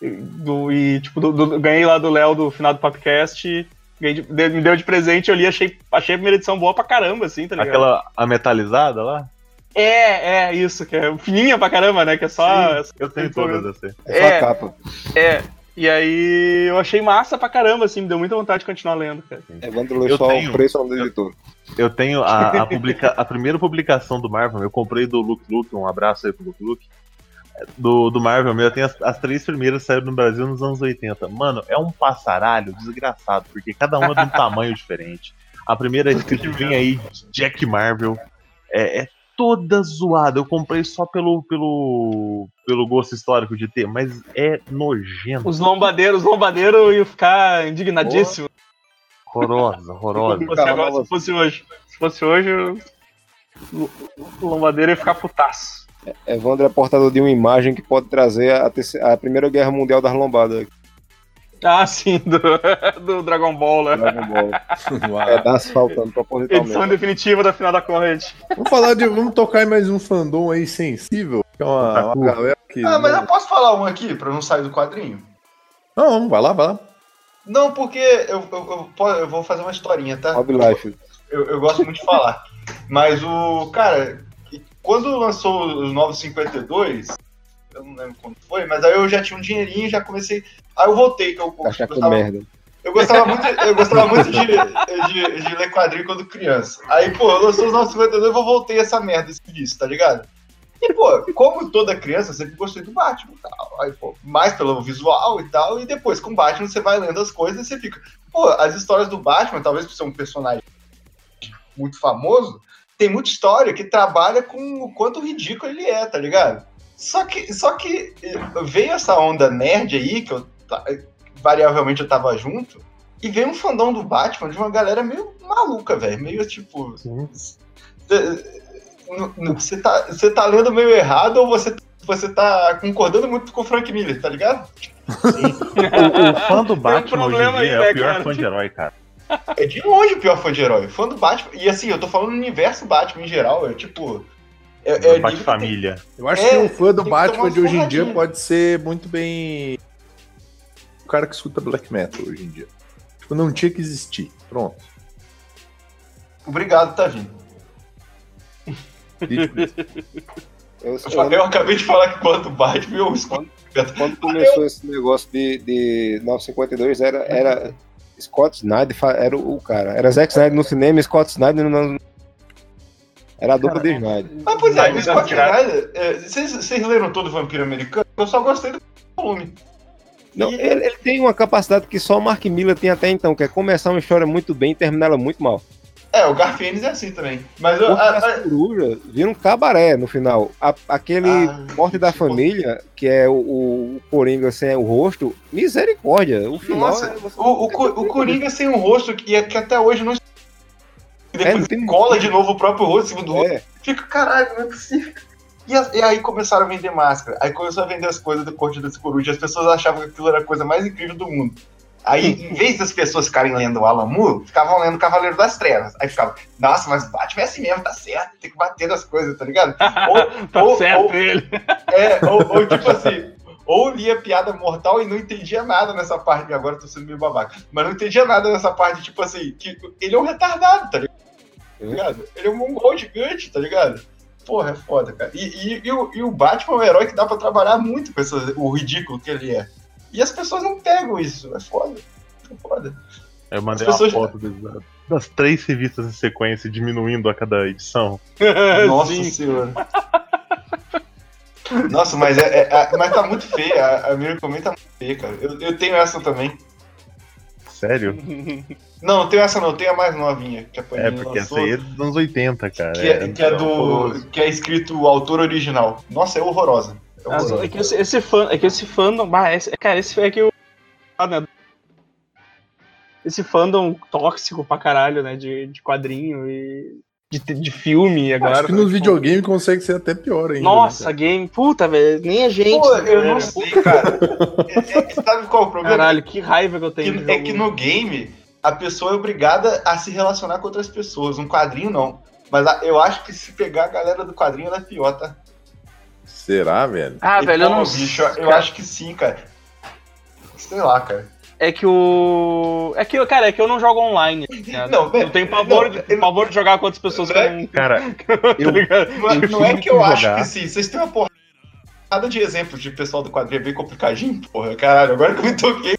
e 0.00 0.08
Do, 0.10 0.70
e, 0.72 1.00
tipo, 1.00 1.20
do- 1.20 1.32
do- 1.32 1.60
ganhei 1.60 1.84
lá 1.86 1.98
do 1.98 2.10
Léo 2.10 2.34
do 2.34 2.50
final 2.50 2.72
do 2.74 2.80
podcast. 2.80 3.66
de- 4.00 4.26
me 4.50 4.60
deu 4.60 4.74
de 4.74 4.82
presente, 4.82 5.30
eu 5.30 5.36
li, 5.36 5.46
achei, 5.46 5.78
achei 5.92 6.14
a 6.16 6.18
primeira 6.18 6.36
edição 6.36 6.58
boa 6.58 6.74
pra 6.74 6.82
caramba, 6.82 7.26
assim, 7.26 7.46
tá 7.46 7.54
ligado? 7.54 7.68
Aquela 7.68 8.02
a 8.16 8.26
metalizada 8.26 9.00
lá? 9.02 9.28
É, 9.74 10.48
é, 10.48 10.54
isso, 10.54 10.84
que 10.84 10.96
é 10.96 11.16
fininha 11.18 11.56
pra 11.56 11.70
caramba, 11.70 12.04
né? 12.04 12.16
Que 12.16 12.24
é 12.24 12.28
só. 12.28 12.82
Eu 12.98 13.08
tenho 13.08 13.32
todas 13.32 13.64
assim. 13.64 13.94
É 14.04 14.18
só 14.20 14.26
É. 14.26 14.36
a 14.36 14.40
capa. 14.40 14.74
É. 15.14 15.42
E 15.74 15.88
aí 15.88 16.66
eu 16.68 16.78
achei 16.78 17.00
massa 17.00 17.38
pra 17.38 17.48
caramba, 17.48 17.86
assim, 17.86 18.02
me 18.02 18.08
deu 18.08 18.18
muita 18.18 18.36
vontade 18.36 18.60
de 18.60 18.66
continuar 18.66 18.94
lendo, 18.94 19.22
cara. 19.22 19.42
Evandro 19.62 20.06
Eu 20.06 20.18
só 20.18 20.28
tenho. 20.28 20.50
o 20.50 20.52
preço 20.52 20.84
do 20.84 20.98
editor. 20.98 21.32
Eu 21.78 21.88
tenho 21.88 22.22
a, 22.22 22.62
a, 22.62 22.66
publica- 22.66 23.14
a 23.16 23.24
primeira 23.24 23.58
publicação 23.58 24.20
do 24.20 24.28
Marvel, 24.28 24.62
eu 24.62 24.70
comprei 24.70 25.06
do 25.06 25.20
Luke 25.22 25.44
Luke, 25.50 25.74
um 25.74 25.86
abraço 25.86 26.26
aí 26.26 26.32
pro 26.32 26.44
Luke 26.44 26.62
Luke. 26.62 26.86
Do, 27.78 28.10
do 28.10 28.20
Marvel, 28.20 28.58
eu 28.58 28.70
tenho 28.70 28.86
as, 28.86 29.00
as 29.02 29.18
três 29.18 29.44
primeiras 29.44 29.84
saíram 29.84 30.06
no 30.06 30.12
Brasil 30.12 30.46
nos 30.46 30.62
anos 30.62 30.82
80. 30.82 31.28
Mano, 31.28 31.62
é 31.68 31.76
um 31.78 31.90
passaralho 31.92 32.74
desgraçado, 32.74 33.46
porque 33.52 33.72
cada 33.72 33.98
uma 33.98 34.12
é 34.12 34.14
de 34.14 34.20
um 34.22 34.28
tamanho 34.30 34.74
diferente. 34.74 35.34
A 35.66 35.76
primeira 35.76 36.10
é 36.10 36.14
escrito 36.14 36.50
vem 36.52 36.74
aí 36.74 37.00
Jack 37.30 37.64
Marvel. 37.64 38.18
É, 38.70 39.02
é 39.02 39.08
toda 39.36 39.82
zoada. 39.82 40.38
Eu 40.38 40.46
comprei 40.46 40.82
só 40.84 41.04
pelo, 41.06 41.42
pelo, 41.44 42.48
pelo 42.66 42.86
gosto 42.86 43.14
histórico 43.14 43.56
de 43.56 43.68
ter, 43.68 43.86
mas 43.86 44.22
é 44.34 44.60
nojento. 44.70 45.48
Os 45.48 45.58
lombadeiros, 45.58 46.18
os 46.18 46.24
lombadeiros 46.24 46.94
iam 46.94 47.04
ficar 47.04 47.66
indignadíssimos. 47.68 48.50
Horrorosa, 49.34 49.92
horrorosa. 49.92 50.44
Se 50.54 50.60
agora, 50.60 51.02
se 51.02 51.08
fosse 51.08 51.32
hoje. 51.32 51.64
Se 51.88 51.98
fosse 51.98 52.24
hoje, 52.24 52.50
o 53.72 53.88
o 54.40 54.46
lombadeiro 54.46 54.92
ia 54.92 54.96
ficar 54.96 55.14
putaço. 55.14 55.86
Evandro 56.26 56.66
é 56.66 56.68
portador 56.68 57.10
de 57.10 57.20
uma 57.20 57.30
imagem 57.30 57.74
que 57.74 57.82
pode 57.82 58.08
trazer 58.08 58.54
a, 58.54 58.68
terceira- 58.68 59.12
a 59.12 59.16
Primeira 59.16 59.48
Guerra 59.48 59.70
Mundial 59.70 60.00
das 60.02 60.12
Lombadas. 60.12 60.66
Ah, 61.64 61.86
sim, 61.86 62.18
do, 62.18 62.40
do 63.00 63.22
Dragon 63.22 63.54
Ball, 63.54 63.84
né? 63.84 63.96
Dragon 63.96 64.26
Ball. 64.26 64.50
Uau. 65.10 65.26
Pedaço 65.26 65.72
faltando 65.72 66.02
Edição 66.02 66.24
propositalmente. 66.24 66.90
definitiva 66.90 67.42
da 67.42 67.52
final 67.52 67.72
da 67.72 67.80
corrente. 67.80 68.34
Vamos 68.50 68.68
falar 68.68 68.94
de. 68.94 69.06
Vamos 69.06 69.34
tocar 69.34 69.62
em 69.62 69.66
mais 69.66 69.88
um 69.88 69.98
fandom 69.98 70.50
aí 70.50 70.66
sensível. 70.66 71.44
Que 71.56 71.62
é 71.62 71.66
uma, 71.66 72.14
uma 72.14 72.26
galera 72.26 72.56
que. 72.68 72.84
Ah, 72.84 72.98
mas 72.98 73.14
eu 73.14 73.26
posso 73.26 73.48
falar 73.48 73.74
um 73.74 73.84
aqui 73.84 74.14
pra 74.14 74.30
não 74.30 74.42
sair 74.42 74.62
do 74.62 74.70
quadrinho? 74.70 75.22
Não, 75.96 76.28
vai 76.28 76.40
lá, 76.40 76.52
vai 76.52 76.66
lá. 76.68 76.78
Não, 77.46 77.72
porque 77.72 77.98
eu, 77.98 78.46
eu, 78.50 78.90
eu, 78.98 79.06
eu 79.06 79.28
vou 79.28 79.42
fazer 79.42 79.62
uma 79.62 79.72
historinha, 79.72 80.16
tá? 80.16 80.32
Hobby 80.32 80.54
Life. 80.54 80.96
Eu, 81.30 81.44
eu 81.46 81.60
gosto 81.60 81.84
muito 81.84 81.98
de 81.98 82.04
falar. 82.04 82.44
Mas 82.88 83.22
o. 83.22 83.70
Cara, 83.70 84.24
quando 84.82 85.16
lançou 85.16 85.66
os 85.84 85.92
Novos 85.92 86.18
52, 86.18 87.08
eu 87.74 87.84
não 87.84 87.94
lembro 87.94 88.16
quando 88.20 88.36
foi, 88.48 88.66
mas 88.66 88.84
aí 88.84 88.92
eu 88.92 89.08
já 89.08 89.22
tinha 89.22 89.38
um 89.38 89.42
dinheirinho 89.42 89.86
e 89.86 89.90
já 89.90 90.00
comecei. 90.00 90.44
Aí 90.76 90.88
eu 90.88 90.94
voltei, 90.94 91.34
que 91.34 91.40
eu, 91.40 91.46
eu 91.46 91.52
com 91.52 91.62
gostava, 91.64 92.08
merda. 92.08 92.42
eu 92.84 92.92
gostava 92.92 93.26
muito, 93.26 93.46
eu 93.46 93.74
gostava 93.74 94.06
muito 94.08 94.30
de, 94.30 94.46
de, 94.46 95.42
de 95.42 95.56
ler 95.56 95.70
quadrinho 95.70 96.04
quando 96.04 96.26
criança. 96.26 96.80
Aí, 96.88 97.10
pô, 97.16 97.30
eu 97.30 97.44
lançou 97.44 97.66
os 97.66 97.72
952 97.72 98.34
eu 98.34 98.44
voltei 98.44 98.78
essa 98.78 99.00
merda, 99.00 99.30
esse 99.30 99.40
disso, 99.52 99.78
tá 99.78 99.86
ligado? 99.86 100.26
E, 100.82 100.92
pô, 100.94 101.22
como 101.32 101.70
toda 101.70 101.94
criança, 101.94 102.30
eu 102.30 102.34
sempre 102.34 102.56
gostei 102.56 102.82
do 102.82 102.90
Batman 102.90 103.34
e 103.34 103.38
tal. 103.38 103.82
Aí, 103.82 103.92
pô, 103.92 104.16
mais 104.22 104.52
pelo 104.54 104.82
visual 104.82 105.40
e 105.40 105.48
tal. 105.48 105.80
E 105.80 105.86
depois, 105.86 106.18
com 106.18 106.32
o 106.32 106.34
Batman, 106.34 106.66
você 106.66 106.80
vai 106.80 106.98
lendo 106.98 107.20
as 107.20 107.30
coisas 107.30 107.64
e 107.64 107.68
você 107.68 107.78
fica. 107.78 108.00
Pô, 108.32 108.48
as 108.48 108.74
histórias 108.74 109.08
do 109.08 109.16
Batman, 109.16 109.62
talvez 109.62 109.86
por 109.86 109.92
ser 109.92 110.02
um 110.02 110.12
personagem 110.12 110.62
muito 111.76 112.00
famoso, 112.00 112.60
tem 112.98 113.08
muita 113.08 113.30
história 113.30 113.72
que 113.72 113.84
trabalha 113.84 114.42
com 114.42 114.82
o 114.82 114.92
quanto 114.92 115.20
ridículo 115.20 115.70
ele 115.70 115.86
é, 115.86 116.04
tá 116.04 116.18
ligado? 116.18 116.66
Só 117.02 117.24
que, 117.24 117.52
só 117.52 117.72
que 117.72 118.14
eh, 118.22 118.38
veio 118.62 118.92
essa 118.92 119.18
onda 119.18 119.50
nerd 119.50 119.96
aí, 119.96 120.22
que 120.22 120.32
eu 120.32 120.46
variavelmente 121.42 122.00
eu 122.00 122.06
tava 122.06 122.38
junto, 122.38 122.78
e 123.20 123.28
veio 123.28 123.48
um 123.48 123.54
fandom 123.54 123.92
do 123.92 124.04
Batman 124.04 124.50
de 124.50 124.56
uma 124.56 124.70
galera 124.70 125.02
meio 125.02 125.34
maluca, 125.40 125.96
velho. 125.96 126.22
Meio 126.22 126.46
tipo. 126.46 126.94
eh, 128.08 128.62
Você 129.52 129.78
tá, 129.78 130.06
você 130.06 130.30
tá 130.30 130.46
lendo 130.46 130.72
meio 130.72 130.90
errado 130.90 131.38
ou 131.38 131.48
você, 131.48 131.74
você 132.04 132.28
tá 132.32 132.78
concordando 132.80 133.26
muito 133.26 133.52
com 133.52 133.62
o 133.62 133.64
Frank 133.64 133.92
Miller, 133.92 134.22
tá 134.22 134.28
ligado? 134.28 134.70
O, 135.08 136.30
o 136.30 136.40
fã 136.46 136.62
do 136.62 136.76
Batman 136.76 137.26
hoje 137.26 137.36
em 137.36 137.38
dia 137.58 137.72
é 137.72 137.78
né, 137.80 137.90
o 137.90 137.94
pior 137.94 138.12
cara? 138.12 138.24
fã 138.24 138.32
de 138.32 138.44
herói, 138.44 138.68
cara. 138.70 138.94
É 139.56 139.66
de 139.66 139.80
longe 139.80 140.14
o 140.14 140.20
pior 140.20 140.38
fã 140.38 140.52
de 140.52 140.62
herói. 140.62 140.86
Fã 140.86 141.08
do 141.08 141.16
Batman. 141.16 141.50
E 141.54 141.68
assim, 141.68 141.88
eu 141.88 141.98
tô 141.98 142.06
falando 142.06 142.30
no 142.30 142.36
universo 142.36 142.86
Batman 142.86 143.24
em 143.24 143.28
geral, 143.28 143.68
é 143.68 143.74
tipo. 143.74 144.24
É, 144.84 144.92
é 144.92 144.94
É 144.94 144.98
nível 144.98 145.20
Bate 145.22 145.36
que 145.36 145.44
família. 145.44 145.96
Eu 146.18 146.28
acho 146.28 146.42
É, 146.42 146.50
que 146.50 146.56
um 146.56 146.68
fã 146.68 146.92
do 146.92 147.02
tem 147.02 147.10
Batman 147.10 147.50
de 147.50 147.60
hoje 147.60 147.76
em 147.76 147.88
dia 147.88 148.06
pode 148.06 148.38
ser 148.38 148.78
muito 148.80 149.08
bem. 149.08 149.78
O 151.04 151.08
cara 151.08 151.26
que 151.26 151.34
escuta 151.34 151.60
black 151.60 151.92
metal 151.92 152.22
hoje 152.26 152.44
em 152.44 152.48
dia. 152.48 152.66
Tipo, 153.20 153.34
não 153.34 153.52
tinha 153.52 153.70
que 153.70 153.80
existir. 153.80 154.30
Pronto. 154.48 154.76
Obrigado, 156.46 156.96
tá 156.96 157.06
vindo. 157.06 157.30
Dito 159.28 159.60
isso. 159.60 159.74
Eu, 160.82 160.98
Eu, 160.98 161.30
eu 161.30 161.44
acabei 161.44 161.76
de 161.76 161.84
falar 161.84 162.14
que 162.14 162.20
quanto 162.20 162.50
Batman 162.50 162.98
eu 162.98 163.12
escuto. 163.14 163.48
quando 163.96 164.16
começou 164.16 164.66
esse 164.66 164.84
negócio 164.84 165.28
de, 165.32 165.58
de 165.58 166.20
952, 166.24 167.00
era, 167.00 167.18
era 167.28 167.72
Scott 168.20 168.56
Snyder, 168.56 168.96
era 169.16 169.36
o, 169.36 169.56
o 169.56 169.60
cara. 169.60 169.92
Era 169.92 170.10
Zack 170.10 170.32
Snyder 170.32 170.54
no 170.54 170.64
cinema 170.64 170.98
e 170.98 171.02
Scott 171.02 171.30
Snyder 171.30 171.68
no. 171.68 171.98
Era 173.42 173.54
a 173.54 173.56
dupla 173.56 173.80
de 173.80 173.92
Snyder. 173.94 174.30
Mas 174.44 174.56
pois 174.60 174.76
é, 174.76 174.92
o 174.92 175.02
Scott 175.02 175.34
Snyder, 175.34 175.90
é, 175.94 176.12
vocês 176.14 176.52
vocês 176.52 176.86
leram 176.86 177.12
todo 177.12 177.26
o 177.26 177.30
Vampiro 177.30 177.62
Americano? 177.64 178.06
Eu 178.16 178.26
só 178.26 178.40
gostei 178.40 178.72
do 178.72 178.80
volume. 179.16 179.52
Não, 180.34 180.50
E- 180.50 180.54
ele, 180.54 180.86
ele 180.86 180.96
tem 181.02 181.20
uma 181.20 181.34
capacidade 181.34 181.86
que 181.88 181.98
só 181.98 182.18
o 182.18 182.20
Mark 182.20 182.44
Miller 182.46 182.76
tem 182.78 182.88
até 182.90 183.08
então, 183.10 183.34
que 183.34 183.42
é 183.42 183.48
começar 183.48 183.90
uma 183.90 183.98
história 183.98 184.26
muito 184.26 184.54
bem 184.54 184.70
e 184.72 184.74
terminar 184.74 185.06
ela 185.06 185.18
muito 185.18 185.42
mal. 185.42 185.60
É, 186.12 186.26
o 186.26 186.34
Garfienes 186.34 186.82
é 186.82 186.90
assim 186.90 187.10
também. 187.10 187.40
Mas 187.58 187.80
eu. 187.80 187.88
O 187.88 187.92
a- 187.94 188.18
a- 188.18 188.40
Coruja 188.42 188.98
vira 189.06 189.30
um 189.30 189.34
cabaré 189.34 189.96
no 189.96 190.06
final. 190.06 190.50
A- 190.60 190.74
aquele 190.88 191.28
Ah, 191.28 191.64
Morte 191.74 191.96
da 191.98 192.12
Família, 192.12 192.80
que 192.94 193.08
é 193.08 193.26
o, 193.28 193.32
o, 193.32 193.96
o 193.96 194.00
Coringa 194.10 194.52
sem 194.52 194.76
o 194.76 194.82
rosto, 194.82 195.34
misericórdia. 195.50 196.50
O 196.50 196.58
final 196.58 196.80
Nossa, 196.90 197.06
é 197.06 197.14
o, 197.36 197.42
o, 197.42 197.64
o 197.64 198.06
Coringa 198.08 198.50
sem 198.50 198.68
um 198.68 198.76
rosto 198.76 199.14
que, 199.16 199.34
é- 199.34 199.42
que 199.42 199.56
até 199.56 199.80
hoje 199.80 200.04
não. 200.04 200.12
E 201.32 201.36
É, 201.36 201.44
depois 201.44 201.58
não 201.60 201.66
tem- 201.66 201.86
cola 201.86 202.18
de 202.18 202.28
novo 202.28 202.52
o 202.52 202.56
próprio 202.56 202.86
rosto 202.86 203.06
em 203.06 203.08
cima 203.16 203.22
do 203.22 203.36
outro. 203.36 203.52
É, 203.54 203.62
Fica, 203.82 204.02
caralho, 204.04 204.48
não 204.54 204.62
é 204.64 204.66
possível. 204.66 205.12
E, 205.66 205.74
as- 205.74 205.92
e 205.94 206.02
aí 206.02 206.18
começaram 206.20 206.66
a 206.66 206.68
vender 206.68 206.90
máscara. 206.90 207.38
Aí 207.40 207.52
começou 207.52 207.82
a 207.84 207.86
vender 207.86 208.06
as 208.08 208.18
coisas 208.18 208.44
do 208.44 208.52
Corte 208.52 208.80
das 208.80 208.96
Corujas. 208.96 209.34
As 209.36 209.40
pessoas 209.40 209.66
achavam 209.68 210.02
que 210.02 210.08
aquilo 210.08 210.28
era 210.28 210.38
a 210.38 210.44
coisa 210.44 210.64
mais 210.64 210.84
incrível 210.84 211.14
do 211.16 211.26
mundo. 211.30 211.54
Aí, 212.04 212.32
em 212.50 212.52
vez 212.54 212.78
das 212.78 212.92
pessoas 212.92 213.26
ficarem 213.28 213.54
lendo 213.54 213.78
o 213.80 213.86
Alan 213.86 214.06
Moore, 214.06 214.44
ficavam 214.44 214.80
lendo 214.80 214.98
Cavaleiro 214.98 215.36
das 215.36 215.56
Trevas. 215.56 215.94
Aí 216.00 216.08
ficava, 216.08 216.34
nossa, 216.58 216.90
mas 216.90 217.08
Batman 217.08 217.42
é 217.42 217.44
assim 217.44 217.62
mesmo, 217.62 217.80
tá 217.84 217.92
certo, 217.92 218.32
tem 218.40 218.50
que 218.50 218.56
bater 218.56 218.88
nas 218.88 219.04
coisas, 219.04 219.38
tá 219.38 219.44
ligado? 219.44 219.76
Ou, 220.10 220.48
Tá 220.48 220.62
ou- 220.64 220.76
certo 220.76 221.04
ou- 221.04 221.14
ele. 221.14 221.48
é, 221.92 222.18
ou, 222.26 222.44
ou 222.56 222.66
tipo 222.66 222.90
assim, 222.90 223.32
ou 223.72 223.90
lia 223.90 224.20
piada 224.20 224.52
mortal 224.52 225.00
e 225.00 225.06
não 225.06 225.16
entendia 225.16 225.62
nada 225.62 225.94
nessa 225.94 226.18
parte. 226.18 226.52
Agora 226.52 226.78
tô 226.78 226.86
sendo 226.86 227.06
meio 227.06 227.16
babaca. 227.18 227.56
Mas 227.72 227.84
não 227.86 227.92
entendia 227.92 228.24
nada 228.26 228.50
nessa 228.52 228.70
parte, 228.70 229.02
tipo 229.02 229.22
assim, 229.22 229.52
que 229.52 229.78
ele 230.00 230.14
é 230.14 230.18
um 230.18 230.24
retardado, 230.26 230.90
tá 230.90 230.98
ligado? 231.80 232.24
Ele 232.36 232.48
é 232.48 232.50
um 232.50 232.56
mongol 232.56 232.96
gigante, 232.98 233.50
tá 233.50 233.58
ligado? 233.58 234.02
Porra, 234.44 234.70
é 234.72 234.74
foda, 234.74 235.12
cara. 235.12 235.30
E, 235.32 235.44
e- 235.44 235.80
e 235.84 235.92
o, 235.92 236.10
e 236.14 236.22
o 236.22 236.30
Batman 236.30 236.74
é 236.74 236.76
um 236.78 236.82
herói 236.82 237.06
que 237.06 237.14
dá 237.14 237.24
pra 237.24 237.36
trabalhar 237.36 237.78
muito 237.78 238.12
com 238.12 238.20
essa- 238.20 238.52
o 238.56 238.70
ridículo 238.70 239.18
que 239.18 239.30
ele 239.30 239.54
é. 239.54 239.66
E 240.12 240.20
as 240.20 240.30
pessoas 240.30 240.62
não 240.62 240.78
pegam 240.80 241.18
isso. 241.18 241.54
É 241.56 241.60
foda. 241.60 241.98
É 242.50 242.54
foda. 242.60 242.94
Eu 243.50 243.62
mandei 243.62 243.86
As 243.88 244.00
uma 244.00 244.10
foto 244.10 244.38
das, 244.38 244.82
das 245.08 245.28
três 245.28 245.64
revistas 245.64 246.06
em 246.06 246.12
sequência 246.12 246.68
diminuindo 246.70 247.28
a 247.28 247.34
cada 247.34 247.66
edição. 247.68 248.20
Nossa 248.86 249.12
Sim. 249.14 249.24
senhora. 249.30 249.72
Nossa, 251.90 252.16
mas, 252.16 252.38
é, 252.38 252.60
é- 252.60 252.68
é- 252.70 252.96
mas 252.96 253.12
tá 253.12 253.22
muito 253.22 253.46
feia. 253.46 253.84
A, 253.84 254.12
a 254.12 254.16
Miracle 254.16 254.48
Man 254.48 254.60
tá 254.60 254.70
muito 254.70 254.88
feia, 254.98 255.16
cara. 255.16 255.34
Eu, 255.40 255.60
eu 255.60 255.76
tenho 255.76 255.94
essa 255.96 256.20
também. 256.20 256.56
Sério? 257.68 258.16
Não, 259.02 259.18
não 259.24 259.28
tenho 259.28 259.42
essa 259.42 259.60
não, 259.60 259.68
eu 259.70 259.76
tenho 259.76 259.90
a 259.90 259.96
mais 259.96 260.14
novinha. 260.14 260.64
Que 260.72 260.78
a 260.78 260.84
É, 260.92 261.10
porque 261.10 261.38
lançou, 261.38 261.58
essa 261.58 261.60
aí 261.60 261.72
é 261.72 261.76
dos 261.76 262.00
anos 262.00 262.16
80, 262.16 262.70
cara. 262.70 262.92
que, 262.92 263.08
é, 263.08 263.28
que 263.28 263.42
é 263.42 263.50
do. 263.56 264.24
que 264.30 264.40
é 264.40 264.48
escrito 264.48 265.00
o 265.00 265.06
autor 265.08 265.40
original. 265.40 266.04
Nossa, 266.08 266.38
é 266.38 266.42
horrorosa. 266.42 266.96
É 267.18 267.22
Ah, 267.26 267.36
horrorosa. 267.36 267.64
é 267.64 267.68
que 267.68 267.78
esse, 267.78 267.94
esse 267.96 268.20
fã, 268.20 268.48
é 268.50 268.56
que 268.58 268.66
esse 268.66 268.86
fandom, 268.86 269.28
bah, 269.28 269.52
esse, 269.52 269.70
cara, 269.76 269.98
esse 269.98 270.20
é 270.20 270.30
que 270.30 270.42
o 270.42 270.52
ah, 271.18 271.26
né, 271.26 271.46
esse 273.24 273.42
fandom 273.42 273.94
tóxico 274.10 274.64
pra 274.64 274.78
caralho, 274.78 275.22
né, 275.22 275.36
de, 275.36 275.66
de 275.68 275.82
quadrinho 275.82 276.48
e 276.48 277.00
de, 277.38 277.54
de 277.54 277.70
filme 277.70 278.32
agora. 278.34 278.52
Acho 278.58 278.66
que 278.66 278.72
nos 278.72 278.80
tipo, 278.86 278.92
videogames 278.92 279.40
consegue 279.42 279.80
ser 279.82 279.96
até 279.96 280.14
pior 280.14 280.50
ainda. 280.50 280.62
Nossa, 280.62 281.06
né, 281.06 281.12
game, 281.14 281.48
puta, 281.48 281.88
velho, 281.88 282.20
nem 282.20 282.44
a 282.44 282.48
gente. 282.50 282.78
Pô, 282.78 282.94
né, 282.98 283.00
eu 283.00 283.20
velho? 283.20 283.24
não 283.34 283.40
sei, 283.40 283.70
cara. 283.70 284.18
É- 284.68 284.98
é- 284.98 285.08
sabe 285.10 285.46
qual 285.46 285.64
é 285.64 285.66
o 285.66 285.70
problema? 285.70 285.96
Caralho, 285.96 286.22
que 286.22 286.40
raiva 286.40 286.78
que 286.78 286.84
eu 286.84 286.90
tenho. 286.90 287.24
Que- 287.24 287.30
é 287.32 287.38
que 287.40 287.52
no 287.52 287.72
game 287.72 288.34
a 288.62 288.72
pessoa 288.72 289.12
é 289.12 289.14
obrigada 289.14 289.80
a 289.84 289.96
se 289.96 290.10
relacionar 290.10 290.58
com 290.58 290.66
outras 290.66 290.88
pessoas. 290.88 291.38
Um 291.38 291.48
quadrinho 291.48 291.90
não. 291.90 292.20
Mas 292.50 292.66
a- 292.66 292.80
eu 292.82 293.00
acho 293.00 293.24
que 293.24 293.32
se 293.32 293.52
pegar 293.52 293.84
a 293.84 293.88
galera 293.88 294.24
do 294.24 294.34
quadrinho 294.34 294.68
ela 294.68 294.76
é 294.76 294.80
pior, 294.82 295.12
tá? 295.12 295.34
Será, 296.24 296.86
velho? 296.86 297.16
Ah, 297.20 297.42
E, 297.42 297.46
velho, 297.46 297.62
eu 297.64 297.68
pô, 297.70 297.74
não 297.76 297.82
bicho, 297.84 298.22
eu 298.22 298.34
cara, 298.34 298.56
acho 298.58 298.74
que 298.74 298.82
sim, 298.82 299.14
cara. 299.14 299.38
Sei 300.56 300.80
lá, 300.80 301.00
cara. 301.00 301.26
É 301.62 301.70
que 301.70 301.86
o. 301.86 302.92
É 302.96 303.04
que, 303.04 303.24
cara, 303.24 303.46
é 303.46 303.52
que 303.52 303.62
eu 303.62 303.68
não 303.68 303.78
jogo 303.78 304.00
online. 304.00 304.48
tá 304.48 304.54
ligado? 304.56 304.90
Não, 304.90 305.12
eu 305.14 305.30
tenho 305.30 305.46
pavor, 305.46 305.84
não, 305.88 306.02
de, 306.02 306.16
pavor 306.16 306.48
de 306.48 306.54
jogar 306.56 306.76
com 306.78 306.86
outras 306.86 307.00
pessoas 307.00 307.30
que 307.30 307.38
eu 307.38 307.50
não. 307.52 307.66
Cara, 307.68 308.00
tá 308.26 308.34
eu-? 308.58 308.72
Não, 308.72 308.80
é- 308.80 309.36
Eu 309.44 309.48
não 309.48 309.64
é 309.64 309.76
que 309.76 309.88
eu 309.88 309.98
que 309.98 310.02
acho 310.04 310.22
jogar. 310.22 310.36
que 310.38 310.44
sim. 310.48 310.66
Vocês 310.66 310.88
têm 310.88 310.98
uma 310.98 311.06
porrada 311.06 312.28
de 312.28 312.40
exemplos 312.40 312.82
de 312.82 312.90
pessoal 312.90 313.22
do 313.22 313.30
quadrinho 313.30 313.60
é 313.60 313.62
bem 313.62 313.74
complicadinho, 313.74 314.40
porra. 314.52 314.74
Caralho, 314.74 315.12
agora 315.12 315.34
que 315.34 315.40
eu 315.40 315.44
me 315.44 315.56
toquei, 315.56 315.96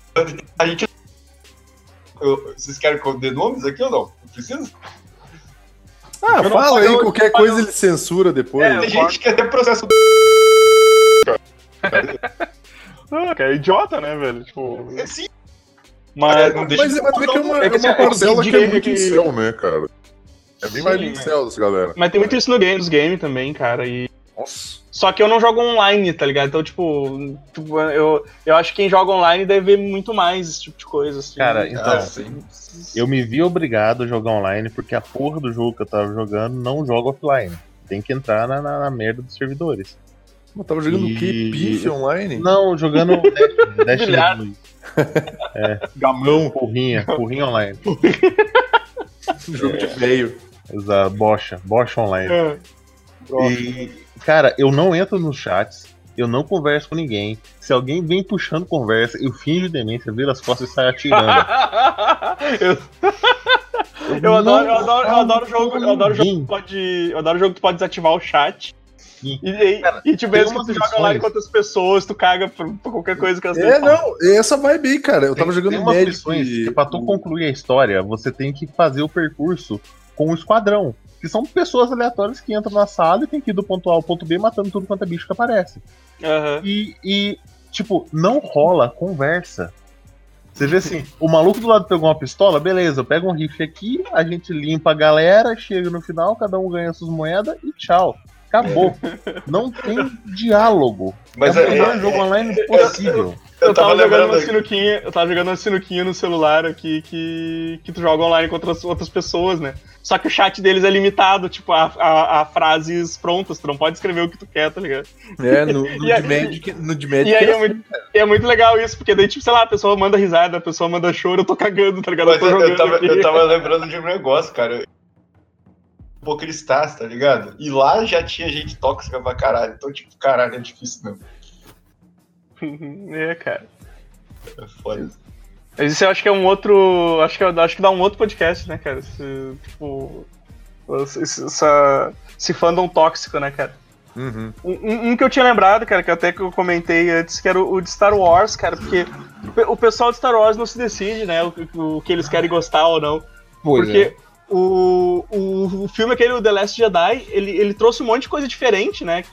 a 0.59 0.66
gente. 0.68 0.86
Eu- 2.20 2.53
vocês 2.57 2.78
querem 2.78 2.99
que 2.99 3.07
eu 3.07 3.18
dê 3.18 3.32
nomes 3.32 3.64
aqui 3.64 3.82
ou 3.84 3.89
não? 3.89 3.99
Não 4.22 4.34
precisa? 4.34 4.70
Ah, 6.22 6.41
Eu 6.44 6.49
fala 6.49 6.81
aí, 6.81 6.88
eu- 6.88 6.99
qualquer 6.99 7.31
coisa 7.31 7.61
ele 7.61 7.72
censura 7.72 8.34
depois. 8.34 8.65
É, 8.69 8.80
Tem 8.81 8.90
gente 8.90 9.18
que 9.18 9.30
até 9.30 9.45
processo. 9.45 9.88
Ah, 13.11 13.34
cara, 13.35 13.53
é 13.53 13.56
idiota, 13.56 14.02
né, 14.02 14.14
velho? 14.18 14.44
Tipo. 14.44 14.90
Sim, 15.06 15.27
Mas. 16.15 16.53
não 16.56 16.65
deixa 16.65 16.84
Mas, 16.84 17.02
mas 17.02 17.14
tu 17.14 17.19
vê 17.19 17.27
que 17.27 17.38
é 17.38 17.41
uma, 17.41 17.57
É 17.64 17.65
é 17.65 17.69
que 17.69 17.77
uma 17.77 17.88
é 17.90 17.94
que 17.95 18.03
parcela 18.03 18.44
que 18.44 18.56
é 18.56 18.60
aí 18.60 18.68
muito 18.68 18.84
que- 18.84 18.91
incel, 18.91 19.31
né, 19.31 19.52
cara? 19.53 19.88
É 20.61 20.68
bem 20.69 20.72
Sim, 20.77 20.81
mais 20.84 21.02
né? 21.02 21.07
incel 21.07 21.45
dessa 21.45 21.60
galera. 21.60 21.94
Mas 21.95 22.11
tem 22.11 22.19
muito 22.19 22.35
isso 22.35 22.49
no 22.49 22.57
game, 22.60 22.77
nos 22.77 22.88
games 22.90 23.19
também, 23.19 23.52
cara. 23.53 23.85
E... 23.88 24.10
Nossa. 24.38 24.81
Só 24.91 25.11
que 25.11 25.22
eu 25.23 25.27
não 25.27 25.40
jogo 25.40 25.60
online, 25.60 26.14
tá 26.14 26.26
ligado? 26.26 26.48
Então, 26.49 26.64
tipo, 26.64 27.35
tipo, 27.53 27.80
eu, 27.80 28.23
eu 28.45 28.56
acho 28.56 28.69
que 28.69 28.76
quem 28.77 28.90
joga 28.90 29.11
online 29.11 29.44
deve 29.45 29.76
ver 29.76 29.77
muito 29.81 30.14
mais 30.14 30.48
esse 30.48 30.61
tipo 30.61 30.77
de 30.77 30.85
coisa. 30.85 31.19
Assim. 31.19 31.35
Cara, 31.35 31.68
então, 31.68 31.84
Ah, 31.94 31.99
sim. 32.02 32.44
eu 32.95 33.07
me 33.07 33.23
vi 33.23 33.41
obrigado 33.41 34.03
a 34.03 34.07
jogar 34.07 34.31
online 34.31 34.69
porque 34.69 34.94
a 34.94 35.02
porra 35.02 35.40
do 35.41 35.52
jogo 35.52 35.76
que 35.76 35.81
eu 35.81 35.85
tava 35.88 36.14
jogando 36.14 36.53
não 36.56 36.85
joga 36.85 37.10
offline. 37.10 37.57
Tem 37.90 38.02
que 38.03 38.14
entrar 38.14 38.48
na, 38.48 38.61
na- 38.61 38.80
na 38.81 38.91
merda 38.91 39.22
dos 39.23 39.34
servidores. 39.35 39.98
Eu 40.56 40.64
tava 40.64 40.80
jogando 40.81 41.07
E- 41.07 41.15
o 41.15 41.19
quê? 41.19 41.49
Pif 41.52 41.90
online? 41.90 42.38
Não, 42.38 42.77
jogando 42.77 43.19
Dash, 43.23 43.85
Dash 43.85 44.06
Bilhar. 44.06 44.40
É. 45.56 45.80
Gamão. 45.95 46.49
Porrinha, 46.49 47.06
porrinha 47.06 47.45
online. 47.45 47.78
Jogo 49.48 49.78
de 49.78 49.86
velho. 49.86 50.36
Exato, 50.72 51.15
bocha, 51.15 51.61
bocha 51.64 52.02
online. 52.02 52.34
É. 52.34 52.57
E, 53.52 53.91
cara, 54.26 54.56
eu 54.57 54.72
não 54.72 54.95
entro 54.95 55.20
nos 55.20 55.38
chats, 55.38 55.86
eu 56.18 56.28
não 56.28 56.44
converso 56.44 56.90
com 56.90 56.95
ninguém. 56.95 57.38
Se 57.60 57.72
alguém 57.72 58.03
vem 58.03 58.24
puxando 58.24 58.65
conversa, 58.65 59.18
eu 59.22 59.32
finjo 59.32 59.70
demência, 59.70 60.11
viro 60.11 60.32
as 60.32 60.41
costas 60.41 60.70
e 60.70 60.74
saio 60.74 60.90
atirando. 60.90 61.30
eu, 62.60 62.78
eu 64.15 64.22
não 64.22 64.36
adoro, 64.36 64.65
eu 64.65 64.76
adoro, 64.76 65.07
eu 65.07 65.15
adoro 65.15 65.45
jogo, 65.45 65.78
eu 65.78 65.91
adoro 65.91 66.15
jogo 66.15 66.40
que 66.40 66.45
pode, 66.48 67.10
eu 67.11 67.18
adoro 67.20 67.40
jogo 67.40 67.53
que 67.53 67.61
pode 67.61 67.78
desativar 67.78 68.14
o 68.14 68.20
chat 68.20 68.74
Sim. 69.24 69.40
E, 69.41 69.50
e, 69.50 69.80
Cara, 69.82 70.02
e 70.06 70.16
tipo, 70.18 70.32
mesmo 70.34 70.60
que 70.60 70.74
tu 70.74 70.74
joga 70.74 70.90
missões- 70.98 71.18
com 71.20 71.26
outras 71.26 71.48
pessoas, 71.48 72.06
tu 72.06 72.14
caga 72.14 72.50
por, 72.50 72.72
por 72.76 72.91
qualquer 72.91 73.18
coisa 73.18 73.40
que 73.41 73.48
elas 73.48 73.58
É, 73.58 73.80
não, 73.80 74.16
essa 74.22 74.58
vibe 74.58 74.90
aí, 74.90 75.00
cara. 75.00 75.26
Eu 75.26 75.36
tava 75.36 75.52
Tem- 75.52 75.56
jogando 75.56 75.72
tem 75.72 75.80
umas 75.80 75.94
Magic. 75.95 76.10
missões 76.12 76.48
que 76.48 76.72
pra 76.72 76.86
tu 76.86 77.04
concluir 77.06 77.45
a 77.45 77.50
história, 77.50 78.04
você 78.04 78.32
tem 78.32 78.52
que 78.54 78.68
fazer 78.68 79.02
o 79.02 79.10
percurso 79.10 79.80
com 80.16 80.30
o 80.30 80.34
esquadrão. 80.36 80.94
Que 81.22 81.30
são 81.30 81.45
pessoas 81.45 81.90
aleatórias 81.90 82.41
que 82.41 82.54
entram 82.54 82.74
na 82.74 82.86
sala 82.86 83.24
e 83.24 83.28
tem 83.28 83.40
que 83.40 83.52
ir 83.52 83.54
do 83.54 83.64
ponto 83.64 83.90
A 83.90 83.94
ao 83.94 84.04
ponto 84.04 84.26
B 84.26 84.38
matando 84.38 84.70
tudo 84.70 84.86
quanto 84.86 85.04
é 85.04 85.08
bicho 85.08 85.26
que 85.26 85.32
aparece. 85.32 85.82
Aham. 86.22 86.60
E, 86.66 86.95
e, 87.02 87.40
tipo, 87.72 88.06
não 88.12 88.40
rola 88.40 88.90
conversa. 88.90 89.74
Você 90.54 90.68
vê 90.68 90.78
assim, 90.78 91.04
o 91.20 91.28
maluco 91.28 91.60
do 91.60 91.68
lado 91.68 91.86
pegou 91.86 92.08
uma 92.08 92.20
pistola, 92.20 92.60
beleza, 92.60 93.02
eu 93.02 93.06
pego 93.06 93.28
um 93.28 93.34
rifle 93.34 93.64
aqui, 93.66 94.04
a 94.14 94.24
gente 94.24 94.54
limpa 94.54 94.91
a 94.91 94.94
galera, 94.94 95.56
chega 95.56 95.90
no 95.90 96.00
final, 96.00 96.36
cada 96.36 96.60
um 96.60 96.70
ganha 96.70 96.94
suas 96.94 97.10
moedas 97.10 97.58
e 97.64 97.72
tchau. 97.72 98.16
Acabou. 98.54 98.96
Não 99.48 99.72
tem 99.72 100.12
diálogo. 100.26 101.16
Mas 101.36 101.58
é 101.58 101.62
o 101.62 101.64
é- 101.64 101.70
melhor 101.72 101.96
é- 101.96 102.00
jogo 102.00 102.18
online 102.20 102.56
possível. 102.68 103.34
Eu, 103.60 103.70
Eu 103.70 103.74
tava, 103.74 103.90
tava 103.90 104.04
jogando 104.04 104.26
uma 104.30 104.40
sinuquinha, 104.42 105.02
eu 105.04 105.12
tava 105.12 105.28
jogando 105.28 105.48
uma 105.48 105.56
sinuquinha 105.56 106.04
no 106.04 106.14
celular 106.14 106.64
aqui 106.66 107.02
que, 107.02 107.80
que 107.84 107.92
tu 107.92 108.00
joga 108.02 108.22
online 108.24 108.48
com 108.50 108.56
outras, 108.56 108.84
outras 108.84 109.10
pessoas, 109.10 109.60
né? 109.60 109.74
Só 110.04 110.18
que 110.18 110.28
o 110.28 110.30
chat 110.30 110.62
deles 110.62 110.84
é 110.84 110.90
limitado, 110.90 111.48
tipo, 111.50 111.72
a, 111.72 111.86
a, 111.98 112.42
a 112.42 112.46
frases 112.46 113.16
prontas, 113.18 113.58
tu 113.58 113.66
não 113.66 113.78
pode 113.78 113.96
escrever 113.98 114.22
o 114.22 114.30
que 114.30 114.38
tu 114.38 114.46
quer, 114.46 114.70
tá 114.70 114.82
ligado? 114.82 115.08
É, 115.40 115.66
no, 115.72 115.84
no 115.84 116.14
aí- 116.14 116.22
de 116.22 116.28
Magic, 116.28 116.74
no 116.74 116.94
de 116.94 117.08
Magic 117.08 117.30
E 117.30 117.36
aí 117.36 117.46
é 117.46 117.52
é 117.52 117.58
muito, 117.58 117.86
e 118.14 118.20
é 118.20 118.26
muito 118.26 118.46
legal 118.46 118.78
isso, 118.80 118.98
porque 118.98 119.16
daí, 119.16 119.28
tipo, 119.30 119.44
sei 119.44 119.54
lá, 119.54 119.64
a 119.64 119.68
pessoa 119.68 119.96
manda 119.96 120.18
risada, 120.18 120.58
a 120.58 120.62
pessoa 120.62 120.90
manda 120.90 121.12
choro, 121.14 121.42
eu 121.42 121.46
tô 121.46 121.56
cagando, 121.56 122.02
tá 122.02 122.12
ligado? 122.12 122.28
Mas 122.28 122.42
eu, 122.42 122.60
eu 122.60 122.76
tava, 122.76 122.98
eu 122.98 123.22
tava 123.22 123.44
lembrando 123.44 123.88
de 123.88 123.98
um 123.98 124.04
negócio, 124.04 124.54
cara. 124.54 124.84
Hipocristas, 126.24 126.95
tá 126.95 127.06
ligado? 127.06 127.56
E 127.60 127.70
lá 127.70 128.04
já 128.06 128.24
tinha 128.24 128.50
gente 128.50 128.76
tóxica 128.78 129.20
pra 129.22 129.36
caralho. 129.36 129.74
Então, 129.78 129.91
tipo, 129.91 130.16
caralho, 130.18 130.56
é 130.56 130.60
difícil 130.60 131.04
mesmo. 131.04 131.20
é, 133.16 133.36
cara. 133.36 133.66
É 134.58 134.68
foda. 134.82 135.10
Mas 135.78 135.91
isso 135.94 136.04
eu 136.04 136.10
acho 136.10 136.22
que 136.22 136.28
é 136.30 136.32
um 136.32 136.45
outro. 136.45 137.20
Acho 137.22 137.38
que, 137.38 137.44
acho 137.44 137.76
que 137.76 137.82
dá 137.82 137.90
um 137.90 138.00
outro 138.00 138.18
podcast, 138.18 138.68
né, 138.70 138.78
cara? 138.78 139.00
Esse, 139.00 139.58
tipo. 139.64 140.26
esse- 141.02 141.44
Essa, 141.45 142.14
esse 142.38 142.54
fandom 142.54 142.88
tóxico, 142.88 143.40
né, 143.40 143.52
cara? 143.52 143.76
Uhum. 144.16 144.54
Um, 144.64 145.10
um- 145.12 145.18
que 145.18 145.24
eu 145.24 145.30
tinha 145.30 145.44
lembrado, 145.44 145.86
cara, 145.88 146.04
que 146.04 146.12
até 146.12 146.32
que 146.32 146.40
eu 146.41 146.52
comentei 146.52 147.10
antes, 147.10 147.41
que 147.41 147.50
era 147.50 147.60
o, 147.60 147.74
o 147.74 147.82
de 147.82 147.90
Star 147.90 148.14
Wars, 148.14 148.56
cara, 148.56 148.78
porque 148.78 149.06
o 149.68 149.76
pessoal 149.76 150.12
de 150.12 150.18
Star 150.18 150.34
Wars 150.36 150.56
não 150.56 150.68
se 150.68 150.78
decide, 150.78 151.26
né, 151.26 151.44
o, 151.44 151.98
o 151.98 152.02
que 152.02 152.14
eles 152.14 152.30
querem 152.30 152.48
gostar 152.50 152.86
ou 152.88 153.02
não. 153.02 153.24
Pois 153.64 153.86
porque 153.88 153.98
é. 154.16 154.23
O, 154.49 155.26
o, 155.30 155.84
o 155.84 155.88
filme 155.88 156.14
aquele, 156.14 156.34
o 156.34 156.41
The 156.41 156.52
Last 156.52 156.78
Jedi, 156.78 157.26
ele, 157.30 157.52
ele 157.52 157.74
trouxe 157.74 158.03
um 158.03 158.06
monte 158.06 158.24
de 158.24 158.30
coisa 158.30 158.48
diferente, 158.48 159.03
né? 159.03 159.24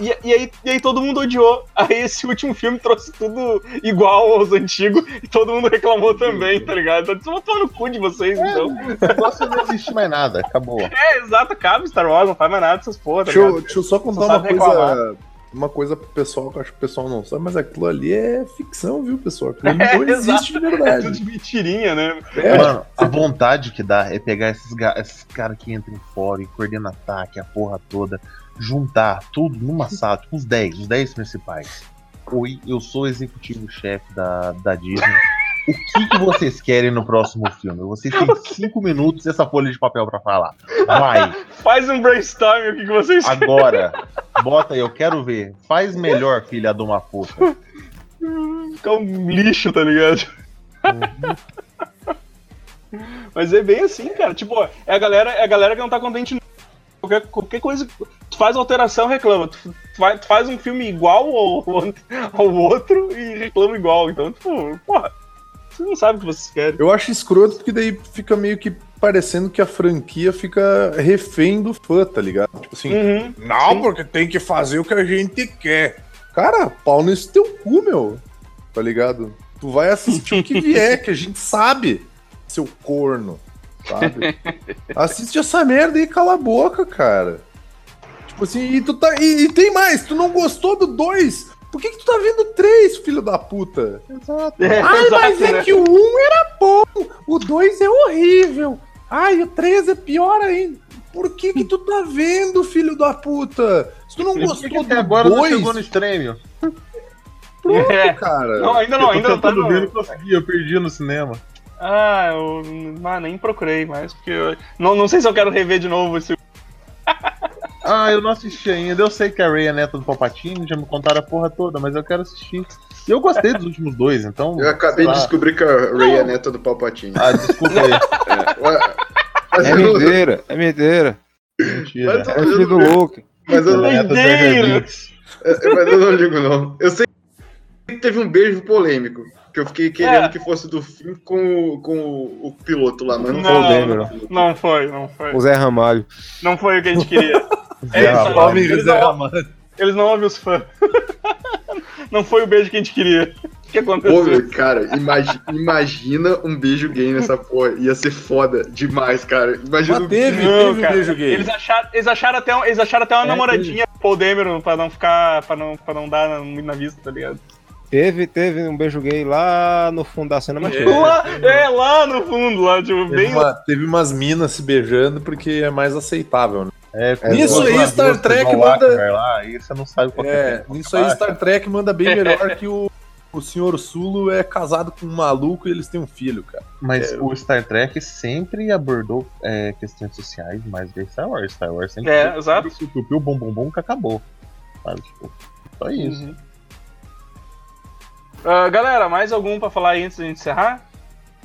E, 0.00 0.16
e, 0.24 0.32
aí, 0.32 0.50
e 0.64 0.70
aí 0.70 0.80
todo 0.80 1.00
mundo 1.00 1.20
odiou. 1.20 1.64
Aí 1.74 2.00
esse 2.00 2.24
último 2.26 2.54
filme 2.54 2.78
trouxe 2.78 3.12
tudo 3.12 3.62
igual 3.82 4.32
aos 4.32 4.52
antigos 4.52 5.04
e 5.22 5.28
todo 5.28 5.52
mundo 5.52 5.68
reclamou 5.68 6.14
também, 6.14 6.64
tá 6.64 6.74
ligado? 6.74 7.12
Então, 7.12 7.32
vou 7.34 7.42
tomar 7.42 7.60
no 7.60 7.68
cu 7.68 7.88
de 7.88 7.98
vocês, 7.98 8.38
então. 8.38 8.68
O 8.68 9.06
negócio 9.06 9.48
não 9.48 9.62
existe 9.62 9.92
mais 9.92 10.08
nada, 10.08 10.40
acabou. 10.40 10.80
É, 10.92 11.18
exato, 11.18 11.52
acaba 11.52 11.86
Star 11.86 12.08
Wars, 12.08 12.28
não 12.28 12.34
faz 12.34 12.50
mais 12.50 12.62
nada 12.62 12.76
dessas 12.78 12.96
porra, 12.96 13.24
tá 13.24 13.24
Deixa, 13.26 13.38
eu, 13.38 13.46
ligado? 13.48 13.62
deixa 13.62 13.78
eu 13.78 13.82
só 13.82 13.98
contar 13.98 14.20
Só 14.20 14.26
uma 14.26 14.40
coisa. 14.40 14.52
reclamar. 14.52 15.14
Uma 15.52 15.68
coisa 15.68 15.94
pro 15.96 16.08
pessoal 16.08 16.50
que 16.50 16.56
eu 16.56 16.62
acho 16.62 16.70
que 16.72 16.78
o 16.78 16.80
pessoal 16.80 17.08
não 17.08 17.24
sabe, 17.24 17.42
mas 17.42 17.56
aquilo 17.56 17.86
ali 17.86 18.12
é 18.12 18.44
ficção, 18.56 19.02
viu, 19.02 19.18
pessoal? 19.18 19.50
Aquilo 19.50 19.68
É, 19.82 19.96
não 19.98 20.08
existe 20.08 20.52
de 20.52 20.58
É 20.58 20.70
tudo 20.70 20.84
verdade. 20.84 21.24
mentirinha, 21.24 21.94
né? 21.94 22.18
É, 22.36 22.56
Mano, 22.56 22.86
a 22.96 23.04
vontade 23.04 23.72
que 23.72 23.82
dá 23.82 24.12
é 24.12 24.18
pegar 24.18 24.50
esses, 24.50 24.72
esses 24.96 25.24
caras 25.24 25.58
que 25.58 25.72
entram 25.72 25.94
em 25.94 26.00
fora 26.14 26.42
e 26.42 26.46
coordena 26.46 26.88
ataque, 26.90 27.38
a 27.38 27.44
porra 27.44 27.78
toda, 27.88 28.20
juntar 28.58 29.20
tudo 29.32 29.58
numa 29.58 29.88
sala, 29.90 30.16
tipo 30.16 30.36
os 30.36 30.44
10, 30.44 30.80
os 30.80 30.86
10 30.88 31.14
principais. 31.14 31.82
Oi, 32.30 32.58
eu 32.66 32.80
sou 32.80 33.02
o 33.02 33.06
executivo-chefe 33.06 34.14
da, 34.14 34.52
da 34.52 34.74
Disney. 34.74 35.16
O 35.68 35.72
que, 35.72 36.08
que 36.08 36.18
vocês 36.18 36.60
querem 36.60 36.90
no 36.90 37.04
próximo 37.04 37.48
filme? 37.52 37.80
Vocês 37.82 38.12
têm 38.12 38.26
5 38.34 38.82
minutos 38.82 39.26
e 39.26 39.30
essa 39.30 39.46
folha 39.46 39.70
de 39.70 39.78
papel 39.78 40.04
pra 40.06 40.18
falar. 40.18 40.54
Vai, 40.86 41.32
Faz 41.62 41.88
um 41.88 42.02
brainstorm 42.02 42.70
o 42.70 42.76
que, 42.76 42.80
que 42.80 42.92
vocês 42.92 43.24
agora. 43.28 43.92
Bota 44.42 44.74
aí, 44.74 44.80
eu 44.80 44.90
quero 44.90 45.22
ver. 45.22 45.54
Faz 45.68 45.94
melhor, 45.94 46.42
filha 46.44 46.74
de 46.74 46.82
uma 46.82 47.00
puta. 47.00 47.34
Ficar 48.74 48.92
um 48.92 49.30
lixo, 49.30 49.72
tá 49.72 49.84
ligado? 49.84 50.26
Mas 53.34 53.52
é 53.52 53.62
bem 53.62 53.80
assim, 53.80 54.08
cara. 54.10 54.34
Tipo, 54.34 54.64
é 54.86 54.94
a 54.94 54.98
galera, 54.98 55.30
é 55.30 55.44
a 55.44 55.46
galera 55.46 55.76
que 55.76 55.80
não 55.80 55.88
tá 55.88 56.00
contente. 56.00 56.40
Qualquer, 57.00 57.22
qualquer 57.28 57.60
coisa. 57.60 57.86
Tu 58.30 58.36
faz 58.36 58.56
alteração, 58.56 59.06
reclama. 59.06 59.46
Tu 59.48 59.58
faz, 59.96 60.20
tu 60.20 60.26
faz 60.26 60.48
um 60.48 60.58
filme 60.58 60.88
igual 60.88 61.24
ao, 61.36 61.64
ao 62.32 62.52
outro 62.52 63.16
e 63.16 63.38
reclama 63.38 63.76
igual. 63.76 64.10
Então, 64.10 64.32
tipo, 64.32 64.78
porra. 64.84 65.21
Vocês 65.74 65.88
não 65.88 65.96
sabem 65.96 66.16
o 66.16 66.20
que 66.20 66.26
vocês 66.26 66.50
querem. 66.52 66.76
Eu 66.78 66.90
acho 66.90 67.10
escroto 67.10 67.56
porque 67.56 67.72
daí 67.72 67.98
fica 68.12 68.36
meio 68.36 68.58
que 68.58 68.70
parecendo 69.00 69.50
que 69.50 69.60
a 69.60 69.66
franquia 69.66 70.32
fica 70.32 70.92
refém 70.96 71.60
do 71.62 71.74
fã, 71.74 72.04
tá 72.04 72.20
ligado? 72.20 72.50
Tipo 72.60 72.74
assim, 72.74 72.92
Uhum. 72.94 73.34
não, 73.38 73.80
porque 73.80 74.04
tem 74.04 74.28
que 74.28 74.38
fazer 74.38 74.78
o 74.78 74.84
que 74.84 74.94
a 74.94 75.04
gente 75.04 75.46
quer. 75.46 76.04
Cara, 76.34 76.70
pau 76.70 77.02
nesse 77.02 77.28
teu 77.30 77.44
cu, 77.62 77.82
meu. 77.82 78.18
Tá 78.72 78.80
ligado? 78.80 79.34
Tu 79.60 79.70
vai 79.70 79.90
assistir 79.90 80.34
o 80.34 80.42
que 80.42 80.60
vier, 80.60 81.02
que 81.02 81.10
a 81.10 81.14
gente 81.14 81.38
sabe, 81.38 82.06
seu 82.48 82.68
corno. 82.82 83.38
Sabe? 83.86 84.38
Assiste 84.94 85.38
essa 85.38 85.64
merda 85.64 85.98
e 85.98 86.06
cala 86.06 86.34
a 86.34 86.38
boca, 86.38 86.86
cara. 86.86 87.40
Tipo 88.28 88.44
assim, 88.44 88.60
e 88.72 88.80
tu 88.80 88.94
tá. 88.94 89.14
E, 89.20 89.44
e 89.44 89.48
tem 89.52 89.72
mais, 89.72 90.04
tu 90.04 90.14
não 90.14 90.30
gostou 90.30 90.78
do 90.78 90.86
2? 90.86 91.48
Por 91.72 91.80
que, 91.80 91.88
que 91.88 91.98
tu 91.98 92.04
tá 92.04 92.18
vendo 92.18 92.52
3, 92.52 92.98
filho 92.98 93.22
da 93.22 93.38
puta? 93.38 94.02
É, 94.60 94.80
Ai, 94.80 95.08
mas 95.08 95.40
exato, 95.40 95.44
é 95.44 95.52
né? 95.52 95.64
que 95.64 95.72
o 95.72 95.82
1 95.82 96.18
era 96.18 96.56
bom, 96.60 96.84
o 97.26 97.38
2 97.38 97.80
é 97.80 97.88
horrível. 97.88 98.78
Ai, 99.10 99.42
o 99.42 99.46
3 99.46 99.88
é 99.88 99.94
pior 99.94 100.42
ainda. 100.42 100.78
Por 101.14 101.30
que 101.34 101.54
que 101.54 101.64
tu 101.64 101.78
tá 101.78 102.02
vendo, 102.06 102.62
filho 102.62 102.94
da 102.96 103.14
puta? 103.14 103.92
Se 104.06 104.16
tu 104.16 104.22
não 104.22 104.32
Por 104.34 104.40
que 104.40 104.46
gostou 104.46 104.70
que 104.70 104.76
até 104.76 104.94
do 104.96 105.00
agora 105.00 105.30
não 105.30 105.38
2, 105.38 105.54
chegou 105.54 105.72
no 105.72 105.80
extremo? 105.80 106.36
pronto, 107.62 107.90
É. 107.90 108.12
cara. 108.12 108.60
Não, 108.60 108.74
ainda 108.74 108.98
não, 108.98 109.10
ainda 109.10 109.28
não 109.30 109.40
tá 109.40 109.50
não 109.50 109.70
no... 109.70 109.90
consegui, 109.90 110.34
eu 110.34 110.42
perdi 110.42 110.78
no 110.78 110.90
cinema. 110.90 111.32
Ah, 111.80 112.32
eu 112.32 112.62
ah, 113.02 113.18
nem 113.18 113.38
procurei 113.38 113.86
mais, 113.86 114.12
porque 114.12 114.30
eu... 114.30 114.56
não, 114.78 114.94
não 114.94 115.08
sei 115.08 115.22
se 115.22 115.26
eu 115.28 115.34
quero 115.34 115.50
rever 115.50 115.78
de 115.78 115.88
novo 115.88 116.18
esse. 116.18 116.36
Ah, 117.84 118.10
eu 118.12 118.20
não 118.20 118.30
assisti 118.30 118.70
ainda. 118.70 119.02
Eu 119.02 119.10
sei 119.10 119.30
que 119.30 119.42
a 119.42 119.48
Ray 119.50 119.66
é 119.66 119.72
neta 119.72 119.98
do 119.98 120.04
Palpatine, 120.04 120.66
já 120.68 120.76
me 120.76 120.86
contaram 120.86 121.18
a 121.18 121.22
porra 121.22 121.50
toda, 121.50 121.80
mas 121.80 121.94
eu 121.96 122.04
quero 122.04 122.22
assistir. 122.22 122.64
E 123.08 123.10
eu 123.10 123.20
gostei 123.20 123.52
dos 123.54 123.64
últimos 123.66 123.96
dois, 123.96 124.24
então. 124.24 124.56
Eu 124.60 124.68
acabei 124.68 125.06
de 125.06 125.12
descobrir 125.14 125.56
que 125.56 125.64
a 125.64 125.92
Ray 125.96 126.12
é 126.16 126.24
neta 126.24 126.50
do 126.50 126.58
Palpatine. 126.60 127.14
Ah, 127.18 127.32
desculpa 127.32 127.74
aí. 127.80 127.90
É 129.54 129.74
não- 129.74 129.92
mentira, 129.92 130.42
é 130.48 130.56
mentira. 130.56 131.18
Mentira. 131.60 132.18
Mas 132.18 132.28
É 132.28 132.40
o 132.40 132.66
do 132.66 132.78
Luke. 132.78 133.22
mas 133.46 133.66
eu 133.66 133.76
não-. 133.76 134.04
Binks. 134.08 135.12
É, 135.44 135.50
Mas 135.74 135.86
eu 135.92 135.98
não 135.98 136.10
ligo, 136.12 136.40
não. 136.40 136.76
Eu 136.80 136.90
sei 136.90 137.06
que 137.86 137.96
teve 137.98 138.18
um 138.18 138.28
beijo 138.30 138.62
polêmico. 138.62 139.22
Que 139.52 139.60
eu 139.60 139.66
fiquei 139.66 139.90
querendo 139.90 140.24
É. 140.24 140.28
que 140.30 140.38
fosse 140.38 140.66
do 140.70 140.80
fim 140.80 141.14
com, 141.26 141.74
o- 141.74 141.82
com 141.82 141.98
o, 141.98 142.46
o 142.46 142.52
piloto 142.64 143.04
lá, 143.04 143.18
mas 143.18 143.32
não, 143.34 143.42
Não. 143.42 143.50
foi. 143.50 143.52
Paul 143.52 143.68
Dameron. 143.68 144.10
Não 144.30 144.56
foi, 144.56 144.86
não 144.90 145.08
foi. 145.10 145.34
O 145.34 145.40
Zé 145.42 145.52
Ramalho. 145.52 146.06
Não 146.42 146.56
foi 146.56 146.80
o 146.80 146.82
que 146.82 146.88
a 146.88 146.94
gente 146.94 147.06
queria. 147.06 147.46
Zé 147.86 147.98
É 147.98 148.12
isso, 148.12 148.22
Ramalho. 148.24 148.58
eles, 148.58 148.84
não, 148.84 149.30
eles 149.78 149.94
não 149.94 150.04
ouvem 150.06 150.26
os 150.26 150.36
fãs. 150.38 150.62
Não 152.10 152.22
foi 152.22 152.42
o 152.42 152.46
beijo 152.46 152.68
que 152.70 152.76
a 152.76 152.80
gente 152.80 152.92
queria. 152.92 153.34
O 153.42 153.72
que 153.72 153.80
Pô, 153.80 153.92
aconteceu? 153.94 154.24
meu, 154.24 154.50
cara, 154.50 154.94
imagi- 154.94 155.40
imagina 155.50 156.38
um 156.44 156.54
beijo 156.54 156.90
gay 156.90 157.10
nessa 157.10 157.38
porra. 157.38 157.70
Ia 157.78 157.94
ser 157.94 158.10
foda 158.10 158.64
demais, 158.68 159.24
cara. 159.24 159.58
Imagina 159.66 159.98
Mas 159.98 160.06
um- 160.06 160.08
teve, 160.10 160.42
Não, 160.44 160.58
teve 160.58 160.78
um 160.78 160.82
cara, 160.82 160.94
beijo 160.94 161.14
gay. 161.14 161.32
Eles 161.34 161.48
acharam, 161.48 161.88
eles 161.94 162.06
acharam 162.06 162.38
até, 162.38 162.54
um- 162.54 162.64
eles 162.66 162.78
acharam 162.78 163.04
até 163.04 163.14
uma 163.14 163.24
É, 163.24 163.28
namoradinha 163.28 163.86
pro 163.86 163.98
Paul 164.00 164.16
Dameron 164.16 164.60
pra 164.60 164.76
não 164.76 164.90
ficar. 164.90 165.40
pra 165.42 165.56
não, 165.56 165.74
pra 165.74 165.94
não 165.94 166.06
dar 166.06 166.40
muito 166.40 166.66
na 166.66 166.74
vista, 166.74 167.00
tá 167.02 167.10
ligado? 167.10 167.40
Teve, 167.90 168.26
teve 168.26 168.62
um 168.68 168.76
beijo 168.76 169.00
gay 169.00 169.24
lá 169.24 169.90
no 169.90 170.04
fundo 170.04 170.28
da 170.30 170.40
cena, 170.40 170.60
mas 170.60 170.74
É. 170.76 170.84
Lá, 170.84 171.24
é, 171.42 171.68
lá 171.70 172.06
no 172.06 172.22
fundo, 172.26 172.60
lá, 172.62 172.82
tipo, 172.82 173.08
Teve, 173.08 173.16
bem. 173.16 173.32
uma- 173.32 173.54
teve 173.54 173.84
umas 173.86 174.12
minas 174.12 174.52
se 174.52 174.60
beijando 174.62 175.18
porque 175.22 175.62
é 175.64 175.70
mais 175.70 175.96
aceitável, 175.96 176.66
né? 176.66 176.70
É, 176.94 177.14
duas 177.16 177.58
aí, 177.60 177.86
Star 177.88 178.20
Trek 178.20 178.54
manda- 178.56 179.12
Lá, 179.12 179.38
aí 179.38 179.58
você 179.60 179.72
não 179.74 179.86
sabe 179.86 180.12
qual 180.12 180.24
que 180.24 180.30
É, 180.30 180.34
é. 180.34 180.64
nisso 180.68 180.96
aí 180.96 181.10
Star 181.10 181.36
Trek 181.38 181.68
manda 181.68 181.92
bem 181.92 182.08
melhor 182.16 182.54
que 182.56 182.68
o, 182.68 182.90
o 183.32 183.40
senhor 183.40 183.78
Sulo 183.78 184.30
é 184.30 184.42
casado 184.44 184.92
com 184.92 185.06
um 185.06 185.14
maluco 185.14 185.66
e 185.66 185.70
eles 185.70 185.88
têm 185.88 185.98
um 186.00 186.06
filho, 186.06 186.42
cara. 186.42 186.62
Mas 186.82 187.12
o 187.18 187.34
Star 187.34 187.64
Trek 187.64 187.98
sempre 188.00 188.70
abordou 188.70 189.26
é, 189.42 189.72
questões 189.80 190.14
sociais 190.14 190.60
mais 190.66 190.92
que 190.92 191.02
Star 191.06 191.28
Wars. 191.30 191.52
Star 191.52 191.72
Wars 191.72 191.92
sempre 191.92 192.10
É, 192.10 192.36
exato. 192.36 192.68
isso, 192.68 192.86
piu, 192.88 193.02
piu, 193.08 193.18
bum, 193.18 193.38
bum, 193.38 193.52
bum, 193.52 193.70
que 193.70 193.80
acabou. 193.80 194.20
Sabe, 194.82 195.00
tipo, 195.00 195.32
só 195.78 195.88
isso. 195.88 196.24
Uhum. 196.24 196.36
Ah, 198.44 198.68
galera, 198.68 199.08
mais 199.08 199.32
algum 199.32 199.58
pra 199.60 199.70
falar 199.70 199.90
aí 199.90 200.04
antes 200.04 200.18
da 200.18 200.24
gente 200.24 200.38
encerrar? 200.40 200.84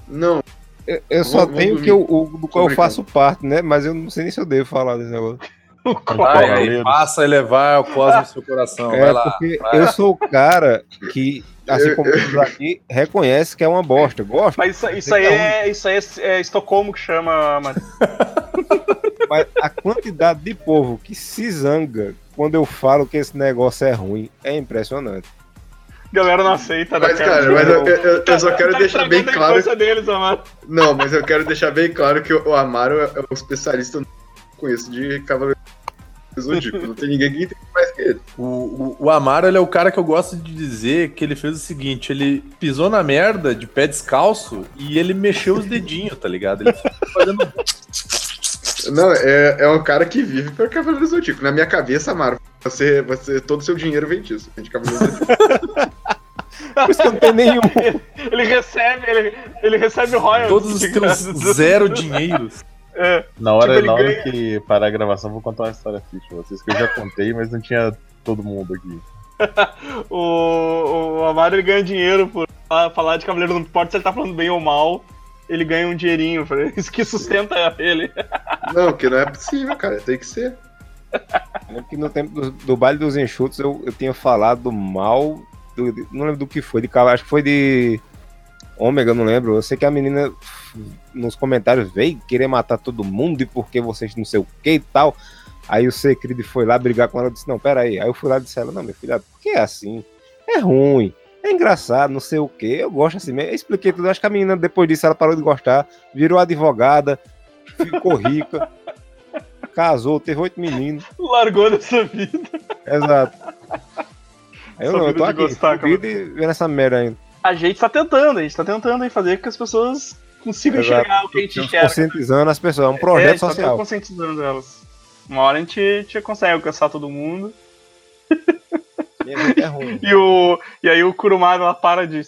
Não, 0.08 0.42
Eu, 0.88 1.02
eu 1.10 1.24
só 1.24 1.40
Vamos- 1.40 1.56
tenho 1.58 1.70
vamos 1.72 1.84
que 1.84 1.92
eu, 1.92 2.02
o, 2.02 2.38
do 2.40 2.48
qual 2.48 2.70
eu 2.70 2.76
faço 2.76 3.04
parte, 3.04 3.46
né? 3.46 3.62
Mas 3.62 3.86
eu 3.86 3.94
não 3.94 4.10
sei 4.10 4.24
nem 4.24 4.32
se 4.32 4.40
eu 4.40 4.46
devo 4.46 4.66
falar 4.68 4.96
desse 4.98 5.12
negócio. 5.12 5.40
Vai, 6.18 6.52
aí, 6.52 6.84
passa 6.84 7.24
a 7.24 7.26
levar 7.26 7.80
o 7.80 7.84
cosmo 7.86 8.20
no 8.20 8.26
seu 8.26 8.42
coração. 8.42 8.94
É, 8.94 9.00
vai 9.00 9.14
lá. 9.14 9.22
porque 9.32 9.58
vai. 9.58 9.80
eu 9.80 9.88
sou 9.88 10.12
o 10.12 10.18
cara 10.18 10.84
que, 11.14 11.46
assim 11.66 11.96
como 11.96 12.12
todos 12.12 12.38
aqui, 12.40 12.82
reconhece 12.90 13.56
que 13.56 13.64
é 13.64 13.68
uma 13.68 13.82
bosta. 13.84 14.22
Gosto, 14.24 14.58
Mas 14.58 14.76
isso, 14.76 14.90
isso 14.90 15.16
aí 15.16 15.26
é. 15.26 15.70
Isso 15.70 15.88
aí 15.88 15.96
é, 15.96 16.22
é 16.32 16.42
Estocolmo 16.42 16.92
que 16.92 17.00
chama, 17.00 17.60
mano. 17.62 17.82
mas 19.30 19.46
a 19.62 19.70
quantidade 19.70 20.42
de 20.42 20.54
povo 20.54 21.00
que 21.02 21.16
se 21.16 21.50
zanga 21.52 22.16
quando 22.36 22.56
eu 22.56 22.66
falo 22.66 23.06
que 23.06 23.18
esse 23.18 23.38
negócio 23.38 23.88
é 23.88 23.92
ruim 23.92 24.30
é 24.44 24.56
impressionante. 24.56 25.28
Galera 26.14 26.44
não 26.44 26.54
aceita, 26.54 27.00
né, 27.00 27.08
Mas, 27.10 27.18
cara, 27.20 27.52
mas 27.52 27.68
eu, 27.68 27.86
eu- 27.86 28.24
eu 28.26 28.40
só 28.40 28.52
quero 28.56 28.72
Tá 28.72 28.78
deixar 28.80 29.10
bem 29.10 29.24
claro. 29.24 29.76
deles, 29.76 30.08
Amaro. 30.08 30.40
Não, 30.68 30.94
mas 30.94 31.12
eu 31.14 31.24
quero 31.24 31.44
deixar 31.46 31.72
bem 31.72 31.92
claro 31.92 32.22
que 32.24 32.34
o 32.34 32.56
Amaro 32.56 33.00
é 33.00 33.10
o 33.30 33.34
especialista 33.34 34.02
com 34.58 34.70
isso 34.70 34.90
de 34.90 35.20
Cavaleiro 35.22 35.60
Zodíaco. 36.40 36.78
Não 36.88 36.94
tem 36.94 37.10
ninguém 37.10 37.32
que 37.32 37.44
entende 37.44 37.62
mais 37.74 37.92
que 37.92 38.02
ele. 38.02 38.22
O, 38.38 38.44
o, 38.44 38.98
o 39.00 39.10
Amaro 39.10 39.48
ele 39.48 39.58
é 39.58 39.60
o 39.60 39.68
cara 39.68 39.92
que 39.92 39.98
eu 40.00 40.04
gosto 40.04 40.36
de 40.38 40.54
dizer 40.54 41.10
que 41.12 41.24
ele 41.26 41.36
fez 41.36 41.56
o 41.56 41.60
seguinte: 41.60 42.12
ele 42.12 42.44
pisou 42.60 42.90
na 42.90 43.04
merda 43.04 43.54
de 43.54 43.68
pé 43.68 43.86
descalço 43.88 44.64
e 44.78 44.98
ele 44.98 45.14
mexeu 45.14 45.56
os 45.56 45.66
dedinhos, 45.66 46.18
tá 46.18 46.28
ligado? 46.30 46.62
Ele 46.62 46.74
ficou 46.74 46.92
fazendo. 47.14 47.54
Não, 48.92 49.12
é, 49.12 49.58
é 49.60 49.68
um 49.70 49.84
cara 49.84 50.06
que 50.06 50.22
vive 50.24 50.52
para 50.52 50.68
Cavaleiro 50.70 51.06
Zodíaco. 51.08 51.44
Na 51.44 51.52
minha 51.52 51.66
cabeça, 51.66 52.12
Amaro, 52.12 52.40
você, 52.64 53.02
você, 53.02 53.42
todo 53.42 53.60
o 53.60 53.64
seu 53.64 53.76
dinheiro 53.76 54.08
vem 54.08 54.22
disso. 54.22 54.50
Vem 54.56 54.64
de 54.64 54.70
Cavaleiro 54.72 55.06
Zodíaco. 55.06 55.92
Por 56.86 56.92
isso 56.92 57.02
que 57.02 57.08
eu 57.08 57.12
não 57.12 57.20
tenho 57.20 57.34
nenhum. 57.34 57.62
Ele 58.32 58.44
recebe, 58.46 59.10
ele, 59.10 59.34
ele 59.64 59.78
recebe 59.78 60.16
royalties. 60.18 60.50
Todos 60.50 60.74
os 60.84 60.92
teus 60.92 61.56
zero 61.56 61.90
dinheiros. 61.90 62.64
É. 63.00 63.24
Na 63.40 63.54
hora, 63.54 63.76
Tipo, 63.76 63.86
na 63.86 63.94
hora 63.94 64.04
ganha- 64.12 64.24
que 64.24 64.60
parar 64.62 64.88
a 64.88 64.90
gravação, 64.90 65.30
vou 65.32 65.40
contar 65.40 65.66
uma 65.66 65.70
história 65.70 66.02
fixa 66.10 66.26
pra 66.30 66.38
vocês, 66.38 66.64
que 66.64 66.72
eu 66.72 66.76
já 66.80 66.88
contei, 66.88 67.32
mas 67.32 67.52
não 67.52 67.62
tinha 67.62 67.96
todo 68.24 68.42
mundo 68.42 68.74
aqui. 68.74 69.00
O, 70.10 71.20
o 71.20 71.24
Amaro 71.26 71.62
ganha 71.62 71.84
dinheiro 71.84 72.28
por 72.28 72.48
fa- 72.68 72.90
falar 72.90 73.18
de 73.18 73.26
Cavaleiro, 73.28 73.54
não 73.54 73.62
importa 73.62 73.92
se 73.92 73.98
ele 73.98 74.04
tá 74.04 74.12
falando 74.12 74.34
bem 74.34 74.50
ou 74.50 74.60
mal, 74.60 75.06
ele 75.48 75.64
ganha 75.64 75.88
um 75.88 75.96
dinheirinho, 75.96 76.44
isso 76.76 76.92
que 76.92 77.06
sustenta 77.06 77.56
ele. 77.78 78.12
Não, 78.74 78.92
que 78.94 79.08
não 79.08 79.20
é 79.20 79.26
possível, 79.28 79.76
cara. 79.76 80.00
Tem 80.02 80.18
que 80.18 80.26
ser. 80.26 80.56
Lembro 81.70 81.84
que 81.84 81.98
no 81.98 82.10
tempo 82.10 82.32
do, 82.42 82.50
do 82.52 82.76
baile 82.76 82.98
dos 82.98 83.16
enxutos 83.16 83.60
eu, 83.60 83.80
eu 83.86 83.94
tinha 83.94 84.14
falado 84.14 84.72
mal. 84.72 85.40
Do- 85.78 85.92
de- 85.94 86.08
não 86.12 86.26
lembro 86.26 86.40
do 86.40 86.48
que 86.48 86.62
foi, 86.62 86.82
de 86.82 86.88
cavalo, 86.88 87.14
acho 87.14 87.24
que 87.24 87.30
foi 87.30 87.42
de 87.42 88.00
Ômega, 88.78 89.14
não 89.14 89.24
lembro. 89.24 89.56
Eu 89.56 89.62
sei 89.62 89.78
que 89.78 89.86
a 89.86 89.92
menina 89.92 90.32
nos 91.14 91.36
comentários 91.36 91.92
veio 91.92 92.20
querer 92.28 92.48
matar 92.48 92.78
todo 92.78 93.04
mundo 93.04 93.42
e 93.42 93.46
porque 93.46 93.80
vocês 93.82 94.16
não 94.16 94.26
sei 94.26 94.40
o 94.40 94.48
que 94.62 94.72
e 94.74 94.80
tal. 94.80 95.16
Aí 95.70 95.88
o 95.88 95.92
Secrid 95.92 96.42
foi 96.44 96.66
lá 96.66 96.78
brigar 96.78 97.08
com 97.08 97.20
ela 97.20 97.30
e 97.30 97.34
disse: 97.34 97.48
Não, 97.48 97.58
pera 97.60 97.82
aí. 97.82 98.00
Aí 98.00 98.08
eu 98.08 98.14
fui 98.14 98.30
lá 98.30 98.38
e 98.38 98.42
disse: 98.42 98.60
ela, 98.60 98.72
Não, 98.72 98.84
minha 98.84 98.94
filha, 98.94 99.20
por 99.20 99.40
que 99.42 99.50
é 99.50 99.60
assim? 99.60 100.04
É 100.48 100.60
ruim, 100.60 101.14
é 101.44 101.52
engraçado, 101.52 102.12
não 102.12 102.20
sei 102.20 102.40
o 102.40 102.48
que. 102.48 102.68
Eu 102.74 102.90
gosto 102.92 103.18
assim 103.18 103.34
mesmo. 103.34 103.52
Eu 103.52 103.56
expliquei 103.56 103.92
tudo. 103.92 104.10
Acho 104.10 104.20
que 104.20 104.26
a 104.28 104.30
menina, 104.30 104.56
depois 104.56 104.88
disso, 104.88 105.06
ela 105.06 105.16
parou 105.16 105.36
de 105.36 105.42
gostar, 105.42 105.88
virou 106.14 106.40
advogada, 106.40 107.20
ficou 107.78 108.16
rica, 108.16 108.70
casou, 109.76 110.20
teve 110.20 110.40
oito 110.40 110.60
meninos. 110.60 111.04
Largou 111.20 111.70
dessa 111.70 112.04
vida. 112.06 112.40
Exato. 112.86 113.38
Eu 114.80 114.92
Só 114.92 114.98
não, 114.98 115.08
eu 115.08 115.14
tô 115.16 115.24
aqui, 115.24 115.42
gostar, 115.42 115.80
e 115.88 115.98
vendo 115.98 116.50
essa 116.50 116.68
merda 116.68 116.98
ainda. 116.98 117.18
A 117.44 117.54
gente 117.54 117.80
tá 117.80 117.90
tentando, 117.90 118.40
a 118.40 118.44
gente 118.44 118.56
tá 118.56 118.64
tentando 118.66 119.04
aí 119.04 119.10
fazer 119.10 119.38
com 119.38 119.44
que 119.44 119.50
as 119.50 119.58
pessoas 119.58 120.16
consigam 120.44 120.80
Exato. 120.82 121.00
enxergar 121.02 121.26
o 121.26 121.30
que 121.30 121.38
a 121.38 121.42
gente 121.42 121.60
enxerga. 121.60 121.88
Conscientizando 121.88 122.50
as 122.52 122.60
pessoas, 122.60 122.86
é 122.86 122.90
um 122.90 122.94
É, 122.94 122.98
a 122.98 123.00
projeto 123.00 123.30
gente 123.32 123.40
tá 123.40 123.48
social. 123.48 123.78
conscientizando 123.78 124.44
elas. 124.44 124.84
Uma 125.30 125.42
hora 125.42 125.58
a 125.58 125.62
gente, 125.62 125.80
a 125.80 126.02
gente 126.02 126.22
consegue 126.22 126.54
alcançar 126.54 126.90
todo 126.90 127.10
mundo. 127.10 127.54
É 129.58 129.66
ruim. 129.66 130.00
E, 130.04 130.14
o, 130.14 130.60
e 130.82 130.90
aí 130.90 131.04
o 131.04 131.14
Kurumada 131.14 131.64
ela 131.64 131.74
para 131.74 132.08
de 132.08 132.22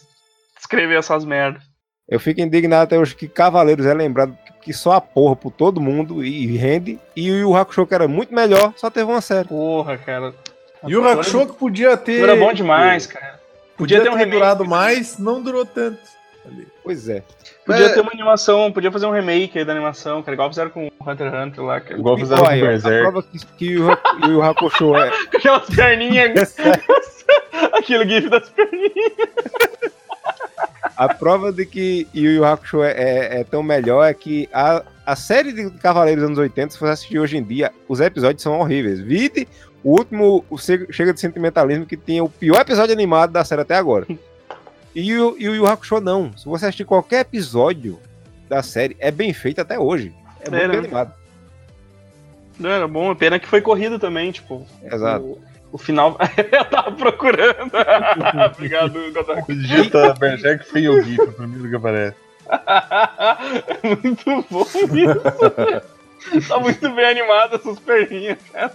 escrever 0.59 0.97
essas 0.97 1.23
merdas. 1.23 1.61
Eu 2.07 2.19
fico 2.19 2.41
indignado 2.41 2.83
até 2.83 2.97
hoje 2.97 3.15
que 3.15 3.27
Cavaleiros 3.27 3.85
é 3.85 3.93
lembrado 3.93 4.35
que- 4.45 4.49
que 4.59 4.73
só 4.73 4.93
a 4.93 5.01
porra 5.01 5.35
por 5.35 5.51
todo 5.51 5.79
mundo 5.79 6.23
e 6.25 6.57
rende. 6.57 6.99
E 7.15 7.31
o 7.31 7.35
Yu 7.39 7.55
Hakusho, 7.55 7.85
que 7.87 7.93
era 7.93 8.07
muito 8.07 8.33
melhor, 8.33 8.73
só 8.75 8.89
teve 8.89 9.09
uma 9.09 9.21
série. 9.21 9.47
Porra, 9.47 9.97
cara. 9.97 10.33
E 10.87 10.95
o 10.95 11.07
Hakusho 11.07 11.47
que 11.47 11.53
podia 11.53 11.95
ter. 11.97 12.21
Era 12.23 12.35
bom 12.35 12.53
demais, 12.53 13.05
cara. 13.07 13.39
Podia, 13.77 14.01
ter, 14.01 14.09
um 14.09 14.13
remake. 14.13 14.31
durado 14.31 14.65
mais, 14.65 15.17
não 15.17 15.41
durou 15.41 15.65
tanto. 15.65 15.99
Ali. 16.45 16.67
Pois 16.83 17.07
é. 17.07 17.21
Podia 17.65 17.85
Mas- 17.85 17.93
ter 17.93 18.01
uma 18.01 18.11
animação, 18.11 18.71
podia 18.71 18.91
fazer 18.91 19.05
um 19.05 19.11
remake 19.11 19.57
aí 19.59 19.63
da 19.65 19.71
animação, 19.73 20.21
cara. 20.23 20.33
Igual 20.35 20.49
fizeram 20.49 20.69
com 20.69 20.87
o 20.87 20.91
Hunter 21.09 21.27
x 21.27 21.35
Hunter 21.47 21.63
lá, 21.63 21.79
cara. 21.79 21.99
Igual 21.99 22.17
fizeram 22.17 22.43
Olha, 22.43 22.59
com 22.59 22.65
a 22.65 22.69
Berserk. 22.69 23.01
prova 23.01 23.23
que, 23.23 23.45
que 23.57 23.77
o 23.77 23.91
Haku- 23.91 24.25
o 24.25 24.31
Yu 24.31 24.41
Hakusho 24.41 24.95
é. 24.97 25.09
Com 25.31 25.37
aquelas 25.37 25.69
perninhas. 25.69 26.55
Aquele 27.73 28.07
gif 28.09 28.29
das 28.29 28.49
perninhas. 28.49 29.29
A 30.97 31.13
prova 31.13 31.51
de 31.51 31.65
que 31.65 32.07
Yu 32.13 32.31
Yu 32.31 32.45
Hakusho 32.45 32.83
é, 32.83 32.91
é- 32.91 33.39
é 33.41 33.43
tão 33.43 33.61
melhor 33.63 34.03
é 34.03 34.13
que 34.13 34.49
a, 34.51 34.83
a 35.05 35.15
série 35.15 35.51
de 35.53 35.69
Cavaleiros 35.79 36.21
dos 36.21 36.27
anos 36.29 36.39
80, 36.39 36.73
se 36.73 36.79
você 36.79 36.91
assistir 36.91 37.19
hoje 37.19 37.37
em 37.37 37.43
dia, 37.43 37.71
os 37.87 37.99
episódios 38.01 38.41
são 38.43 38.59
horríveis. 38.59 38.99
Vide 38.99 39.47
o 39.83 39.91
último, 39.97 40.43
o 40.49 40.57
Chega 40.57 41.13
de 41.13 41.19
Sentimentalismo, 41.19 41.85
que 41.85 41.95
tinha 41.97 42.23
o 42.23 42.29
pior 42.29 42.59
episódio 42.61 42.93
animado 42.93 43.31
da 43.31 43.43
série 43.45 43.61
até 43.61 43.75
agora. 43.75 44.05
E 44.95 45.15
o 45.15 45.35
e 45.37 45.47
o 45.47 45.53
Yu 45.53 45.67
Hakusho 45.67 46.01
não. 46.01 46.35
Se 46.35 46.45
você 46.45 46.65
assistir 46.65 46.83
qualquer 46.83 47.19
episódio 47.19 47.99
da 48.49 48.63
série, 48.63 48.97
é 48.99 49.11
bem 49.11 49.31
feito 49.31 49.61
até 49.61 49.77
hoje. 49.77 50.11
É 50.41 50.49
muito 50.49 50.55
É, 50.63 50.67
bem 50.67 50.67
né? 50.67 50.77
animado. 50.79 51.13
Não, 52.59 52.69
era 52.71 52.87
bom, 52.87 53.13
pena 53.13 53.37
que 53.39 53.47
foi 53.47 53.61
corrido 53.61 53.99
também, 53.99 54.31
tipo. 54.31 54.65
Exato. 54.83 55.23
O, 55.23 55.41
o 55.73 55.77
final. 55.77 56.17
Eu 56.51 56.65
tava 56.65 56.91
procurando. 56.91 57.71
Obrigado, 58.51 59.13
Godard. 59.13 59.45
Digita 59.55 60.13
Berserk 60.15 60.65
Fail 60.65 61.03
GIF, 61.03 61.21
o 61.21 61.33
primeiro 61.33 61.69
que 61.69 61.75
aparece. 61.75 62.17
muito 63.83 64.45
bom 64.49 64.65
isso. 64.73 66.47
tá 66.47 66.59
muito 66.59 66.95
bem 66.95 67.05
animado 67.05 67.55
essas 67.55 67.79
perninhas, 67.79 68.39
cara. 68.51 68.73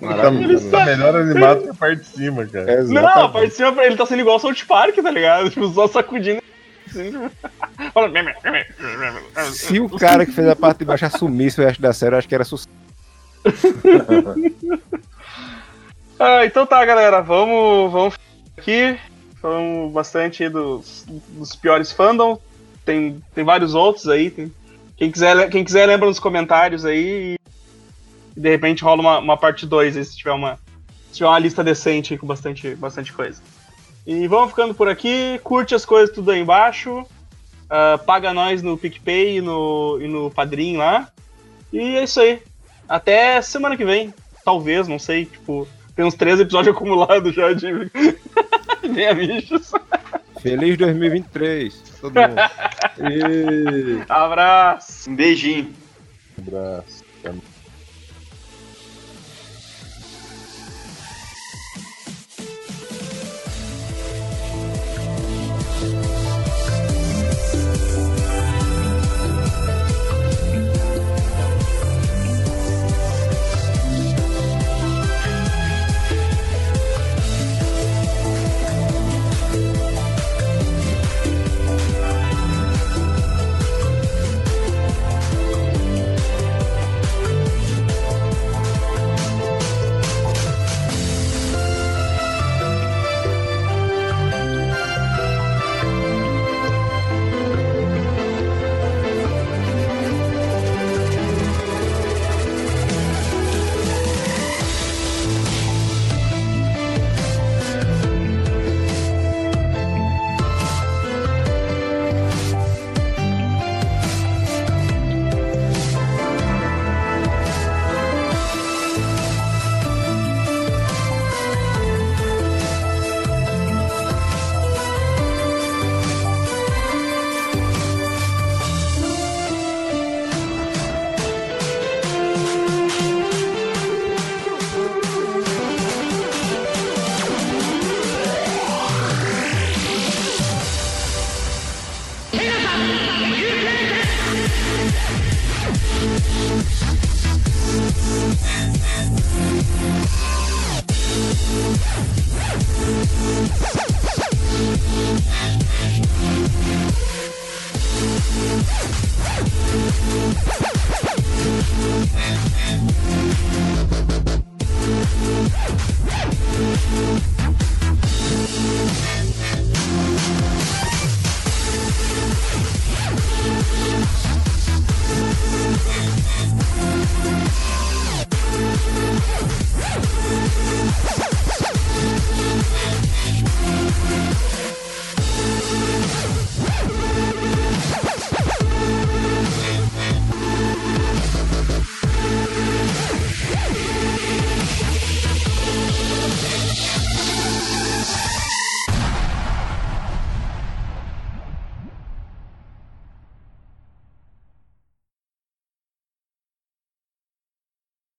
Maravilhoso. 0.00 0.70
Tá 0.70 0.84
melhor 0.86 1.14
animado 1.16 1.62
que 1.62 1.68
a 1.70 1.74
parte 1.74 2.00
de 2.00 2.06
cima, 2.06 2.46
cara. 2.46 2.72
Exato. 2.72 2.92
Não, 2.92 3.24
a 3.24 3.28
parte 3.28 3.48
de 3.48 3.54
cima 3.54 3.82
ele 3.84 3.96
tá 3.96 4.06
sendo 4.06 4.20
igual 4.20 4.34
ao 4.34 4.40
South 4.40 4.64
Park, 4.66 4.96
tá 4.96 5.10
ligado? 5.10 5.50
Tipo, 5.50 5.68
só 5.72 5.86
sacudindo. 5.88 6.42
Se 9.52 9.78
o 9.80 9.90
cara 9.90 10.24
que 10.24 10.32
fez 10.32 10.48
a 10.48 10.56
parte 10.56 10.78
de 10.78 10.84
baixo 10.86 11.04
assumisse 11.04 11.60
o 11.60 11.64
resto 11.64 11.82
da 11.82 11.92
série, 11.92 12.14
eu 12.14 12.18
acho 12.18 12.28
que 12.28 12.34
era 12.34 12.44
sucesso. 12.44 12.68
Ah, 16.20 16.44
então 16.44 16.66
tá, 16.66 16.84
galera. 16.84 17.20
Vamos, 17.20 17.92
vamos 17.92 18.18
aqui. 18.56 18.98
Falamos 19.40 19.92
bastante 19.92 20.42
aí 20.42 20.48
dos, 20.48 21.04
dos 21.28 21.54
piores 21.54 21.92
fandom. 21.92 22.40
Tem, 22.84 23.22
tem 23.32 23.44
vários 23.44 23.72
outros 23.72 24.08
aí. 24.08 24.28
tem- 24.28 24.52
Quem, 24.96 25.12
quiser, 25.12 25.48
quem 25.48 25.62
quiser 25.62 25.86
lembra 25.86 26.08
nos 26.08 26.18
comentários 26.18 26.84
aí. 26.84 27.38
E, 28.38 28.40
e 28.40 28.40
de 28.40 28.48
repente 28.48 28.84
rola 28.84 29.00
uma, 29.00 29.18
uma 29.18 29.36
parte 29.36 29.66
2 29.66 29.96
aí, 29.96 30.04
se 30.04 30.16
tiver 30.16 30.32
uma, 30.32 30.58
se 31.10 31.16
tiver 31.18 31.28
uma 31.28 31.38
lista 31.38 31.64
decente 31.64 32.14
aí 32.14 32.18
com 32.18 32.26
bastante, 32.26 32.74
bastante 32.74 33.12
coisa. 33.12 33.42
E 34.06 34.26
vamos 34.26 34.50
ficando 34.50 34.74
por 34.74 34.88
aqui. 34.88 35.38
Curte 35.44 35.74
as 35.74 35.84
coisas 35.84 36.14
tudo 36.14 36.30
aí 36.30 36.40
embaixo. 36.40 37.06
ah, 37.68 37.98
paga 37.98 38.32
nós 38.32 38.62
no 38.62 38.78
PicPay 38.78 39.36
e 39.36 39.40
no, 39.42 39.98
e 40.00 40.08
no 40.08 40.30
Padrim 40.30 40.78
lá. 40.78 41.12
E 41.70 41.78
é 41.78 42.04
isso 42.04 42.20
aí. 42.20 42.42
Até 42.88 43.42
semana 43.42 43.76
que 43.76 43.84
vem. 43.84 44.14
Talvez, 44.44 44.88
não 44.88 44.98
sei. 44.98 45.26
Tipo, 45.26 45.68
tem 45.94 46.06
uns 46.06 46.14
três 46.14 46.40
episódios 46.40 46.72
acumulados 46.74 47.34
já 47.34 47.52
de. 47.52 47.66
Nem 48.88 49.14
bichos. 49.14 49.72
Feliz 50.40 50.78
2023, 50.78 51.74
todo 52.00 52.14
mundo. 52.14 52.40
Abraço. 54.08 55.10
Um 55.10 55.16
beijinho. 55.16 55.74
Um 56.38 56.42
abraço. 56.42 57.04